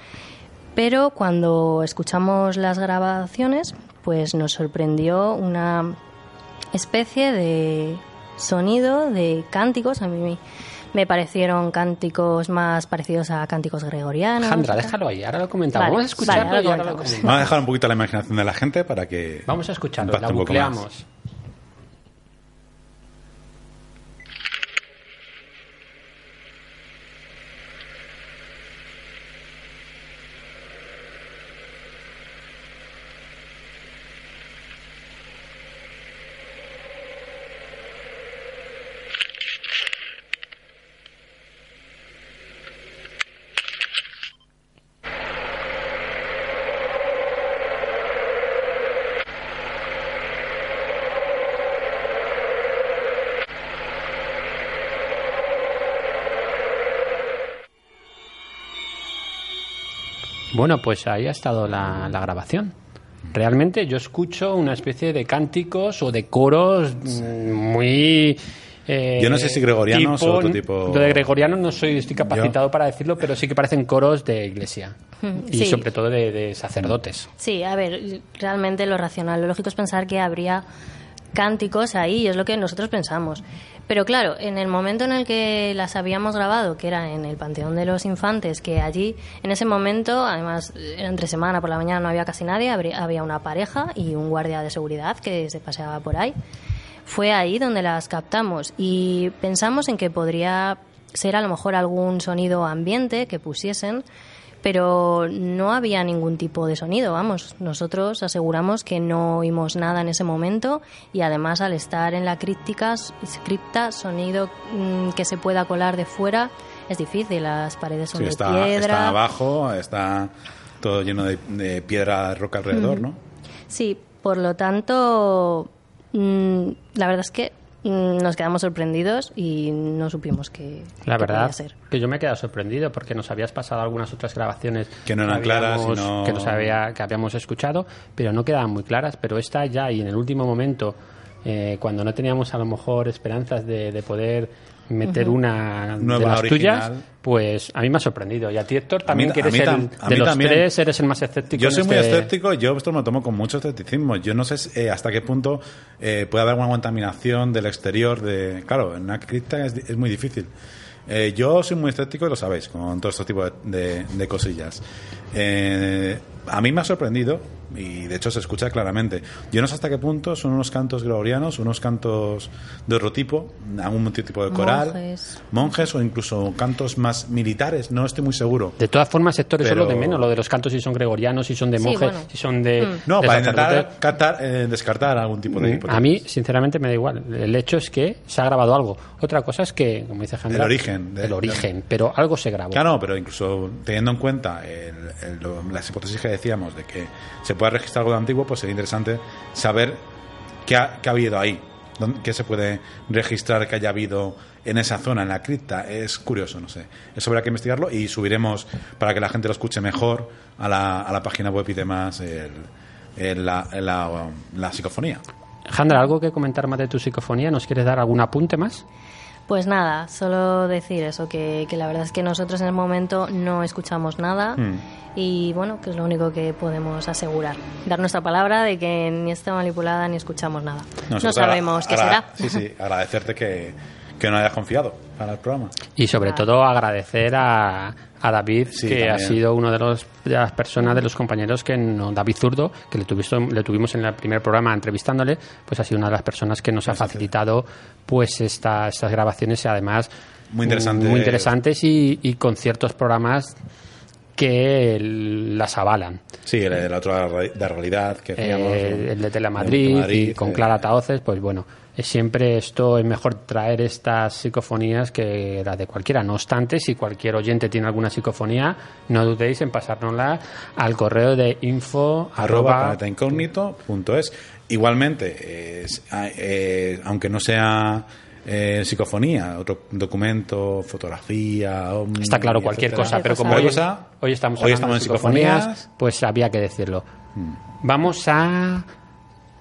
Pero 0.74 1.10
cuando 1.10 1.82
escuchamos 1.82 2.56
las 2.56 2.78
grabaciones, 2.78 3.74
pues 4.02 4.34
nos 4.34 4.52
sorprendió 4.52 5.34
una 5.34 5.96
especie 6.72 7.32
de 7.32 7.96
sonido 8.36 9.10
de 9.10 9.44
cánticos. 9.50 10.02
A 10.02 10.08
mí 10.08 10.38
me, 10.94 11.06
parecieron 11.06 11.70
cánticos 11.70 12.48
más 12.48 12.86
parecidos 12.86 13.30
a 13.30 13.46
cánticos 13.46 13.84
gregorianos. 13.84 14.48
Jandra, 14.48 14.76
déjalo 14.76 15.08
ahí, 15.08 15.24
ahora 15.24 15.40
lo 15.40 15.48
comentamos. 15.48 15.86
Vale, 15.86 15.96
Vamos 15.96 16.04
a 16.04 16.06
escucharlo 16.06 16.44
vale, 16.44 16.56
ahora 16.56 16.62
y 16.62 16.66
ahora 16.66 16.84
lo 16.84 16.96
comentamos. 16.96 17.22
Vamos 17.24 17.36
a 17.36 17.40
dejar 17.40 17.60
un 17.60 17.66
poquito 17.66 17.88
la 17.88 17.94
imaginación 17.94 18.36
de 18.36 18.44
la 18.44 18.52
gente 18.52 18.84
para 18.84 19.06
que. 19.06 19.42
Vamos 19.46 19.68
a 19.68 19.72
escucharlo, 19.72 20.18
la 20.18 20.28
bucleamos. 20.28 21.06
Bueno, 60.60 60.80
pues 60.82 61.06
ahí 61.06 61.26
ha 61.26 61.30
estado 61.30 61.66
la, 61.66 62.08
la 62.10 62.20
grabación. 62.20 62.72
Realmente 63.32 63.86
yo 63.86 63.96
escucho 63.96 64.54
una 64.56 64.72
especie 64.72 65.12
de 65.12 65.24
cánticos 65.24 66.02
o 66.02 66.10
de 66.12 66.26
coros 66.26 66.94
mm, 66.94 67.52
muy... 67.52 68.38
eh, 68.88 69.20
Yo 69.22 69.30
no 69.30 69.36
sé 69.38 69.48
si 69.48 69.60
gregorianos 69.60 70.22
o 70.22 70.34
otro 70.34 70.50
tipo- 70.50 70.90
Lo 70.94 71.00
de 71.00 71.08
gregoriano 71.10 71.56
no 71.56 71.70
soy 71.70 71.98
estoy 71.98 72.16
capacitado 72.16 72.70
para 72.70 72.86
decirlo, 72.86 73.16
pero 73.16 73.36
sí 73.36 73.46
que 73.46 73.54
parecen 73.54 73.84
coros 73.84 74.24
de 74.24 74.46
iglesia. 74.46 74.94
Y 75.50 75.58
Sí. 75.58 75.66
sobre 75.66 75.90
todo 75.92 76.08
de, 76.08 76.32
de 76.32 76.54
sacerdotes. 76.54 77.28
Sí, 77.36 77.62
a 77.62 77.76
ver, 77.76 78.20
realmente 78.38 78.86
lo 78.86 78.96
racional, 78.96 79.40
lo 79.42 79.46
lógico 79.48 79.68
es 79.68 79.74
pensar 79.74 80.06
que 80.06 80.18
habría 80.18 80.64
cánticos 81.34 81.94
ahí, 81.94 82.22
y 82.22 82.26
es 82.28 82.36
lo 82.36 82.44
que 82.44 82.56
nosotros 82.56 82.88
pensamos. 82.88 83.44
Pero 83.90 84.04
claro, 84.04 84.36
en 84.38 84.56
el 84.56 84.68
momento 84.68 85.02
en 85.02 85.10
el 85.10 85.26
que 85.26 85.72
las 85.74 85.96
habíamos 85.96 86.36
grabado, 86.36 86.76
que 86.76 86.86
era 86.86 87.10
en 87.10 87.24
el 87.24 87.36
Panteón 87.36 87.74
de 87.74 87.84
los 87.84 88.04
Infantes, 88.04 88.60
que 88.60 88.80
allí, 88.80 89.16
en 89.42 89.50
ese 89.50 89.64
momento, 89.64 90.24
además, 90.24 90.72
era 90.76 91.08
entre 91.08 91.26
semana, 91.26 91.60
por 91.60 91.70
la 91.70 91.76
mañana 91.76 91.98
no 91.98 92.08
había 92.08 92.24
casi 92.24 92.44
nadie, 92.44 92.70
había 92.70 93.24
una 93.24 93.40
pareja 93.40 93.90
y 93.96 94.14
un 94.14 94.28
guardia 94.28 94.62
de 94.62 94.70
seguridad 94.70 95.18
que 95.18 95.50
se 95.50 95.58
paseaba 95.58 95.98
por 95.98 96.16
ahí. 96.16 96.34
Fue 97.04 97.32
ahí 97.32 97.58
donde 97.58 97.82
las 97.82 98.06
captamos 98.06 98.74
y 98.78 99.30
pensamos 99.40 99.88
en 99.88 99.96
que 99.96 100.08
podría 100.08 100.78
ser 101.12 101.34
a 101.34 101.40
lo 101.40 101.48
mejor 101.48 101.74
algún 101.74 102.20
sonido 102.20 102.64
ambiente 102.66 103.26
que 103.26 103.40
pusiesen, 103.40 104.04
pero 104.62 105.26
no 105.30 105.72
había 105.72 106.04
ningún 106.04 106.36
tipo 106.36 106.66
de 106.66 106.76
sonido, 106.76 107.12
vamos, 107.12 107.54
nosotros 107.60 108.22
aseguramos 108.22 108.84
que 108.84 109.00
no 109.00 109.38
oímos 109.38 109.76
nada 109.76 110.00
en 110.02 110.08
ese 110.08 110.24
momento 110.24 110.82
y 111.12 111.22
además 111.22 111.60
al 111.60 111.72
estar 111.72 112.14
en 112.14 112.24
la 112.24 112.38
críptica, 112.38 112.94
cripta, 113.44 113.92
sonido 113.92 114.50
mm, 114.76 115.10
que 115.10 115.24
se 115.24 115.36
pueda 115.36 115.64
colar 115.64 115.96
de 115.96 116.04
fuera 116.04 116.50
es 116.88 116.98
difícil, 116.98 117.42
las 117.44 117.76
paredes 117.76 118.10
son 118.10 118.18
Sí, 118.18 118.24
de 118.24 118.30
está, 118.30 118.50
piedra. 118.64 118.80
está 118.80 119.08
abajo, 119.08 119.72
está 119.72 120.28
todo 120.80 121.02
lleno 121.02 121.24
de, 121.24 121.38
de 121.48 121.82
piedra, 121.82 122.34
roca 122.34 122.58
alrededor, 122.58 123.00
¿no? 123.00 123.14
Sí, 123.68 123.96
por 124.22 124.36
lo 124.38 124.56
tanto, 124.56 125.68
mm, 126.12 126.68
la 126.94 127.06
verdad 127.06 127.20
es 127.20 127.30
que 127.30 127.52
mm, 127.52 127.59
nos 127.84 128.36
quedamos 128.36 128.60
sorprendidos 128.60 129.32
y 129.36 129.70
no 129.72 130.10
supimos 130.10 130.50
que 130.50 130.82
La 131.06 131.16
que 131.16 131.20
verdad 131.22 131.40
podía 131.42 131.52
ser. 131.52 131.74
que 131.90 131.98
yo 132.00 132.08
me 132.08 132.16
he 132.16 132.18
quedado 132.18 132.36
sorprendido 132.36 132.92
porque 132.92 133.14
nos 133.14 133.30
habías 133.30 133.52
pasado 133.52 133.80
algunas 133.80 134.12
otras 134.12 134.34
grabaciones 134.34 134.88
Que 135.06 135.16
no 135.16 135.24
eran 135.24 135.40
claras 135.40 135.80
y 135.80 135.84
habíamos- 135.84 135.98
no- 135.98 136.24
que, 136.24 136.32
nos 136.32 136.46
había, 136.46 136.92
que 136.92 137.02
habíamos 137.02 137.34
escuchado, 137.34 137.86
pero 138.14 138.32
no 138.32 138.44
quedaban 138.44 138.70
muy 138.70 138.82
claras. 138.82 139.16
Pero 139.16 139.38
esta 139.38 139.64
ya 139.66 139.90
y 139.90 140.00
en 140.00 140.08
el 140.08 140.16
último 140.16 140.44
momento, 140.44 140.94
eh, 141.44 141.78
cuando 141.80 142.04
no 142.04 142.12
teníamos 142.12 142.52
a 142.54 142.58
lo 142.58 142.66
mejor 142.66 143.08
esperanzas 143.08 143.64
de, 143.66 143.92
de 143.92 144.02
poder 144.02 144.50
meter 144.90 145.28
una 145.28 145.96
de 145.96 146.04
Nueva, 146.04 146.30
las 146.32 146.42
tuyas, 146.42 146.92
pues 147.22 147.70
a 147.74 147.80
mí 147.82 147.90
me 147.90 147.96
ha 147.96 148.00
sorprendido. 148.00 148.50
Y 148.50 148.58
a 148.58 148.66
ti, 148.66 148.76
Héctor, 148.76 149.02
también 149.02 149.30
A 149.30 149.32
mí- 149.32 149.34
que 149.34 149.40
a 149.40 149.48
eres 149.48 149.52
mí 149.54 149.58
el, 149.60 149.66
tam- 149.66 150.08
de 150.08 150.16
los 150.16 150.28
también. 150.28 150.50
tres, 150.50 150.78
eres 150.78 151.00
el 151.00 151.06
más 151.06 151.22
escéptico. 151.22 151.62
Yo 151.62 151.70
soy 151.70 151.84
muy 151.84 151.96
este- 151.96 152.10
escéptico, 152.10 152.52
yo 152.54 152.76
esto 152.76 152.92
me 152.92 152.98
lo 152.98 153.04
tomo 153.04 153.22
con 153.22 153.34
mucho 153.36 153.58
escepticismo. 153.58 154.16
Yo 154.16 154.34
no 154.34 154.44
sé 154.44 154.58
si, 154.58 154.78
eh, 154.80 154.90
hasta 154.90 155.10
qué 155.10 155.20
punto 155.20 155.60
eh, 156.00 156.26
puede 156.30 156.42
haber 156.42 156.54
una 156.56 156.68
contaminación 156.68 157.52
del 157.52 157.66
exterior. 157.66 158.20
de 158.20 158.64
Claro, 158.66 158.96
en 158.96 159.04
una 159.04 159.18
cripta 159.20 159.64
es, 159.64 159.74
es 159.76 159.96
muy 159.96 160.10
difícil. 160.10 160.46
Eh, 161.08 161.32
yo 161.36 161.62
soy 161.62 161.76
muy 161.76 161.90
escéptico 161.90 162.26
y 162.26 162.30
lo 162.30 162.36
sabéis, 162.36 162.68
con 162.68 163.00
todo 163.00 163.10
este 163.10 163.24
tipo 163.24 163.44
de, 163.44 163.52
de- 163.64 164.04
de 164.04 164.28
cosillas. 164.28 164.82
Eh, 165.34 166.18
a 166.46 166.60
mí 166.60 166.72
me 166.72 166.80
ha 166.80 166.84
sorprendido 166.84 167.40
y 167.76 168.06
de 168.06 168.16
hecho 168.16 168.30
se 168.30 168.38
escucha 168.40 168.70
claramente. 168.70 169.22
Yo 169.52 169.60
no 169.60 169.66
sé 169.66 169.74
hasta 169.74 169.88
qué 169.88 169.98
punto 169.98 170.34
son 170.36 170.52
unos 170.52 170.70
cantos 170.70 171.02
gregorianos, 171.04 171.58
unos 171.58 171.80
cantos 171.80 172.50
de 172.86 172.96
otro 172.96 173.12
tipo, 173.12 173.52
algún 173.82 174.10
tipo 174.12 174.44
de 174.44 174.50
coral, 174.50 174.88
Monjes. 174.88 175.42
monjes 175.52 175.94
o 175.94 176.02
incluso 176.02 176.52
cantos 176.56 176.98
más 176.98 177.28
militares, 177.28 177.90
no 177.90 178.04
estoy 178.06 178.24
muy 178.24 178.32
seguro. 178.32 178.72
De 178.78 178.88
todas 178.88 179.08
formas, 179.08 179.38
Héctor, 179.38 179.62
eso 179.62 179.70
es 179.72 179.76
lo 179.76 179.84
de 179.84 179.88
Pero- 179.90 180.00
menos. 180.00 180.20
Lo 180.20 180.28
de 180.28 180.36
los 180.36 180.48
cantos, 180.48 180.72
si 180.72 180.80
son 180.80 180.92
gregorianos, 180.92 181.46
si 181.46 181.54
son 181.56 181.70
de 181.70 181.78
Sí, 181.78 181.84
monjes, 181.84 182.10
bueno. 182.12 182.26
si 182.28 182.36
son 182.36 182.62
de. 182.62 182.86
No, 183.06 183.20
de 183.20 183.26
para 183.26 183.38
intentar 183.38 183.90
captar, 183.98 184.38
eh, 184.40 184.66
descartar 184.68 185.16
algún 185.18 185.40
tipo 185.40 185.60
de 185.60 185.76
Mm. 185.76 185.80
A 185.90 186.00
mí, 186.00 186.18
sinceramente, 186.26 186.78
me 186.78 186.88
da 186.88 186.94
igual. 186.94 187.22
El 187.32 187.54
hecho 187.54 187.76
es 187.76 187.90
que 187.90 188.18
se 188.26 188.40
ha 188.40 188.44
grabado 188.46 188.74
algo. 188.74 188.96
Otra 189.20 189.42
cosa 189.42 189.62
es 189.62 189.72
que, 189.72 190.04
como 190.08 190.22
dice 190.22 190.36
El 190.48 190.60
origen 190.60 191.14
de- 191.14 191.26
el 191.26 191.32
origen, 191.32 191.84
pero 191.86 192.12
algo 192.16 192.36
se 192.36 192.50
grabó. 192.50 192.70
Claro, 192.70 192.98
pero 192.98 193.16
incluso 193.16 193.70
teniendo 193.84 194.10
en 194.12 194.16
cuenta 194.16 194.62
el- 194.66 195.10
las 195.72 195.88
hipótesis 195.90 196.20
que 196.20 196.28
decíamos 196.28 196.74
de 196.74 196.84
que 196.84 197.06
se 197.42 197.54
puede 197.54 197.72
registrar 197.72 198.00
algo 198.02 198.12
de 198.12 198.18
antiguo, 198.18 198.46
pues 198.46 198.60
sería 198.60 198.72
interesante 198.72 199.18
saber 199.52 199.94
qué 200.66 200.76
ha, 200.76 200.98
qué 201.02 201.08
ha 201.08 201.12
habido 201.12 201.38
ahí, 201.38 201.60
dónde- 201.98 202.20
qué 202.22 202.32
se 202.32 202.44
puede 202.44 202.80
registrar 203.08 203.68
que 203.68 203.76
haya 203.76 203.90
habido 203.90 204.36
en 204.64 204.78
esa 204.78 204.98
zona, 204.98 205.22
en 205.22 205.28
la 205.28 205.42
cripta. 205.42 205.88
Es 205.90 206.18
curioso, 206.18 206.60
no 206.60 206.68
sé. 206.68 206.84
Eso 207.16 207.30
habrá 207.30 207.42
que 207.42 207.48
investigarlo 207.48 207.90
y 207.90 208.08
subiremos 208.08 208.66
para 208.98 209.14
que 209.14 209.20
la 209.20 209.28
gente 209.28 209.48
lo 209.48 209.52
escuche 209.52 209.80
mejor 209.80 210.28
a 210.58 210.68
la, 210.68 211.02
a 211.02 211.12
la 211.12 211.22
página 211.22 211.50
web 211.50 211.66
y 211.68 211.72
demás 211.74 212.20
el- 212.20 212.50
el- 213.16 213.44
la, 213.44 213.66
la- 213.80 214.30
la 214.56 214.72
psicofonía. 214.72 215.20
Jandra, 215.68 216.00
¿algo 216.00 216.20
que 216.20 216.30
comentar 216.32 216.66
más 216.66 216.78
de 216.78 216.88
tu 216.88 216.98
psicofonía? 216.98 217.50
¿Nos 217.50 217.66
quieres 217.66 217.84
dar 217.84 217.98
algún 217.98 218.20
apunte 218.20 218.56
más? 218.56 218.86
Pues 219.46 219.66
nada, 219.66 220.06
solo 220.06 220.68
decir 220.68 221.02
eso, 221.02 221.28
que, 221.28 221.66
que 221.68 221.76
la 221.76 221.88
verdad 221.88 222.04
es 222.04 222.12
que 222.12 222.22
nosotros 222.22 222.60
en 222.60 222.68
el 222.68 222.72
momento 222.72 223.26
no 223.28 223.64
escuchamos 223.64 224.18
nada 224.20 224.54
Hmm. 224.56 224.78
y 225.16 225.52
bueno, 225.54 225.80
que 225.80 225.90
es 225.90 225.96
lo 225.96 226.04
único 226.04 226.30
que 226.32 226.52
podemos 226.52 227.08
asegurar. 227.08 227.56
Dar 227.84 227.98
nuestra 227.98 228.20
palabra 228.20 228.62
de 228.62 228.78
que 228.78 229.10
ni 229.10 229.32
está 229.32 229.52
manipulada 229.52 230.06
ni 230.06 230.16
escuchamos 230.16 230.62
nada. 230.62 230.82
No, 231.08 231.16
Nosotros 231.16 231.34
sabemos 231.34 231.86
qué 231.88 231.96
será. 231.96 232.24
Sí, 232.34 232.48
sí, 232.48 232.72
agradecerte 232.78 233.34
que, 233.34 233.74
que 234.20 234.30
no 234.30 234.36
hayas 234.36 234.52
confiado 234.52 234.94
para 235.18 235.32
el 235.32 235.38
programa. 235.38 235.68
Y 235.96 236.06
sobre 236.06 236.32
todo 236.32 236.62
agradecer 236.62 237.34
a, 237.34 237.92
a 238.22 238.30
David, 238.30 238.68
Sí, 238.70 238.88
que 238.88 239.08
ha 239.08 239.18
sido 239.18 239.54
uno 239.54 239.70
de, 239.70 239.78
los, 239.78 240.06
de 240.24 240.32
las 240.34 240.52
personas, 240.52 240.94
de 240.94 241.02
los 241.02 241.14
compañeros 241.14 241.64
que, 241.64 241.76
no, 241.76 242.12
David 242.12 242.36
Zurdo, 242.36 242.70
que 242.90 242.98
le, 242.98 243.04
tuviste- 243.06 243.50
le 243.50 243.62
tuvimos 243.62 243.94
en 243.94 244.04
el 244.04 244.14
primer 244.14 244.42
programa 244.42 244.74
entrevistándole, 244.74 245.38
pues 245.64 245.80
ha 245.80 245.84
sido 245.84 245.98
una 245.98 246.08
de 246.08 246.12
las 246.12 246.22
personas 246.22 246.60
que 246.60 246.70
nos 246.72 246.86
ha 246.88 246.94
facilitado 246.94 247.64
pues 248.04 248.40
esta- 248.40 248.88
estas 248.88 249.10
grabaciones 249.10 249.64
y 249.64 249.68
además 249.68 250.10
Muy 250.52 250.64
interesantes. 250.64 251.08
muy 251.08 251.18
interesantes 251.20 251.82
y, 251.84 252.18
y 252.22 252.34
con 252.34 252.56
ciertos 252.56 252.92
programas 252.92 253.56
que 254.36 254.98
las 255.00 255.76
avalan. 255.76 256.20
Sí, 256.44 256.58
el, 256.58 256.72
el 256.72 256.92
otro 256.94 257.14
de 257.40 257.52
la 257.58 257.68
realidad 257.68 258.16
que 258.18 258.32
hacíamos. 258.32 258.72
Eh, 258.72 259.12
el 259.12 259.20
de 259.20 259.30
Telemadrid, 259.30 259.86
Telemadrid, 259.88 260.28
y 260.30 260.34
con 260.34 260.52
Clara 260.52 260.78
Taoces, 260.80 261.20
pues 261.20 261.40
bueno, 261.40 261.66
siempre 261.98 262.56
esto 262.56 262.98
es 262.98 263.04
mejor 263.04 263.34
traer 263.34 263.80
estas 263.82 264.34
psicofonías 264.34 265.10
que 265.10 265.62
las 265.64 265.76
de 265.76 265.86
cualquiera. 265.86 266.22
No 266.22 266.34
obstante, 266.34 266.78
si 266.80 266.94
cualquier 266.94 267.34
oyente 267.36 267.68
tiene 267.68 267.86
alguna 267.88 268.08
psicofonía, 268.10 268.76
no 269.08 269.24
dudéis 269.24 269.60
en 269.60 269.70
pasárnosla 269.70 270.38
al 270.76 270.96
correo 270.96 271.36
de 271.36 271.58
info 271.62 272.30
arroba 272.36 272.72
arroba-. 272.92 272.96
Igualmente, 274.68 275.82
es- 275.84 276.02
a- 276.10 276.28
eh, 276.28 277.00
aunque 277.04 277.28
no 277.28 277.40
sea 277.40 278.06
eh, 278.46 278.82
psicofonía, 278.86 279.58
otro 279.58 279.82
documento, 279.90 280.82
fotografía, 280.82 281.92
ovni, 281.92 282.22
Está 282.22 282.38
claro 282.38 282.62
cualquier 282.62 282.92
etcétera. 282.92 283.04
cosa, 283.10 283.22
pero 283.22 283.36
como 283.36 283.54
hoy, 283.54 283.64
cosa, 283.64 284.06
hoy 284.20 284.32
estamos 284.32 284.60
hoy 284.62 284.72
hablando 284.72 284.74
estamos 284.74 284.94
de 284.94 284.96
en 284.96 285.02
psicofonías, 285.02 285.64
psicofonías. 285.64 285.90
pues 285.98 286.22
había 286.22 286.48
que 286.50 286.60
decirlo. 286.60 287.04
Vamos 287.82 288.24
a 288.28 288.84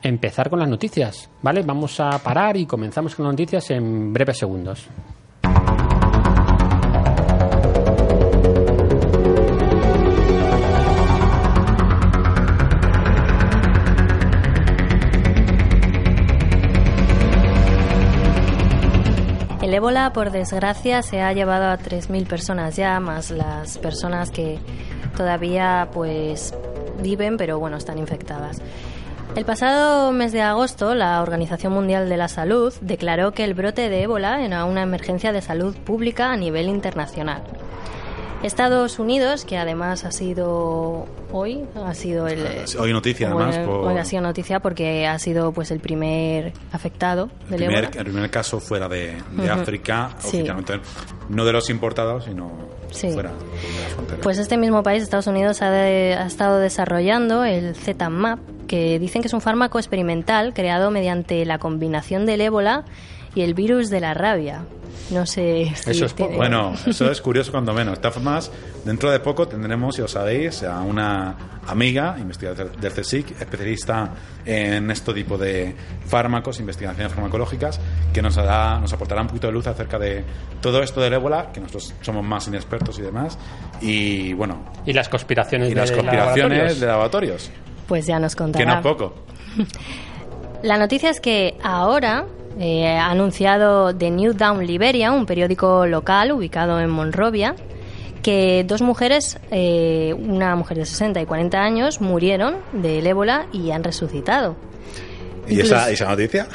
empezar 0.01 0.49
con 0.49 0.59
las 0.59 0.69
noticias, 0.69 1.29
¿vale? 1.41 1.61
Vamos 1.63 1.99
a 1.99 2.17
parar 2.19 2.57
y 2.57 2.65
comenzamos 2.65 3.15
con 3.15 3.25
las 3.25 3.33
noticias 3.33 3.69
en 3.71 4.13
breves 4.13 4.37
segundos. 4.37 4.87
El 19.61 19.75
ébola, 19.75 20.13
por 20.13 20.31
desgracia, 20.31 21.03
se 21.03 21.21
ha 21.21 21.31
llevado 21.31 21.65
a 21.65 21.77
3.000 21.77 22.25
personas 22.25 22.75
ya, 22.75 22.99
más 22.99 23.29
las 23.29 23.77
personas 23.77 24.31
que 24.31 24.57
todavía 25.15 25.89
pues 25.93 26.55
viven, 27.03 27.37
pero 27.37 27.59
bueno, 27.59 27.77
están 27.77 27.99
infectadas. 27.99 28.59
El 29.35 29.45
pasado 29.45 30.11
mes 30.11 30.31
de 30.31 30.41
agosto, 30.41 30.95
la 30.95 31.21
Organización 31.21 31.71
Mundial 31.73 32.09
de 32.09 32.17
la 32.17 32.27
Salud 32.27 32.73
declaró 32.81 33.31
que 33.31 33.43
el 33.45 33.53
brote 33.53 33.87
de 33.89 34.03
ébola 34.03 34.43
era 34.43 34.65
una 34.65 34.81
emergencia 34.83 35.31
de 35.31 35.41
salud 35.41 35.75
pública 35.77 36.31
a 36.31 36.35
nivel 36.37 36.67
internacional. 36.67 37.43
Estados 38.43 38.99
Unidos, 38.99 39.43
que 39.45 39.57
además 39.57 40.05
ha 40.05 40.11
sido 40.11 41.05
hoy, 41.31 41.65
ha 41.75 41.93
sido 41.93 42.27
el 42.27 42.45
Hoy 42.79 42.93
noticia, 42.93 43.27
además, 43.27 43.57
hoy- 43.57 43.65
por- 43.65 43.87
hoy 43.91 43.97
ha 43.97 44.05
sido 44.05 44.21
noticia 44.21 44.61
porque 44.61 45.07
ha 45.07 45.19
sido 45.19 45.51
pues 45.51 45.71
el 45.71 45.79
primer 45.81 46.53
afectado 46.71 47.29
El 47.45 47.49
del 47.51 47.57
primer, 47.59 47.83
ébola. 47.85 47.99
el 47.99 48.05
primer 48.05 48.29
caso 48.31 48.59
fuera 48.61 48.87
de, 48.87 49.17
de. 49.31 49.49
África, 49.49 50.11
Sí. 50.19 50.43
no 51.29 51.45
de 51.45 51.51
los 51.53 51.69
importados, 51.69 52.25
sino 52.25 52.49
Sí. 52.91 53.11
fuera 53.11 53.31
de 53.31 53.35
la 53.83 53.89
frontera. 53.93 54.21
Pues 54.21 54.37
este 54.37 54.57
mismo 54.57 54.83
país, 54.83 55.03
Estados 55.03 55.27
Unidos, 55.27 55.61
ha, 55.61 55.69
de- 55.71 56.15
ha 56.17 56.25
estado 56.25 56.59
desarrollando 56.59 57.43
el 57.43 57.75
ZMAP, 57.75 58.39
que 58.69 58.99
dicen 58.99 59.21
que 59.21 59.27
es 59.27 59.33
un 59.33 59.41
fármaco 59.41 59.79
experimental 59.79 60.53
creado 60.53 60.91
mediante 60.91 61.43
la 61.43 61.57
combinación 61.57 62.25
del 62.25 62.39
ébola 62.39 62.85
y 63.35 63.41
el 63.41 63.53
virus 63.53 63.89
de 63.89 63.99
la 63.99 64.13
rabia. 64.13 64.61
No 65.11 65.25
sé 65.25 65.71
si 65.75 65.89
Eso 65.89 66.05
es 66.05 66.13
tiene-. 66.13 66.35
Bueno, 66.35 66.73
eso 66.85 67.09
es 67.11 67.19
curioso 67.19 67.51
cuando 67.51 67.73
menos. 67.73 67.95
De 67.95 68.01
todas 68.01 68.13
formas, 68.13 68.51
dentro 68.85 69.09
de 69.09 69.19
poco 69.19 69.47
tendremos, 69.47 69.95
si 69.95 70.01
os 70.03 70.11
sabéis, 70.11 70.61
a 70.63 70.81
una 70.81 71.35
amiga, 71.67 72.15
investigadora 72.19 72.65
del 72.79 72.93
CSIC, 72.93 73.41
especialista 73.41 74.11
en 74.45 74.91
este 74.91 75.13
tipo 75.13 75.37
de 75.37 75.75
fármacos, 76.05 76.59
investigaciones 76.59 77.11
farmacológicas, 77.11 77.79
que 78.13 78.21
nos, 78.21 78.37
hará, 78.37 78.79
nos 78.79 78.93
aportará 78.93 79.21
un 79.21 79.27
poquito 79.27 79.47
de 79.47 79.53
luz 79.53 79.65
acerca 79.67 79.97
de 79.97 80.23
todo 80.61 80.83
esto 80.83 81.01
del 81.01 81.13
ébola, 81.13 81.51
que 81.51 81.59
nosotros 81.59 81.93
somos 82.01 82.23
más 82.23 82.47
inexpertos 82.47 82.99
y 82.99 83.01
demás. 83.01 83.37
Y 83.81 84.33
bueno, 84.33 84.63
Y 84.85 84.93
las 84.93 85.09
conspiraciones 85.09 85.71
y 85.71 85.75
las 85.75 85.89
de 85.89 85.95
conspiraciones 85.95 86.37
laboratorios. 86.37 86.79
de 86.79 86.87
laboratorios, 86.87 87.51
Pues 87.89 88.05
ya 88.05 88.19
nos 88.19 88.35
que 88.35 88.43
contará. 88.43 88.65
no 88.75 88.79
es 88.79 88.83
poco. 88.83 89.13
La 90.63 90.77
noticia 90.77 91.09
es 91.09 91.19
que 91.19 91.57
ahora 91.63 92.25
eh, 92.59 92.87
ha 92.87 93.09
anunciado 93.09 93.95
The 93.95 94.11
New 94.11 94.33
Dawn 94.33 94.65
Liberia, 94.65 95.11
un 95.11 95.25
periódico 95.25 95.85
local 95.85 96.31
ubicado 96.33 96.79
en 96.79 96.89
Monrovia, 96.89 97.55
que 98.21 98.65
dos 98.67 98.81
mujeres, 98.81 99.39
eh, 99.51 100.13
una 100.17 100.55
mujer 100.57 100.77
de 100.77 100.85
60 100.85 101.21
y 101.21 101.25
40 101.25 101.57
años, 101.61 102.01
murieron 102.01 102.57
del 102.73 103.07
ébola 103.07 103.47
y 103.53 103.71
han 103.71 103.83
resucitado. 103.83 104.55
¿Y 105.47 105.61
esa, 105.61 105.75
Incluso- 105.75 105.89
esa 105.89 106.05
noticia? 106.09 106.47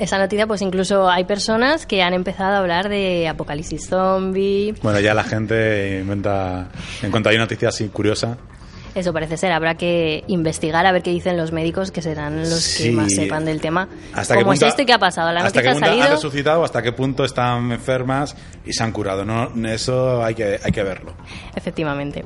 Esa 0.00 0.18
noticia, 0.18 0.48
pues 0.48 0.62
incluso 0.62 1.08
hay 1.08 1.22
personas 1.24 1.86
que 1.86 2.02
han 2.02 2.12
empezado 2.12 2.54
a 2.54 2.58
hablar 2.58 2.88
de 2.88 3.28
apocalipsis 3.28 3.86
zombie. 3.88 4.74
Bueno, 4.82 4.98
ya 4.98 5.14
la 5.14 5.22
gente 5.22 6.00
inventa. 6.00 6.70
En 7.02 7.12
cuanto 7.12 7.28
hay 7.28 7.38
noticia 7.38 7.68
así 7.68 7.86
curiosa, 7.88 8.36
Eso 8.94 9.12
parece 9.12 9.36
ser. 9.38 9.52
Habrá 9.52 9.74
que 9.76 10.22
investigar 10.26 10.84
a 10.84 10.92
ver 10.92 11.02
qué 11.02 11.10
dicen 11.10 11.36
los 11.36 11.50
médicos, 11.52 11.90
que 11.90 12.02
serán 12.02 12.40
los 12.40 12.60
Sí. 12.60 12.84
que 12.84 12.92
más 12.92 13.14
sepan 13.14 13.44
del 13.44 13.60
tema. 13.60 13.88
¿Hasta 14.12 14.34
qué 14.34 14.40
¿Cómo 14.40 14.52
punto, 14.52 14.66
es 14.66 14.70
esto 14.72 14.82
y 14.82 14.86
qué 14.86 14.92
ha 14.92 14.98
pasado? 14.98 15.32
La 15.32 15.44
hasta 15.44 15.62
qué 15.62 15.68
ha 15.68 15.72
punto 15.72 15.86
han 15.86 15.92
salido. 15.96 16.14
resucitado, 16.14 16.64
hasta 16.64 16.82
qué 16.82 16.92
punto 16.92 17.24
están 17.24 17.72
enfermas 17.72 18.36
y 18.66 18.72
se 18.74 18.82
han 18.84 18.92
curado. 18.92 19.24
No, 19.24 19.50
eso 19.66 20.22
hay 20.22 20.34
que, 20.34 20.58
hay 20.62 20.72
que 20.72 20.82
verlo. 20.82 21.14
Efectivamente. 21.56 22.24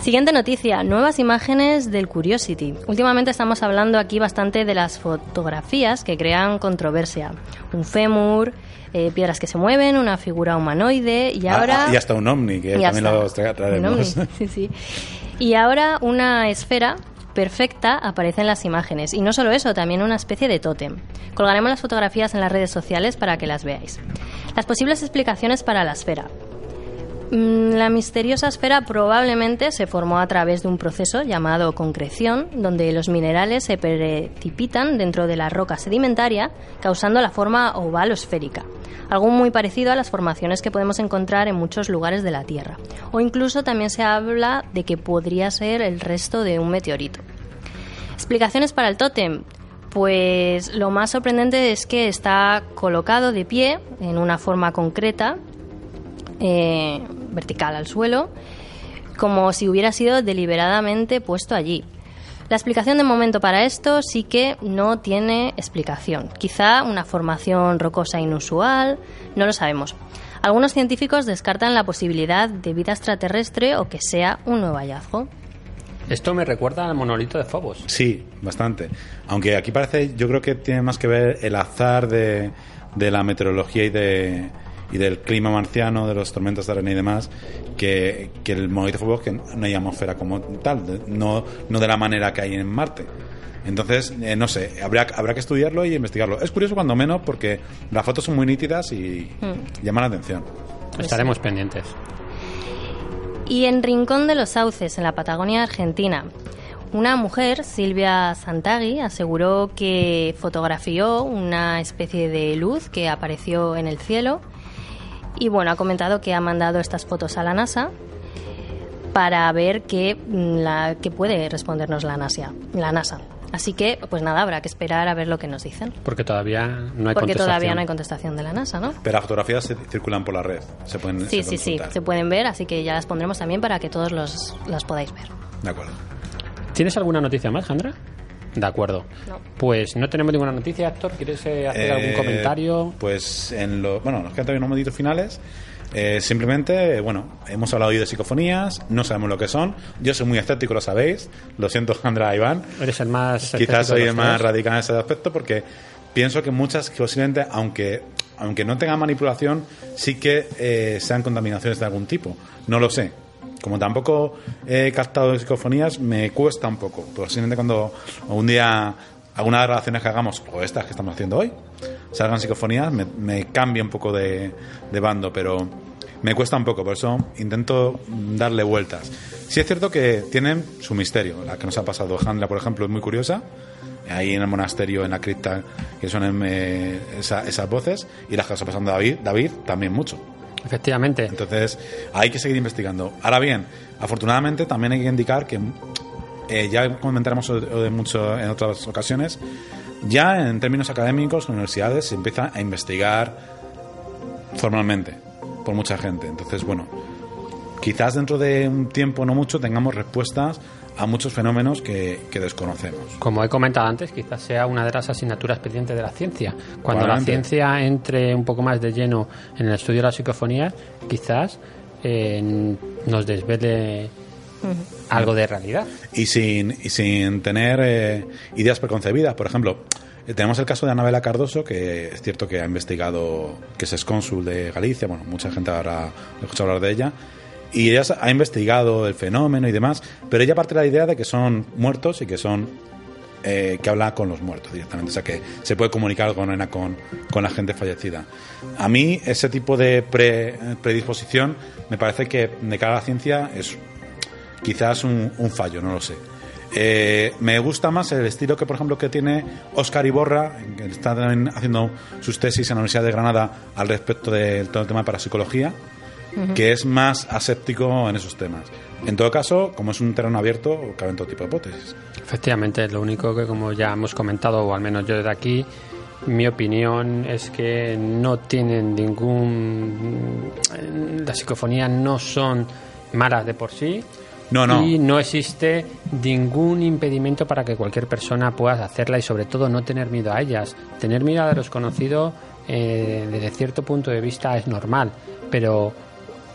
Siguiente 0.00 0.32
noticia, 0.32 0.82
nuevas 0.84 1.18
imágenes 1.18 1.90
del 1.90 2.06
Curiosity. 2.06 2.74
Últimamente 2.86 3.30
estamos 3.30 3.62
hablando 3.62 3.98
aquí 3.98 4.18
bastante 4.18 4.64
de 4.64 4.74
las 4.74 4.98
fotografías 4.98 6.04
que 6.04 6.16
crean 6.16 6.58
controversia. 6.58 7.32
Un 7.72 7.84
fémur, 7.84 8.52
eh, 8.92 9.10
piedras 9.12 9.40
que 9.40 9.46
se 9.48 9.58
mueven, 9.58 9.96
una 9.96 10.16
figura 10.16 10.56
humanoide 10.56 11.32
y 11.34 11.46
Ah, 11.48 11.58
ahora... 11.58 11.86
ah, 11.88 11.92
y 11.92 11.96
hasta 11.96 12.14
un 12.14 12.28
ovni, 12.28 12.60
que 12.60 12.78
también 12.78 13.04
lo 13.04 13.28
traeremos. 13.30 14.16
sí, 14.38 14.46
sí. 14.48 14.70
Y 15.38 15.54
ahora 15.54 15.98
una 16.00 16.48
esfera 16.48 16.96
perfecta 17.34 17.98
aparece 17.98 18.40
en 18.40 18.46
las 18.46 18.64
imágenes. 18.64 19.12
Y 19.12 19.20
no 19.20 19.32
solo 19.32 19.52
eso, 19.52 19.74
también 19.74 20.02
una 20.02 20.16
especie 20.16 20.48
de 20.48 20.58
tótem. 20.58 20.96
Colgaremos 21.34 21.68
las 21.68 21.80
fotografías 21.80 22.34
en 22.34 22.40
las 22.40 22.50
redes 22.50 22.70
sociales 22.70 23.16
para 23.16 23.36
que 23.36 23.46
las 23.46 23.62
veáis. 23.62 24.00
Las 24.56 24.64
posibles 24.64 25.02
explicaciones 25.02 25.62
para 25.62 25.84
la 25.84 25.92
esfera. 25.92 26.28
Mm, 27.30 27.74
La 27.74 27.90
misteriosa 27.90 28.46
esfera 28.46 28.82
probablemente 28.82 29.72
se 29.72 29.86
formó 29.86 30.18
a 30.18 30.26
través 30.28 30.62
de 30.62 30.68
un 30.68 30.78
proceso 30.78 31.22
llamado 31.22 31.74
concreción, 31.74 32.48
donde 32.54 32.92
los 32.92 33.08
minerales 33.08 33.64
se 33.64 33.76
precipitan 33.76 34.96
dentro 34.96 35.26
de 35.26 35.36
la 35.36 35.48
roca 35.48 35.76
sedimentaria, 35.76 36.50
causando 36.80 37.20
la 37.20 37.30
forma 37.30 37.76
oval 37.76 38.10
o 38.10 38.14
esférica, 38.14 38.64
algo 39.10 39.28
muy 39.28 39.50
parecido 39.50 39.90
a 39.90 39.96
las 39.96 40.10
formaciones 40.10 40.62
que 40.62 40.70
podemos 40.70 41.00
encontrar 41.00 41.48
en 41.48 41.56
muchos 41.56 41.88
lugares 41.88 42.22
de 42.22 42.30
la 42.30 42.44
Tierra. 42.44 42.78
O 43.10 43.20
incluso 43.20 43.64
también 43.64 43.90
se 43.90 44.04
habla 44.04 44.64
de 44.72 44.84
que 44.84 44.96
podría 44.96 45.50
ser 45.50 45.82
el 45.82 45.98
resto 45.98 46.44
de 46.44 46.60
un 46.60 46.70
meteorito. 46.70 47.20
Explicaciones 48.14 48.72
para 48.72 48.88
el 48.88 48.96
tótem. 48.96 49.42
Pues 49.90 50.74
lo 50.74 50.90
más 50.90 51.10
sorprendente 51.10 51.72
es 51.72 51.86
que 51.86 52.06
está 52.06 52.62
colocado 52.74 53.32
de 53.32 53.46
pie 53.46 53.78
en 54.00 54.18
una 54.18 54.36
forma 54.36 54.72
concreta 54.72 55.38
eh, 56.40 57.00
vertical 57.36 57.76
al 57.76 57.86
suelo, 57.86 58.30
como 59.16 59.52
si 59.52 59.68
hubiera 59.68 59.92
sido 59.92 60.22
deliberadamente 60.22 61.20
puesto 61.20 61.54
allí. 61.54 61.84
La 62.48 62.56
explicación 62.56 62.96
de 62.96 63.04
momento 63.04 63.40
para 63.40 63.64
esto 63.64 64.02
sí 64.02 64.22
que 64.22 64.56
no 64.60 65.00
tiene 65.00 65.48
explicación. 65.56 66.28
Quizá 66.38 66.84
una 66.84 67.04
formación 67.04 67.80
rocosa 67.80 68.20
inusual, 68.20 68.98
no 69.34 69.46
lo 69.46 69.52
sabemos. 69.52 69.96
Algunos 70.42 70.72
científicos 70.72 71.26
descartan 71.26 71.74
la 71.74 71.82
posibilidad 71.82 72.48
de 72.48 72.72
vida 72.72 72.92
extraterrestre 72.92 73.76
o 73.76 73.88
que 73.88 73.98
sea 74.00 74.38
un 74.44 74.60
nuevo 74.60 74.76
hallazgo. 74.76 75.26
Esto 76.08 76.34
me 76.34 76.44
recuerda 76.44 76.86
al 76.86 76.94
monolito 76.94 77.36
de 77.36 77.42
Phobos. 77.42 77.82
Sí, 77.86 78.24
bastante. 78.42 78.90
Aunque 79.26 79.56
aquí 79.56 79.72
parece, 79.72 80.14
yo 80.14 80.28
creo 80.28 80.40
que 80.40 80.54
tiene 80.54 80.82
más 80.82 80.98
que 80.98 81.08
ver 81.08 81.40
el 81.42 81.56
azar 81.56 82.06
de, 82.06 82.52
de 82.94 83.10
la 83.10 83.24
meteorología 83.24 83.84
y 83.84 83.90
de 83.90 84.50
y 84.92 84.98
del 84.98 85.18
clima 85.20 85.50
marciano, 85.50 86.06
de 86.06 86.14
los 86.14 86.32
tormentas 86.32 86.66
de 86.66 86.72
arena 86.72 86.90
y 86.90 86.94
demás, 86.94 87.30
que, 87.76 88.30
que 88.44 88.52
el 88.52 88.68
monolito 88.68 88.98
de 88.98 89.04
Phobos 89.04 89.20
que 89.20 89.32
no 89.32 89.42
hay 89.66 89.74
atmósfera 89.74 90.14
como 90.14 90.40
tal, 90.40 90.86
de- 90.86 91.00
no, 91.08 91.44
no 91.68 91.78
de 91.80 91.88
la 91.88 91.96
manera 91.96 92.32
que 92.32 92.40
hay 92.42 92.54
en 92.54 92.66
Marte. 92.66 93.04
Entonces, 93.66 94.14
eh, 94.22 94.36
no 94.36 94.46
sé, 94.46 94.80
habrá, 94.82 95.06
habrá 95.16 95.34
que 95.34 95.40
estudiarlo 95.40 95.84
y 95.84 95.94
investigarlo. 95.94 96.40
Es 96.40 96.52
curioso 96.52 96.74
cuando 96.74 96.94
menos 96.94 97.22
porque 97.26 97.58
las 97.90 98.04
fotos 98.04 98.24
son 98.24 98.36
muy 98.36 98.46
nítidas 98.46 98.92
y 98.92 99.28
llaman 99.82 100.02
la 100.02 100.06
atención. 100.08 100.44
Estaremos 101.00 101.38
pendientes. 101.40 101.84
Y 103.48 103.64
en 103.66 103.82
Rincón 103.82 104.26
de 104.26 104.34
los 104.34 104.50
Sauces, 104.50 104.98
en 104.98 105.04
la 105.04 105.12
Patagonia 105.16 105.62
Argentina, 105.62 106.24
una 106.92 107.16
mujer, 107.16 107.64
Silvia 107.64 108.34
Santagui, 108.34 109.00
aseguró 109.00 109.70
que 109.76 110.34
fotografió 110.38 111.22
una 111.22 111.80
especie 111.80 112.28
de 112.28 112.56
luz 112.56 112.88
que 112.88 113.08
apareció 113.08 113.76
en 113.76 113.86
el 113.86 113.98
cielo 113.98 114.40
y 115.38 115.48
bueno, 115.48 115.70
ha 115.70 115.76
comentado 115.76 116.20
que 116.20 116.34
ha 116.34 116.40
mandado 116.40 116.78
estas 116.80 117.06
fotos 117.06 117.36
a 117.38 117.42
la 117.42 117.54
NASA 117.54 117.90
para 119.12 119.50
ver 119.52 119.82
qué, 119.82 120.14
mm, 120.14 120.56
la, 120.58 120.96
qué 121.00 121.10
puede 121.10 121.48
respondernos 121.48 122.04
la 122.04 122.16
NASA. 122.16 122.52
La 122.74 122.92
NASA. 122.92 123.18
Así 123.52 123.72
que, 123.72 123.98
pues 124.10 124.22
nada, 124.22 124.42
habrá 124.42 124.60
que 124.60 124.68
esperar 124.68 125.08
a 125.08 125.14
ver 125.14 125.28
lo 125.28 125.38
que 125.38 125.46
nos 125.46 125.62
dicen. 125.62 125.94
Porque 126.02 126.24
todavía 126.24 126.66
no 126.66 127.08
hay 127.08 127.14
Porque 127.14 127.14
contestación. 127.14 127.36
todavía 127.46 127.74
no 127.74 127.80
hay 127.80 127.86
contestación 127.86 128.36
de 128.36 128.42
la 128.42 128.52
NASA, 128.52 128.80
¿no? 128.80 128.92
Pero 129.02 129.14
las 129.14 129.22
fotografías 129.22 129.64
se 129.64 129.76
circulan 129.88 130.24
por 130.24 130.34
la 130.34 130.42
red. 130.42 130.60
Se 130.84 130.98
pueden 130.98 131.20
Sí, 131.30 131.42
se 131.42 131.50
sí, 131.50 131.58
sí, 131.58 131.80
se 131.90 132.02
pueden 132.02 132.28
ver, 132.28 132.46
así 132.46 132.66
que 132.66 132.82
ya 132.82 132.92
las 132.94 133.06
pondremos 133.06 133.38
también 133.38 133.60
para 133.60 133.78
que 133.78 133.88
todos 133.88 134.12
los, 134.12 134.54
las 134.66 134.84
podáis 134.84 135.12
ver. 135.14 135.28
De 135.62 135.70
acuerdo. 135.70 135.92
¿Tienes 136.74 136.96
alguna 136.98 137.20
noticia 137.20 137.50
más, 137.50 137.64
Jandra? 137.64 137.94
De 138.56 138.66
acuerdo. 138.66 139.04
No. 139.28 139.38
Pues 139.56 139.94
no 139.96 140.08
tenemos 140.08 140.32
ninguna 140.32 140.50
noticia, 140.52 140.88
Héctor. 140.88 141.12
¿Quieres 141.12 141.44
eh, 141.46 141.68
hacer 141.68 141.92
algún 141.92 142.10
Eh, 142.10 142.14
comentario? 142.14 142.94
Pues 142.98 143.52
en 143.52 143.82
lo, 143.82 144.00
bueno, 144.00 144.18
nos 144.22 144.32
quedan 144.32 144.46
todavía 144.46 144.58
unos 144.58 144.70
momentos 144.70 144.94
finales. 144.94 145.40
Eh, 145.94 146.20
simplemente, 146.20 147.00
bueno, 147.00 147.38
hemos 147.48 147.72
hablado 147.72 147.90
hoy 147.90 147.98
de 147.98 148.06
psicofonías, 148.06 148.82
no 148.88 149.04
sabemos 149.04 149.28
lo 149.28 149.38
que 149.38 149.46
son. 149.46 149.74
Yo 150.00 150.14
soy 150.14 150.26
muy 150.26 150.38
escéptico, 150.38 150.74
lo 150.74 150.80
sabéis. 150.80 151.30
Lo 151.58 151.68
siento, 151.68 151.94
Jandra 152.02 152.34
Iván. 152.34 152.62
Eres 152.80 152.98
el 153.00 153.08
más. 153.08 153.54
Quizás 153.56 153.86
soy 153.88 154.02
el 154.02 154.14
más 154.14 154.38
tres. 154.38 154.40
radical 154.42 154.72
en 154.74 154.78
ese 154.80 154.92
aspecto 154.94 155.32
porque 155.32 155.62
pienso 156.12 156.42
que 156.42 156.50
muchas, 156.50 156.90
que 156.90 156.96
posiblemente, 156.98 157.46
aunque, 157.50 158.02
aunque 158.38 158.64
no 158.64 158.76
tengan 158.78 158.98
manipulación, 158.98 159.64
sí 159.94 160.16
que 160.16 160.48
eh, 160.58 160.98
sean 161.00 161.22
contaminaciones 161.22 161.78
de 161.78 161.84
algún 161.86 162.06
tipo. 162.06 162.36
No 162.66 162.80
lo 162.80 162.90
sé. 162.90 163.12
Como 163.66 163.80
tampoco 163.80 164.34
he 164.64 164.92
captado 164.92 165.36
psicofonías, 165.36 165.98
me 165.98 166.30
cuesta 166.30 166.68
un 166.68 166.76
poco. 166.76 167.02
Posiblemente 167.16 167.56
cuando 167.56 167.92
un 168.28 168.46
día 168.46 168.94
algunas 169.34 169.60
de 169.62 169.62
las 169.62 169.68
relaciones 169.70 170.02
que 170.02 170.08
hagamos, 170.08 170.40
o 170.52 170.62
estas 170.62 170.84
que 170.84 170.90
estamos 170.90 171.14
haciendo 171.14 171.38
hoy, 171.38 171.52
salgan 172.12 172.38
psicofonías, 172.38 172.92
me, 172.92 173.04
me 173.04 173.46
cambia 173.46 173.82
un 173.82 173.90
poco 173.90 174.12
de, 174.12 174.52
de 174.92 175.00
bando, 175.00 175.32
pero 175.32 175.66
me 176.22 176.32
cuesta 176.36 176.56
un 176.56 176.64
poco, 176.64 176.84
por 176.84 176.92
eso 176.92 177.18
intento 177.38 177.98
darle 178.08 178.62
vueltas. 178.62 179.10
Sí 179.48 179.58
es 179.58 179.66
cierto 179.66 179.90
que 179.90 180.22
tienen 180.30 180.64
su 180.80 180.94
misterio. 180.94 181.44
La 181.44 181.56
que 181.58 181.66
nos 181.66 181.76
ha 181.76 181.84
pasado 181.84 182.16
Handla, 182.24 182.46
por 182.46 182.58
ejemplo, 182.58 182.84
es 182.84 182.90
muy 182.92 183.00
curiosa. 183.00 183.42
Ahí 184.08 184.32
en 184.34 184.42
el 184.42 184.46
monasterio, 184.46 185.04
en 185.04 185.10
la 185.10 185.20
cripta, 185.20 185.60
que 186.00 186.08
suenan 186.08 186.40
eh, 186.46 187.00
esa- 187.18 187.42
esas 187.48 187.68
voces. 187.68 188.06
Y 188.30 188.36
las 188.36 188.46
que 188.46 188.52
nos 188.52 188.62
ha 188.62 188.64
pasado 188.66 188.84
David, 188.84 189.16
David 189.24 189.50
también 189.66 189.92
mucho. 189.92 190.16
Efectivamente. 190.66 191.24
Entonces, 191.24 191.78
hay 192.12 192.30
que 192.30 192.38
seguir 192.38 192.56
investigando. 192.56 193.12
Ahora 193.22 193.38
bien, 193.38 193.66
afortunadamente 194.00 194.66
también 194.66 194.92
hay 194.92 195.00
que 195.00 195.08
indicar 195.08 195.46
que 195.46 195.60
eh, 196.48 196.68
ya 196.70 196.98
comentaremos 196.98 197.48
de, 197.48 197.90
mucho 197.90 198.38
en 198.38 198.50
otras 198.50 198.86
ocasiones, 198.88 199.38
ya 200.08 200.48
en 200.48 200.60
términos 200.60 200.90
académicos, 200.90 201.48
universidades 201.48 202.06
se 202.06 202.16
empieza 202.16 202.50
a 202.52 202.60
investigar 202.60 203.36
formalmente 204.56 205.14
por 205.64 205.74
mucha 205.74 205.96
gente. 205.96 206.26
Entonces, 206.26 206.64
bueno, 206.64 206.86
quizás 207.80 208.14
dentro 208.14 208.38
de 208.38 208.68
un 208.68 208.88
tiempo 208.88 209.24
no 209.24 209.34
mucho 209.34 209.60
tengamos 209.60 209.94
respuestas 209.94 210.60
a 210.98 211.06
muchos 211.06 211.32
fenómenos 211.32 211.82
que, 211.82 212.20
que 212.30 212.40
desconocemos. 212.40 213.00
Como 213.18 213.44
he 213.44 213.48
comentado 213.48 213.86
antes, 213.86 214.12
quizás 214.12 214.40
sea 214.42 214.66
una 214.66 214.84
de 214.84 214.92
las 214.92 215.08
asignaturas 215.08 215.58
pendientes 215.58 215.94
de 215.96 216.02
la 216.02 216.10
ciencia. 216.10 216.54
Cuando 216.82 217.06
la 217.06 217.14
Probablemente. 217.14 217.32
ciencia 217.32 217.80
entre 217.84 218.34
un 218.34 218.44
poco 218.44 218.62
más 218.62 218.80
de 218.80 218.92
lleno 218.92 219.28
en 219.58 219.66
el 219.66 219.74
estudio 219.74 219.98
de 219.98 220.04
la 220.04 220.12
psicofonía, 220.12 220.72
quizás 221.08 221.58
eh, 222.02 222.40
nos 223.06 223.26
desvele 223.26 224.08
algo 225.10 225.34
de 225.34 225.46
realidad. 225.46 225.86
y 226.12 226.26
sin, 226.26 226.70
y 226.70 226.88
sin 226.88 227.40
tener 227.42 227.80
eh, 227.82 228.26
ideas 228.56 228.80
preconcebidas. 228.80 229.34
Por 229.34 229.46
ejemplo, 229.46 229.78
eh, 230.26 230.34
tenemos 230.34 230.58
el 230.58 230.66
caso 230.66 230.86
de 230.86 230.92
Anabela 230.92 231.20
Cardoso, 231.20 231.62
que 231.62 232.08
es 232.08 232.22
cierto 232.22 232.48
que 232.48 232.60
ha 232.60 232.64
investigado, 232.64 233.58
que 233.78 233.84
es 233.84 233.92
excónsul 233.92 234.44
de 234.44 234.72
Galicia, 234.72 235.06
bueno, 235.06 235.24
mucha 235.24 235.50
gente 235.50 235.70
habrá 235.70 236.08
escuchado 236.42 236.70
hablar 236.70 236.82
de 236.82 236.90
ella, 236.90 237.12
y 237.76 237.90
ella 237.90 238.02
ha 238.20 238.30
investigado 238.30 239.06
el 239.06 239.14
fenómeno 239.14 239.68
y 239.68 239.72
demás, 239.72 240.02
pero 240.30 240.42
ella 240.42 240.54
parte 240.54 240.74
de 240.74 240.80
la 240.80 240.86
idea 240.86 241.06
de 241.06 241.14
que 241.14 241.24
son 241.24 241.66
muertos 241.76 242.22
y 242.22 242.26
que 242.26 242.38
son 242.38 242.68
eh, 243.44 243.78
que 243.80 243.90
habla 243.90 244.14
con 244.14 244.28
los 244.28 244.40
muertos 244.40 244.72
directamente, 244.72 245.10
o 245.10 245.12
sea 245.12 245.22
que 245.22 245.40
se 245.62 245.76
puede 245.76 245.90
comunicar 245.90 246.34
con, 246.34 246.48
con, 246.66 246.96
con 247.30 247.42
la 247.42 247.50
gente 247.50 247.74
fallecida. 247.74 248.24
A 248.78 248.88
mí 248.88 249.20
ese 249.24 249.48
tipo 249.48 249.76
de 249.76 250.02
pre- 250.02 250.54
predisposición 250.82 251.54
me 251.90 251.98
parece 251.98 252.26
que 252.26 252.50
de 252.60 252.78
cara 252.78 252.92
a 252.92 252.94
la 252.96 253.00
ciencia 253.02 253.50
es 253.54 253.76
quizás 254.62 255.04
un, 255.04 255.30
fallo, 255.54 255.80
no 255.80 255.92
lo 255.92 256.00
sé. 256.00 256.14
Eh, 256.74 257.32
me 257.38 257.58
gusta 257.60 257.92
más 257.92 258.10
el 258.10 258.26
estilo 258.26 258.56
que, 258.56 258.66
por 258.66 258.74
ejemplo, 258.74 258.98
que 258.98 259.08
tiene 259.08 259.44
Oscar 259.74 260.04
Iborra, 260.04 260.58
que 260.76 260.86
está 260.86 261.12
haciendo 261.54 261.90
sus 262.20 262.40
tesis 262.40 262.68
en 262.70 262.74
la 262.74 262.80
Universidad 262.80 263.04
de 263.04 263.12
Granada 263.12 263.50
al 263.76 263.86
respecto 263.88 264.32
de 264.32 264.64
todo 264.64 264.82
el 264.82 264.88
tema 264.88 265.00
de 265.00 265.06
parapsicología, 265.06 265.72
que 266.54 266.72
es 266.72 266.84
más 266.84 267.26
aséptico 267.30 268.08
en 268.08 268.16
esos 268.16 268.36
temas. 268.36 268.64
En 269.06 269.16
todo 269.16 269.30
caso, 269.30 269.72
como 269.74 269.90
es 269.90 270.00
un 270.00 270.14
terreno 270.14 270.38
abierto, 270.38 270.94
caben 270.96 271.16
todo 271.16 271.28
tipo 271.28 271.44
de 271.44 271.48
hipótesis. 271.48 271.94
Efectivamente, 272.20 272.88
lo 272.88 273.00
único 273.00 273.34
que, 273.34 273.46
como 273.46 273.72
ya 273.72 273.92
hemos 273.92 274.14
comentado, 274.14 274.64
o 274.64 274.74
al 274.74 274.80
menos 274.80 275.06
yo 275.06 275.16
desde 275.16 275.30
aquí, 275.30 275.64
mi 276.26 276.46
opinión 276.46 277.24
es 277.24 277.50
que 277.50 277.96
no 277.96 278.38
tienen 278.38 278.94
ningún. 278.94 280.50
Las 281.24 281.38
psicofonías 281.38 281.90
no 281.90 282.18
son 282.18 282.66
malas 283.12 283.46
de 283.46 283.54
por 283.54 283.70
sí. 283.70 284.02
No, 284.50 284.66
no. 284.66 284.82
Y 284.82 284.98
no 284.98 285.18
existe 285.18 285.84
ningún 286.22 286.82
impedimento 286.82 287.46
para 287.46 287.64
que 287.64 287.76
cualquier 287.76 288.06
persona 288.06 288.50
pueda 288.54 288.84
hacerla 288.84 289.18
y, 289.18 289.22
sobre 289.22 289.44
todo, 289.44 289.68
no 289.68 289.82
tener 289.82 290.08
miedo 290.08 290.32
a 290.32 290.40
ellas. 290.40 290.74
Tener 291.00 291.22
miedo 291.22 291.42
a 291.42 291.48
lo 291.48 291.54
desconocido, 291.54 292.32
eh, 292.68 293.28
desde 293.30 293.50
cierto 293.50 293.82
punto 293.82 294.10
de 294.10 294.20
vista, 294.20 294.56
es 294.56 294.66
normal, 294.66 295.10
pero 295.50 295.92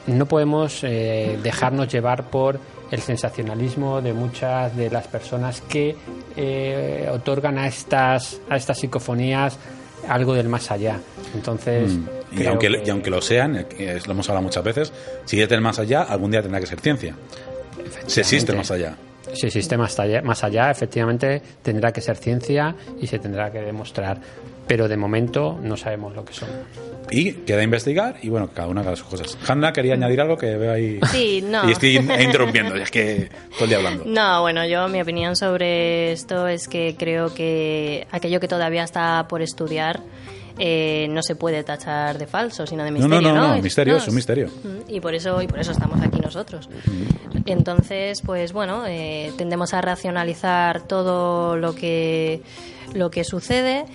no 0.07 0.25
podemos 0.25 0.83
eh, 0.83 1.37
dejarnos 1.43 1.87
llevar 1.91 2.29
por 2.29 2.59
el 2.91 2.99
sensacionalismo 3.01 4.01
de 4.01 4.13
muchas 4.13 4.75
de 4.75 4.89
las 4.89 5.07
personas 5.07 5.61
que 5.61 5.95
eh, 6.35 7.09
otorgan 7.11 7.57
a 7.57 7.67
estas 7.67 8.39
a 8.49 8.55
estas 8.57 8.79
psicofonías 8.79 9.57
algo 10.07 10.33
del 10.33 10.49
más 10.49 10.71
allá. 10.71 10.99
Entonces, 11.35 11.91
Mm. 11.93 12.07
Y 12.33 12.45
aunque, 12.45 12.69
que- 12.69 12.83
y 12.85 12.89
aunque 12.89 13.09
lo 13.09 13.21
sean, 13.21 13.57
eh, 13.77 13.99
lo 14.05 14.13
hemos 14.13 14.29
hablado 14.29 14.43
muchas 14.43 14.63
veces, 14.63 14.93
si 15.25 15.41
es 15.41 15.49
del 15.49 15.59
más 15.59 15.79
allá, 15.79 16.03
algún 16.03 16.31
día 16.31 16.41
tendrá 16.41 16.61
que 16.61 16.65
ser 16.65 16.79
ciencia. 16.79 17.13
Si 18.07 18.21
existe 18.21 18.53
más 18.53 18.71
allá. 18.71 18.95
si 19.33 19.47
existe 19.47 19.77
más 19.77 19.99
allá, 19.99 20.21
más 20.21 20.41
allá, 20.43 20.71
efectivamente 20.71 21.41
tendrá 21.61 21.91
que 21.91 21.99
ser 22.01 22.15
ciencia 22.15 22.73
y 23.01 23.07
se 23.07 23.19
tendrá 23.19 23.51
que 23.51 23.59
demostrar. 23.59 24.17
Pero 24.67 24.87
de 24.87 24.95
momento 24.97 25.59
no 25.61 25.75
sabemos 25.75 26.15
lo 26.15 26.23
que 26.23 26.33
son. 26.33 26.49
Y 27.09 27.33
queda 27.33 27.61
investigar 27.61 28.15
y 28.21 28.29
bueno, 28.29 28.49
cada 28.53 28.69
una 28.69 28.81
haga 28.81 28.95
sus 28.95 29.05
cosas. 29.07 29.37
Hanna 29.45 29.73
quería 29.73 29.95
añadir 29.95 30.21
algo 30.21 30.37
que 30.37 30.55
veo 30.55 30.71
ahí. 30.71 30.99
Sí, 31.11 31.43
no. 31.45 31.63
Y 31.67 31.71
estoy 31.73 31.97
in- 31.97 32.09
interrumpiendo, 32.21 32.77
y 32.77 32.81
es 32.81 32.91
que 32.91 33.29
todo 33.53 33.63
el 33.65 33.69
día 33.69 33.77
hablando. 33.79 34.03
No, 34.05 34.41
bueno, 34.41 34.65
yo 34.65 34.87
mi 34.87 35.01
opinión 35.01 35.35
sobre 35.35 36.13
esto 36.13 36.47
es 36.47 36.67
que 36.69 36.95
creo 36.97 37.33
que 37.33 38.07
aquello 38.11 38.39
que 38.39 38.47
todavía 38.47 38.83
está 38.83 39.25
por 39.27 39.41
estudiar 39.41 39.99
eh, 40.57 41.07
no 41.09 41.21
se 41.23 41.35
puede 41.35 41.63
tachar 41.63 42.17
de 42.17 42.27
falso, 42.27 42.65
sino 42.67 42.83
de 42.85 42.91
No, 42.91 42.99
no, 42.99 43.07
misterio, 43.09 43.33
no, 43.33 43.41
¿no? 43.47 43.55
no, 43.57 43.61
misterio, 43.61 43.97
es 43.97 44.07
un 44.07 44.15
misterio. 44.15 44.47
Mm, 44.47 44.93
Y 44.93 44.99
por 45.01 45.13
eso 45.15 45.41
y 45.41 45.47
por 45.47 45.59
eso 45.59 45.71
estamos 45.71 45.99
aquí 46.01 46.19
nosotros. 46.19 46.69
Entonces, 47.45 48.21
pues 48.21 48.53
bueno, 48.53 48.83
eh, 48.87 49.31
tendemos 49.37 49.73
a 49.73 49.81
racionalizar 49.81 50.81
todo 50.83 51.57
lo 51.57 51.73
que 51.75 52.41
lo 52.93 53.09
que 53.09 53.23
sucede. 53.23 53.85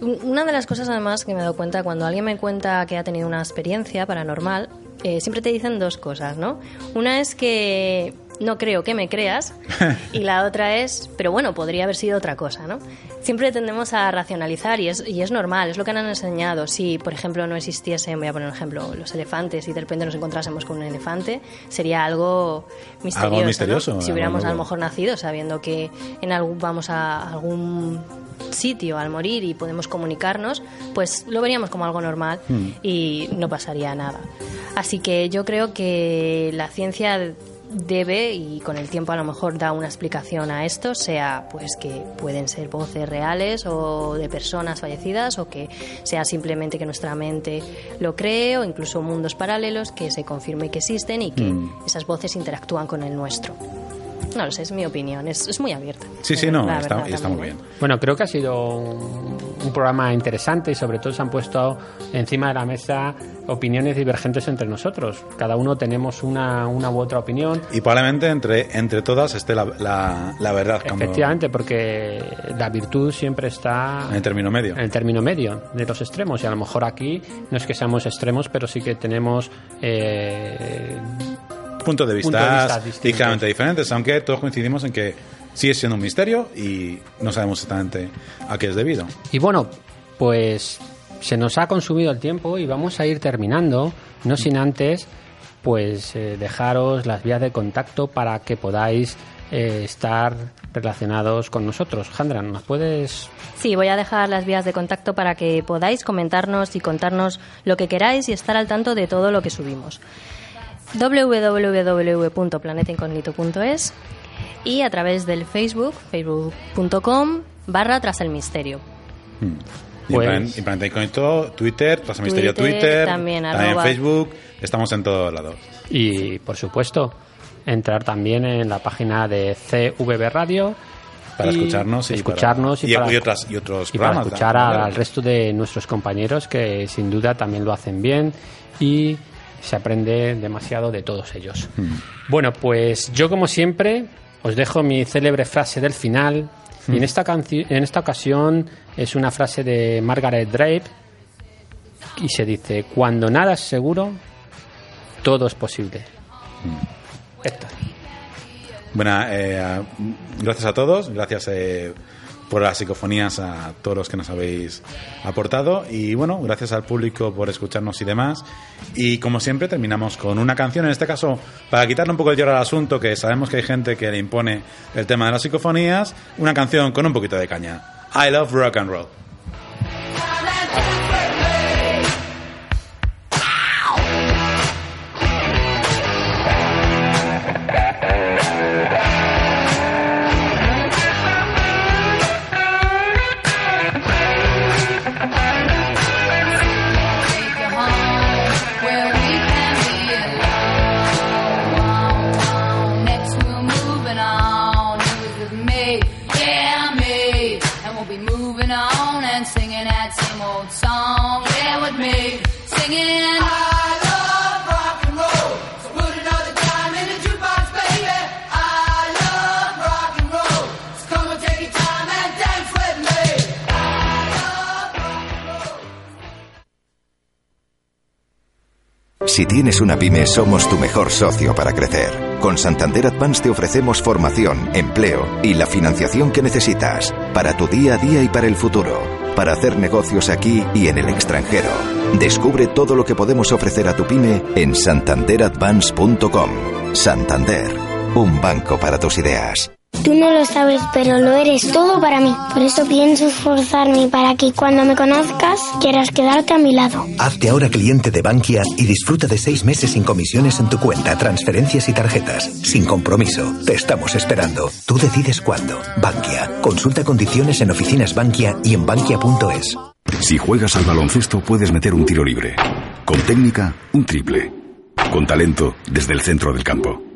Un- 0.00 0.18
Una 0.22 0.44
de 0.44 0.52
las 0.52 0.66
cosas 0.66 0.88
además 0.88 1.24
que 1.24 1.32
me 1.34 1.40
he 1.40 1.42
dado 1.42 1.54
cuenta 1.56 1.82
cuando 1.82 2.06
alguien 2.06 2.24
me 2.24 2.36
cuenta 2.36 2.84
que 2.86 2.96
ha 2.98 3.04
tenido 3.04 3.26
una 3.28 3.38
experiencia 3.40 4.06
paranormal, 4.06 4.68
eh, 5.02 5.20
siempre 5.20 5.42
te 5.42 5.50
dicen 5.52 5.78
dos 5.78 5.96
cosas, 5.98 6.36
¿no? 6.36 6.58
Una 6.94 7.20
es 7.20 7.34
que 7.34 8.14
no 8.40 8.58
creo 8.58 8.82
que 8.82 8.94
me 8.94 9.08
creas 9.08 9.54
y 10.12 10.20
la 10.20 10.44
otra 10.44 10.76
es, 10.76 11.08
pero 11.16 11.30
bueno, 11.30 11.54
podría 11.54 11.84
haber 11.84 11.94
sido 11.96 12.18
otra 12.18 12.36
cosa, 12.36 12.66
¿no? 12.66 12.78
Siempre 13.22 13.52
tendemos 13.52 13.92
a 13.94 14.10
racionalizar 14.10 14.80
y 14.80 14.88
es, 14.88 15.02
y 15.06 15.22
es 15.22 15.30
normal, 15.30 15.70
es 15.70 15.78
lo 15.78 15.84
que 15.84 15.92
han 15.92 15.96
enseñado. 15.98 16.66
Si, 16.66 16.98
por 16.98 17.14
ejemplo, 17.14 17.46
no 17.46 17.56
existiesen, 17.56 18.18
voy 18.18 18.28
a 18.28 18.32
poner 18.34 18.48
un 18.48 18.54
ejemplo, 18.54 18.94
los 18.94 19.14
elefantes 19.14 19.66
y 19.68 19.72
de 19.72 19.80
repente 19.80 20.04
nos 20.04 20.14
encontrásemos 20.14 20.66
con 20.66 20.76
un 20.78 20.82
elefante, 20.82 21.40
sería 21.70 22.04
algo 22.04 22.66
misterioso. 23.02 23.40
¿no? 23.40 23.46
misterioso, 23.46 23.92
Si 23.92 23.96
algo 23.98 24.12
hubiéramos 24.12 24.44
a 24.44 24.50
lo 24.50 24.56
mejor 24.58 24.78
nacido 24.78 25.16
sabiendo 25.16 25.62
que 25.62 25.90
en 26.20 26.32
algún, 26.32 26.58
vamos 26.58 26.90
a 26.90 27.28
algún 27.30 28.00
sitio 28.50 28.98
al 28.98 29.10
morir 29.10 29.44
y 29.44 29.54
podemos 29.54 29.88
comunicarnos, 29.88 30.62
pues 30.94 31.24
lo 31.28 31.40
veríamos 31.40 31.70
como 31.70 31.84
algo 31.84 32.00
normal 32.00 32.40
Hmm. 32.48 32.68
y 32.82 33.28
no 33.36 33.48
pasaría 33.48 33.94
nada. 33.94 34.20
Así 34.76 34.98
que 34.98 35.28
yo 35.30 35.44
creo 35.44 35.72
que 35.72 36.50
la 36.54 36.68
ciencia 36.68 37.32
debe 37.70 38.32
y 38.34 38.60
con 38.60 38.76
el 38.76 38.88
tiempo 38.88 39.10
a 39.10 39.16
lo 39.16 39.24
mejor 39.24 39.58
da 39.58 39.72
una 39.72 39.86
explicación 39.86 40.50
a 40.52 40.64
esto, 40.64 40.94
sea 40.94 41.48
pues 41.50 41.76
que 41.76 42.02
pueden 42.18 42.46
ser 42.46 42.68
voces 42.68 43.08
reales 43.08 43.66
o 43.66 44.14
de 44.14 44.28
personas 44.28 44.80
fallecidas 44.80 45.40
o 45.40 45.48
que 45.48 45.68
sea 46.04 46.24
simplemente 46.24 46.78
que 46.78 46.86
nuestra 46.86 47.16
mente 47.16 47.62
lo 47.98 48.14
cree 48.14 48.58
o 48.58 48.64
incluso 48.64 49.02
mundos 49.02 49.34
paralelos 49.34 49.90
que 49.90 50.12
se 50.12 50.22
confirme 50.22 50.70
que 50.70 50.78
existen 50.78 51.22
y 51.22 51.32
que 51.32 51.44
Mm. 51.44 51.72
esas 51.86 52.06
voces 52.06 52.36
interactúan 52.36 52.86
con 52.86 53.02
el 53.02 53.16
nuestro. 53.16 53.54
No 54.36 54.44
lo 54.46 54.50
sé, 54.50 54.62
es 54.62 54.72
mi 54.72 54.84
opinión, 54.84 55.28
es, 55.28 55.46
es 55.46 55.60
muy 55.60 55.72
abierta. 55.72 56.06
Sí, 56.22 56.34
sí, 56.36 56.50
no, 56.50 56.66
verdad 56.66 56.80
está, 56.80 57.08
está 57.08 57.28
también, 57.28 57.38
muy 57.38 57.48
¿eh? 57.48 57.52
bien. 57.52 57.66
Bueno, 57.78 58.00
creo 58.00 58.16
que 58.16 58.24
ha 58.24 58.26
sido 58.26 58.76
un, 58.78 59.38
un 59.64 59.72
programa 59.72 60.12
interesante 60.12 60.72
y 60.72 60.74
sobre 60.74 60.98
todo 60.98 61.12
se 61.12 61.22
han 61.22 61.30
puesto 61.30 61.78
encima 62.12 62.48
de 62.48 62.54
la 62.54 62.64
mesa 62.66 63.14
opiniones 63.46 63.96
divergentes 63.96 64.48
entre 64.48 64.66
nosotros. 64.66 65.22
Cada 65.36 65.54
uno 65.56 65.76
tenemos 65.76 66.22
una, 66.22 66.66
una 66.66 66.90
u 66.90 66.98
otra 66.98 67.18
opinión. 67.18 67.60
Y 67.72 67.80
probablemente 67.80 68.26
entre, 68.28 68.76
entre 68.76 69.02
todas 69.02 69.34
esté 69.34 69.54
la, 69.54 69.66
la, 69.78 70.34
la 70.40 70.52
verdad. 70.52 70.80
Efectivamente, 70.84 71.48
porque 71.50 72.24
la 72.58 72.70
virtud 72.70 73.12
siempre 73.12 73.48
está 73.48 74.06
En 74.08 74.16
el 74.16 74.22
término 74.22 74.50
medio. 74.50 74.72
en 74.74 74.80
el 74.80 74.90
término 74.90 75.20
medio 75.22 75.62
de 75.74 75.84
los 75.86 76.00
extremos. 76.00 76.42
Y 76.42 76.46
a 76.46 76.50
lo 76.50 76.56
mejor 76.56 76.84
aquí 76.84 77.22
no 77.50 77.56
es 77.56 77.66
que 77.66 77.74
seamos 77.74 78.06
extremos, 78.06 78.48
pero 78.48 78.66
sí 78.66 78.80
que 78.80 78.94
tenemos 78.94 79.50
eh, 79.82 80.98
puntos 81.84 82.08
de 82.08 82.14
vista, 82.14 82.80
de 82.80 82.92
ligeramente 83.02 83.46
diferentes, 83.46 83.90
aunque 83.92 84.20
todos 84.20 84.40
coincidimos 84.40 84.84
en 84.84 84.92
que 84.92 85.14
sigue 85.52 85.74
siendo 85.74 85.96
un 85.96 86.02
misterio 86.02 86.48
y 86.56 86.98
no 87.20 87.32
sabemos 87.32 87.62
exactamente 87.62 88.10
a 88.48 88.58
qué 88.58 88.68
es 88.68 88.74
debido. 88.74 89.06
Y 89.32 89.38
bueno, 89.38 89.68
pues 90.18 90.80
se 91.20 91.36
nos 91.36 91.58
ha 91.58 91.66
consumido 91.66 92.10
el 92.10 92.18
tiempo 92.18 92.58
y 92.58 92.66
vamos 92.66 93.00
a 93.00 93.06
ir 93.06 93.20
terminando, 93.20 93.92
no 94.24 94.36
sin 94.36 94.56
antes, 94.56 95.06
pues 95.62 96.14
eh, 96.16 96.36
dejaros 96.38 97.06
las 97.06 97.22
vías 97.22 97.40
de 97.40 97.50
contacto 97.50 98.08
para 98.08 98.38
que 98.40 98.56
podáis 98.56 99.16
eh, 99.50 99.82
estar 99.84 100.36
relacionados 100.72 101.48
con 101.48 101.64
nosotros. 101.64 102.10
Jandra, 102.10 102.42
¿nos 102.42 102.62
puedes 102.62 103.30
Sí, 103.56 103.76
voy 103.76 103.88
a 103.88 103.96
dejar 103.96 104.28
las 104.28 104.44
vías 104.44 104.64
de 104.64 104.72
contacto 104.72 105.14
para 105.14 105.34
que 105.36 105.62
podáis 105.62 106.04
comentarnos 106.04 106.76
y 106.76 106.80
contarnos 106.80 107.40
lo 107.64 107.76
que 107.76 107.88
queráis 107.88 108.28
y 108.28 108.32
estar 108.32 108.56
al 108.56 108.66
tanto 108.66 108.94
de 108.94 109.06
todo 109.06 109.30
lo 109.30 109.40
que 109.40 109.50
subimos. 109.50 110.00
www.planetaincognito.es 110.98 113.92
y 114.64 114.80
a 114.82 114.90
través 114.90 115.26
del 115.26 115.44
Facebook, 115.44 115.94
facebook.com 116.10 117.40
barra 117.66 118.00
tras 118.00 118.20
el 118.20 118.30
misterio. 118.30 118.80
Y 120.08 120.14
Pues- 120.14 120.28
plan- 120.28 120.48
y 120.56 120.62
Planeta 120.62 120.86
Incógnito, 120.86 121.52
Twitter, 121.56 122.00
Tras 122.00 122.18
el 122.18 122.24
Misterio 122.24 122.54
Twitter, 122.54 122.72
Twitter, 122.80 123.06
también, 123.06 123.44
arroba. 123.46 123.82
Facebook, 123.82 124.30
estamos 124.60 124.90
en 124.92 125.02
todos 125.02 125.32
lados. 125.32 125.54
Y, 125.90 126.38
por 126.40 126.56
supuesto, 126.56 127.12
entrar 127.66 128.04
también 128.04 128.44
en 128.44 128.68
la 128.68 128.78
página 128.80 129.26
de 129.28 129.54
CVB 129.54 130.28
Radio. 130.30 130.74
Para 131.38 131.50
y 131.50 131.54
escucharnos 131.56 132.10
y 132.10 132.14
escucharnos 132.14 132.80
para- 132.82 132.92
y, 132.92 132.94
para, 132.94 133.12
y 133.12 133.16
otras- 133.16 133.46
y 133.50 133.56
otros 133.56 133.88
y 133.92 133.98
para 133.98 134.10
programas, 134.10 134.26
escuchar 134.28 134.52
claro. 134.52 134.84
al 134.84 134.94
resto 134.94 135.20
de 135.20 135.52
nuestros 135.52 135.84
compañeros 135.86 136.46
que 136.46 136.86
sin 136.86 137.10
duda 137.10 137.34
también 137.34 137.64
lo 137.64 137.72
hacen 137.72 138.00
bien 138.00 138.32
y 138.78 139.16
se 139.64 139.76
aprende 139.76 140.34
demasiado 140.34 140.90
de 140.90 141.02
todos 141.02 141.34
ellos. 141.34 141.68
Hmm. 141.76 141.94
Bueno, 142.28 142.52
pues 142.52 143.12
yo 143.12 143.28
como 143.28 143.46
siempre 143.46 144.06
os 144.42 144.54
dejo 144.56 144.82
mi 144.82 145.04
célebre 145.04 145.44
frase 145.44 145.80
del 145.80 145.92
final 145.92 146.48
y 146.86 146.92
en 146.92 146.98
Hmm. 147.00 147.02
esta, 147.04 147.24
en 147.50 147.82
esta 147.82 148.00
ocasión 148.00 148.68
es 148.96 149.14
una 149.16 149.30
frase 149.30 149.64
de 149.64 150.00
Margaret 150.02 150.48
Drape 150.50 150.82
y 152.22 152.28
se 152.28 152.44
dice, 152.44 152.84
cuando 152.94 153.30
nada 153.30 153.54
es 153.54 153.60
seguro, 153.60 154.12
todo 155.22 155.46
es 155.46 155.54
posible. 155.54 156.02
Hmm. 156.64 157.46
Héctor. 157.46 157.70
Bueno, 158.94 159.22
eh, 159.28 159.58
a- 159.58 159.82
gracias 160.40 160.66
a 160.66 160.72
todos, 160.72 161.10
gracias 161.10 161.48
eh, 161.48 161.92
por 162.48 162.62
las 162.62 162.78
psicofonías 162.78 163.38
a 163.38 163.72
todos 163.82 163.96
los 163.96 164.08
que 164.08 164.16
nos 164.16 164.30
habéis 164.30 164.82
aportado 165.24 165.84
y 165.90 166.14
bueno, 166.14 166.40
gracias 166.42 166.72
al 166.72 166.84
público 166.84 167.34
por 167.34 167.48
escucharnos 167.48 168.00
y 168.00 168.04
demás. 168.04 168.44
Y 168.94 169.18
como 169.18 169.40
siempre 169.40 169.68
terminamos 169.68 170.16
con 170.16 170.38
una 170.38 170.54
canción, 170.54 170.84
en 170.84 170.92
este 170.92 171.06
caso 171.06 171.38
para 171.70 171.86
quitarle 171.86 172.12
un 172.12 172.16
poco 172.16 172.30
el 172.30 172.36
lloro 172.36 172.52
al 172.52 172.62
asunto, 172.62 173.00
que 173.00 173.16
sabemos 173.16 173.48
que 173.50 173.56
hay 173.58 173.62
gente 173.62 173.96
que 173.96 174.10
le 174.10 174.18
impone 174.18 174.62
el 174.94 175.06
tema 175.06 175.26
de 175.26 175.32
las 175.32 175.42
psicofonías, 175.42 176.14
una 176.38 176.54
canción 176.54 176.92
con 176.92 177.06
un 177.06 177.12
poquito 177.12 177.36
de 177.36 177.48
caña. 177.48 177.82
I 178.14 178.30
love 178.30 178.52
rock 178.52 178.76
and 178.76 178.90
roll. 178.90 179.06
Tienes 229.54 229.80
una 229.80 229.96
pyme, 229.96 230.26
somos 230.26 230.68
tu 230.68 230.76
mejor 230.76 231.12
socio 231.12 231.54
para 231.54 231.72
crecer. 231.72 232.10
Con 232.40 232.58
Santander 232.58 233.06
Advance 233.06 233.40
te 233.40 233.50
ofrecemos 233.50 234.02
formación, 234.02 234.68
empleo 234.74 235.28
y 235.44 235.54
la 235.54 235.64
financiación 235.66 236.32
que 236.32 236.42
necesitas 236.42 237.14
para 237.32 237.56
tu 237.56 237.68
día 237.68 237.94
a 237.94 237.98
día 237.98 238.20
y 238.20 238.28
para 238.28 238.48
el 238.48 238.56
futuro, 238.56 239.00
para 239.36 239.52
hacer 239.52 239.78
negocios 239.78 240.28
aquí 240.28 240.64
y 240.74 240.88
en 240.88 240.98
el 240.98 241.08
extranjero. 241.08 241.70
Descubre 242.18 242.66
todo 242.66 242.96
lo 242.96 243.04
que 243.04 243.14
podemos 243.14 243.52
ofrecer 243.52 243.86
a 243.86 243.94
tu 243.94 244.04
pyme 244.08 244.42
en 244.56 244.74
santanderadvance.com. 244.74 246.50
Santander, 246.92 247.76
un 248.16 248.40
banco 248.40 248.76
para 248.76 248.98
tus 248.98 249.18
ideas. 249.18 249.73
Tú 250.02 250.14
no 250.14 250.30
lo 250.30 250.44
sabes, 250.44 250.80
pero 250.92 251.18
lo 251.18 251.32
eres 251.32 251.70
todo 251.72 252.00
para 252.00 252.20
mí. 252.20 252.34
Por 252.52 252.62
eso 252.62 252.86
pienso 252.86 253.26
esforzarme 253.28 254.08
para 254.08 254.34
que 254.34 254.52
cuando 254.52 254.84
me 254.84 254.96
conozcas 254.96 255.60
quieras 255.80 256.10
quedarte 256.10 256.54
a 256.54 256.58
mi 256.58 256.74
lado. 256.74 257.06
Hazte 257.18 257.48
ahora 257.48 257.68
cliente 257.68 258.10
de 258.10 258.22
Bankia 258.22 258.62
y 258.76 258.84
disfruta 258.84 259.26
de 259.26 259.38
seis 259.38 259.64
meses 259.64 259.92
sin 259.92 260.02
comisiones 260.02 260.58
en 260.60 260.68
tu 260.68 260.78
cuenta, 260.78 261.16
transferencias 261.16 261.88
y 261.88 261.92
tarjetas. 261.92 262.44
Sin 262.62 262.84
compromiso. 262.84 263.54
Te 263.64 263.74
estamos 263.74 264.14
esperando. 264.14 264.70
Tú 264.86 264.98
decides 264.98 265.40
cuándo. 265.40 265.80
Bankia. 266.02 266.60
Consulta 266.60 267.04
condiciones 267.04 267.60
en 267.60 267.70
oficinas 267.70 268.14
Bankia 268.14 268.56
y 268.64 268.74
en 268.74 268.84
bankia.es. 268.86 269.76
Si 270.20 270.38
juegas 270.38 270.76
al 270.76 270.84
baloncesto 270.84 271.40
puedes 271.40 271.72
meter 271.72 271.94
un 271.94 272.04
tiro 272.04 272.24
libre. 272.24 272.56
Con 273.04 273.20
técnica, 273.20 273.74
un 273.92 274.04
triple. 274.04 274.52
Con 275.10 275.26
talento, 275.26 275.74
desde 275.90 276.12
el 276.14 276.20
centro 276.20 276.52
del 276.52 276.64
campo. 276.64 277.13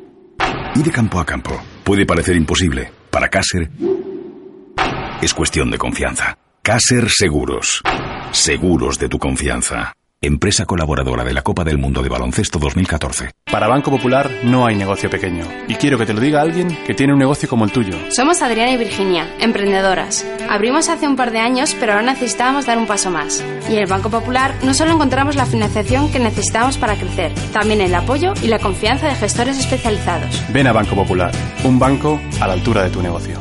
Y 0.79 0.81
de 0.81 0.91
campo 0.91 1.19
a 1.19 1.25
campo. 1.25 1.61
Puede 1.83 2.05
parecer 2.05 2.37
imposible. 2.37 2.89
Para 3.11 3.27
Caser 3.27 3.69
es 5.21 5.33
cuestión 5.33 5.69
de 5.69 5.77
confianza. 5.77 6.37
Caser 6.61 7.09
Seguros. 7.09 7.81
Seguros 8.31 8.97
de 8.97 9.09
tu 9.09 9.19
confianza. 9.19 9.98
Empresa 10.21 10.65
colaboradora 10.65 11.23
de 11.23 11.33
la 11.33 11.43
Copa 11.43 11.63
del 11.63 11.77
Mundo 11.77 12.01
de 12.01 12.09
Baloncesto 12.09 12.59
2014. 12.59 13.31
Para 13.49 13.69
Banco 13.69 13.89
Popular 13.89 14.29
no 14.43 14.65
hay 14.65 14.75
negocio 14.75 15.09
pequeño. 15.09 15.45
Y 15.69 15.75
quiero 15.75 15.97
que 15.97 16.05
te 16.05 16.13
lo 16.13 16.19
diga 16.19 16.41
alguien 16.41 16.77
que 16.85 16.93
tiene 16.93 17.13
un 17.13 17.19
negocio 17.19 17.47
como 17.47 17.63
el 17.63 17.71
tuyo. 17.71 17.93
Somos 18.09 18.41
Adriana 18.41 18.73
y 18.73 18.77
Virginia, 18.77 19.33
emprendedoras. 19.39 20.25
Abrimos 20.49 20.89
hace 20.89 21.07
un 21.07 21.15
par 21.15 21.31
de 21.31 21.39
años, 21.39 21.73
pero 21.79 21.93
ahora 21.93 22.03
necesitábamos 22.03 22.65
dar 22.65 22.77
un 22.77 22.85
paso 22.85 23.09
más. 23.09 23.41
Y 23.69 23.77
en 23.77 23.79
el 23.79 23.87
Banco 23.87 24.09
Popular 24.09 24.53
no 24.61 24.73
solo 24.73 24.91
encontramos 24.91 25.37
la 25.37 25.45
financiación 25.45 26.11
que 26.11 26.19
necesitamos 26.19 26.77
para 26.77 26.97
crecer, 26.97 27.33
también 27.53 27.79
el 27.79 27.95
apoyo 27.95 28.33
y 28.43 28.47
la 28.47 28.59
confianza 28.59 29.07
de 29.07 29.15
gestores 29.15 29.57
especializados. 29.57 30.43
Ven 30.51 30.67
a 30.67 30.73
Banco 30.73 30.95
Popular, 30.95 31.31
un 31.63 31.79
banco 31.79 32.19
a 32.41 32.47
la 32.47 32.53
altura 32.53 32.83
de 32.83 32.89
tu 32.89 33.01
negocio. 33.01 33.39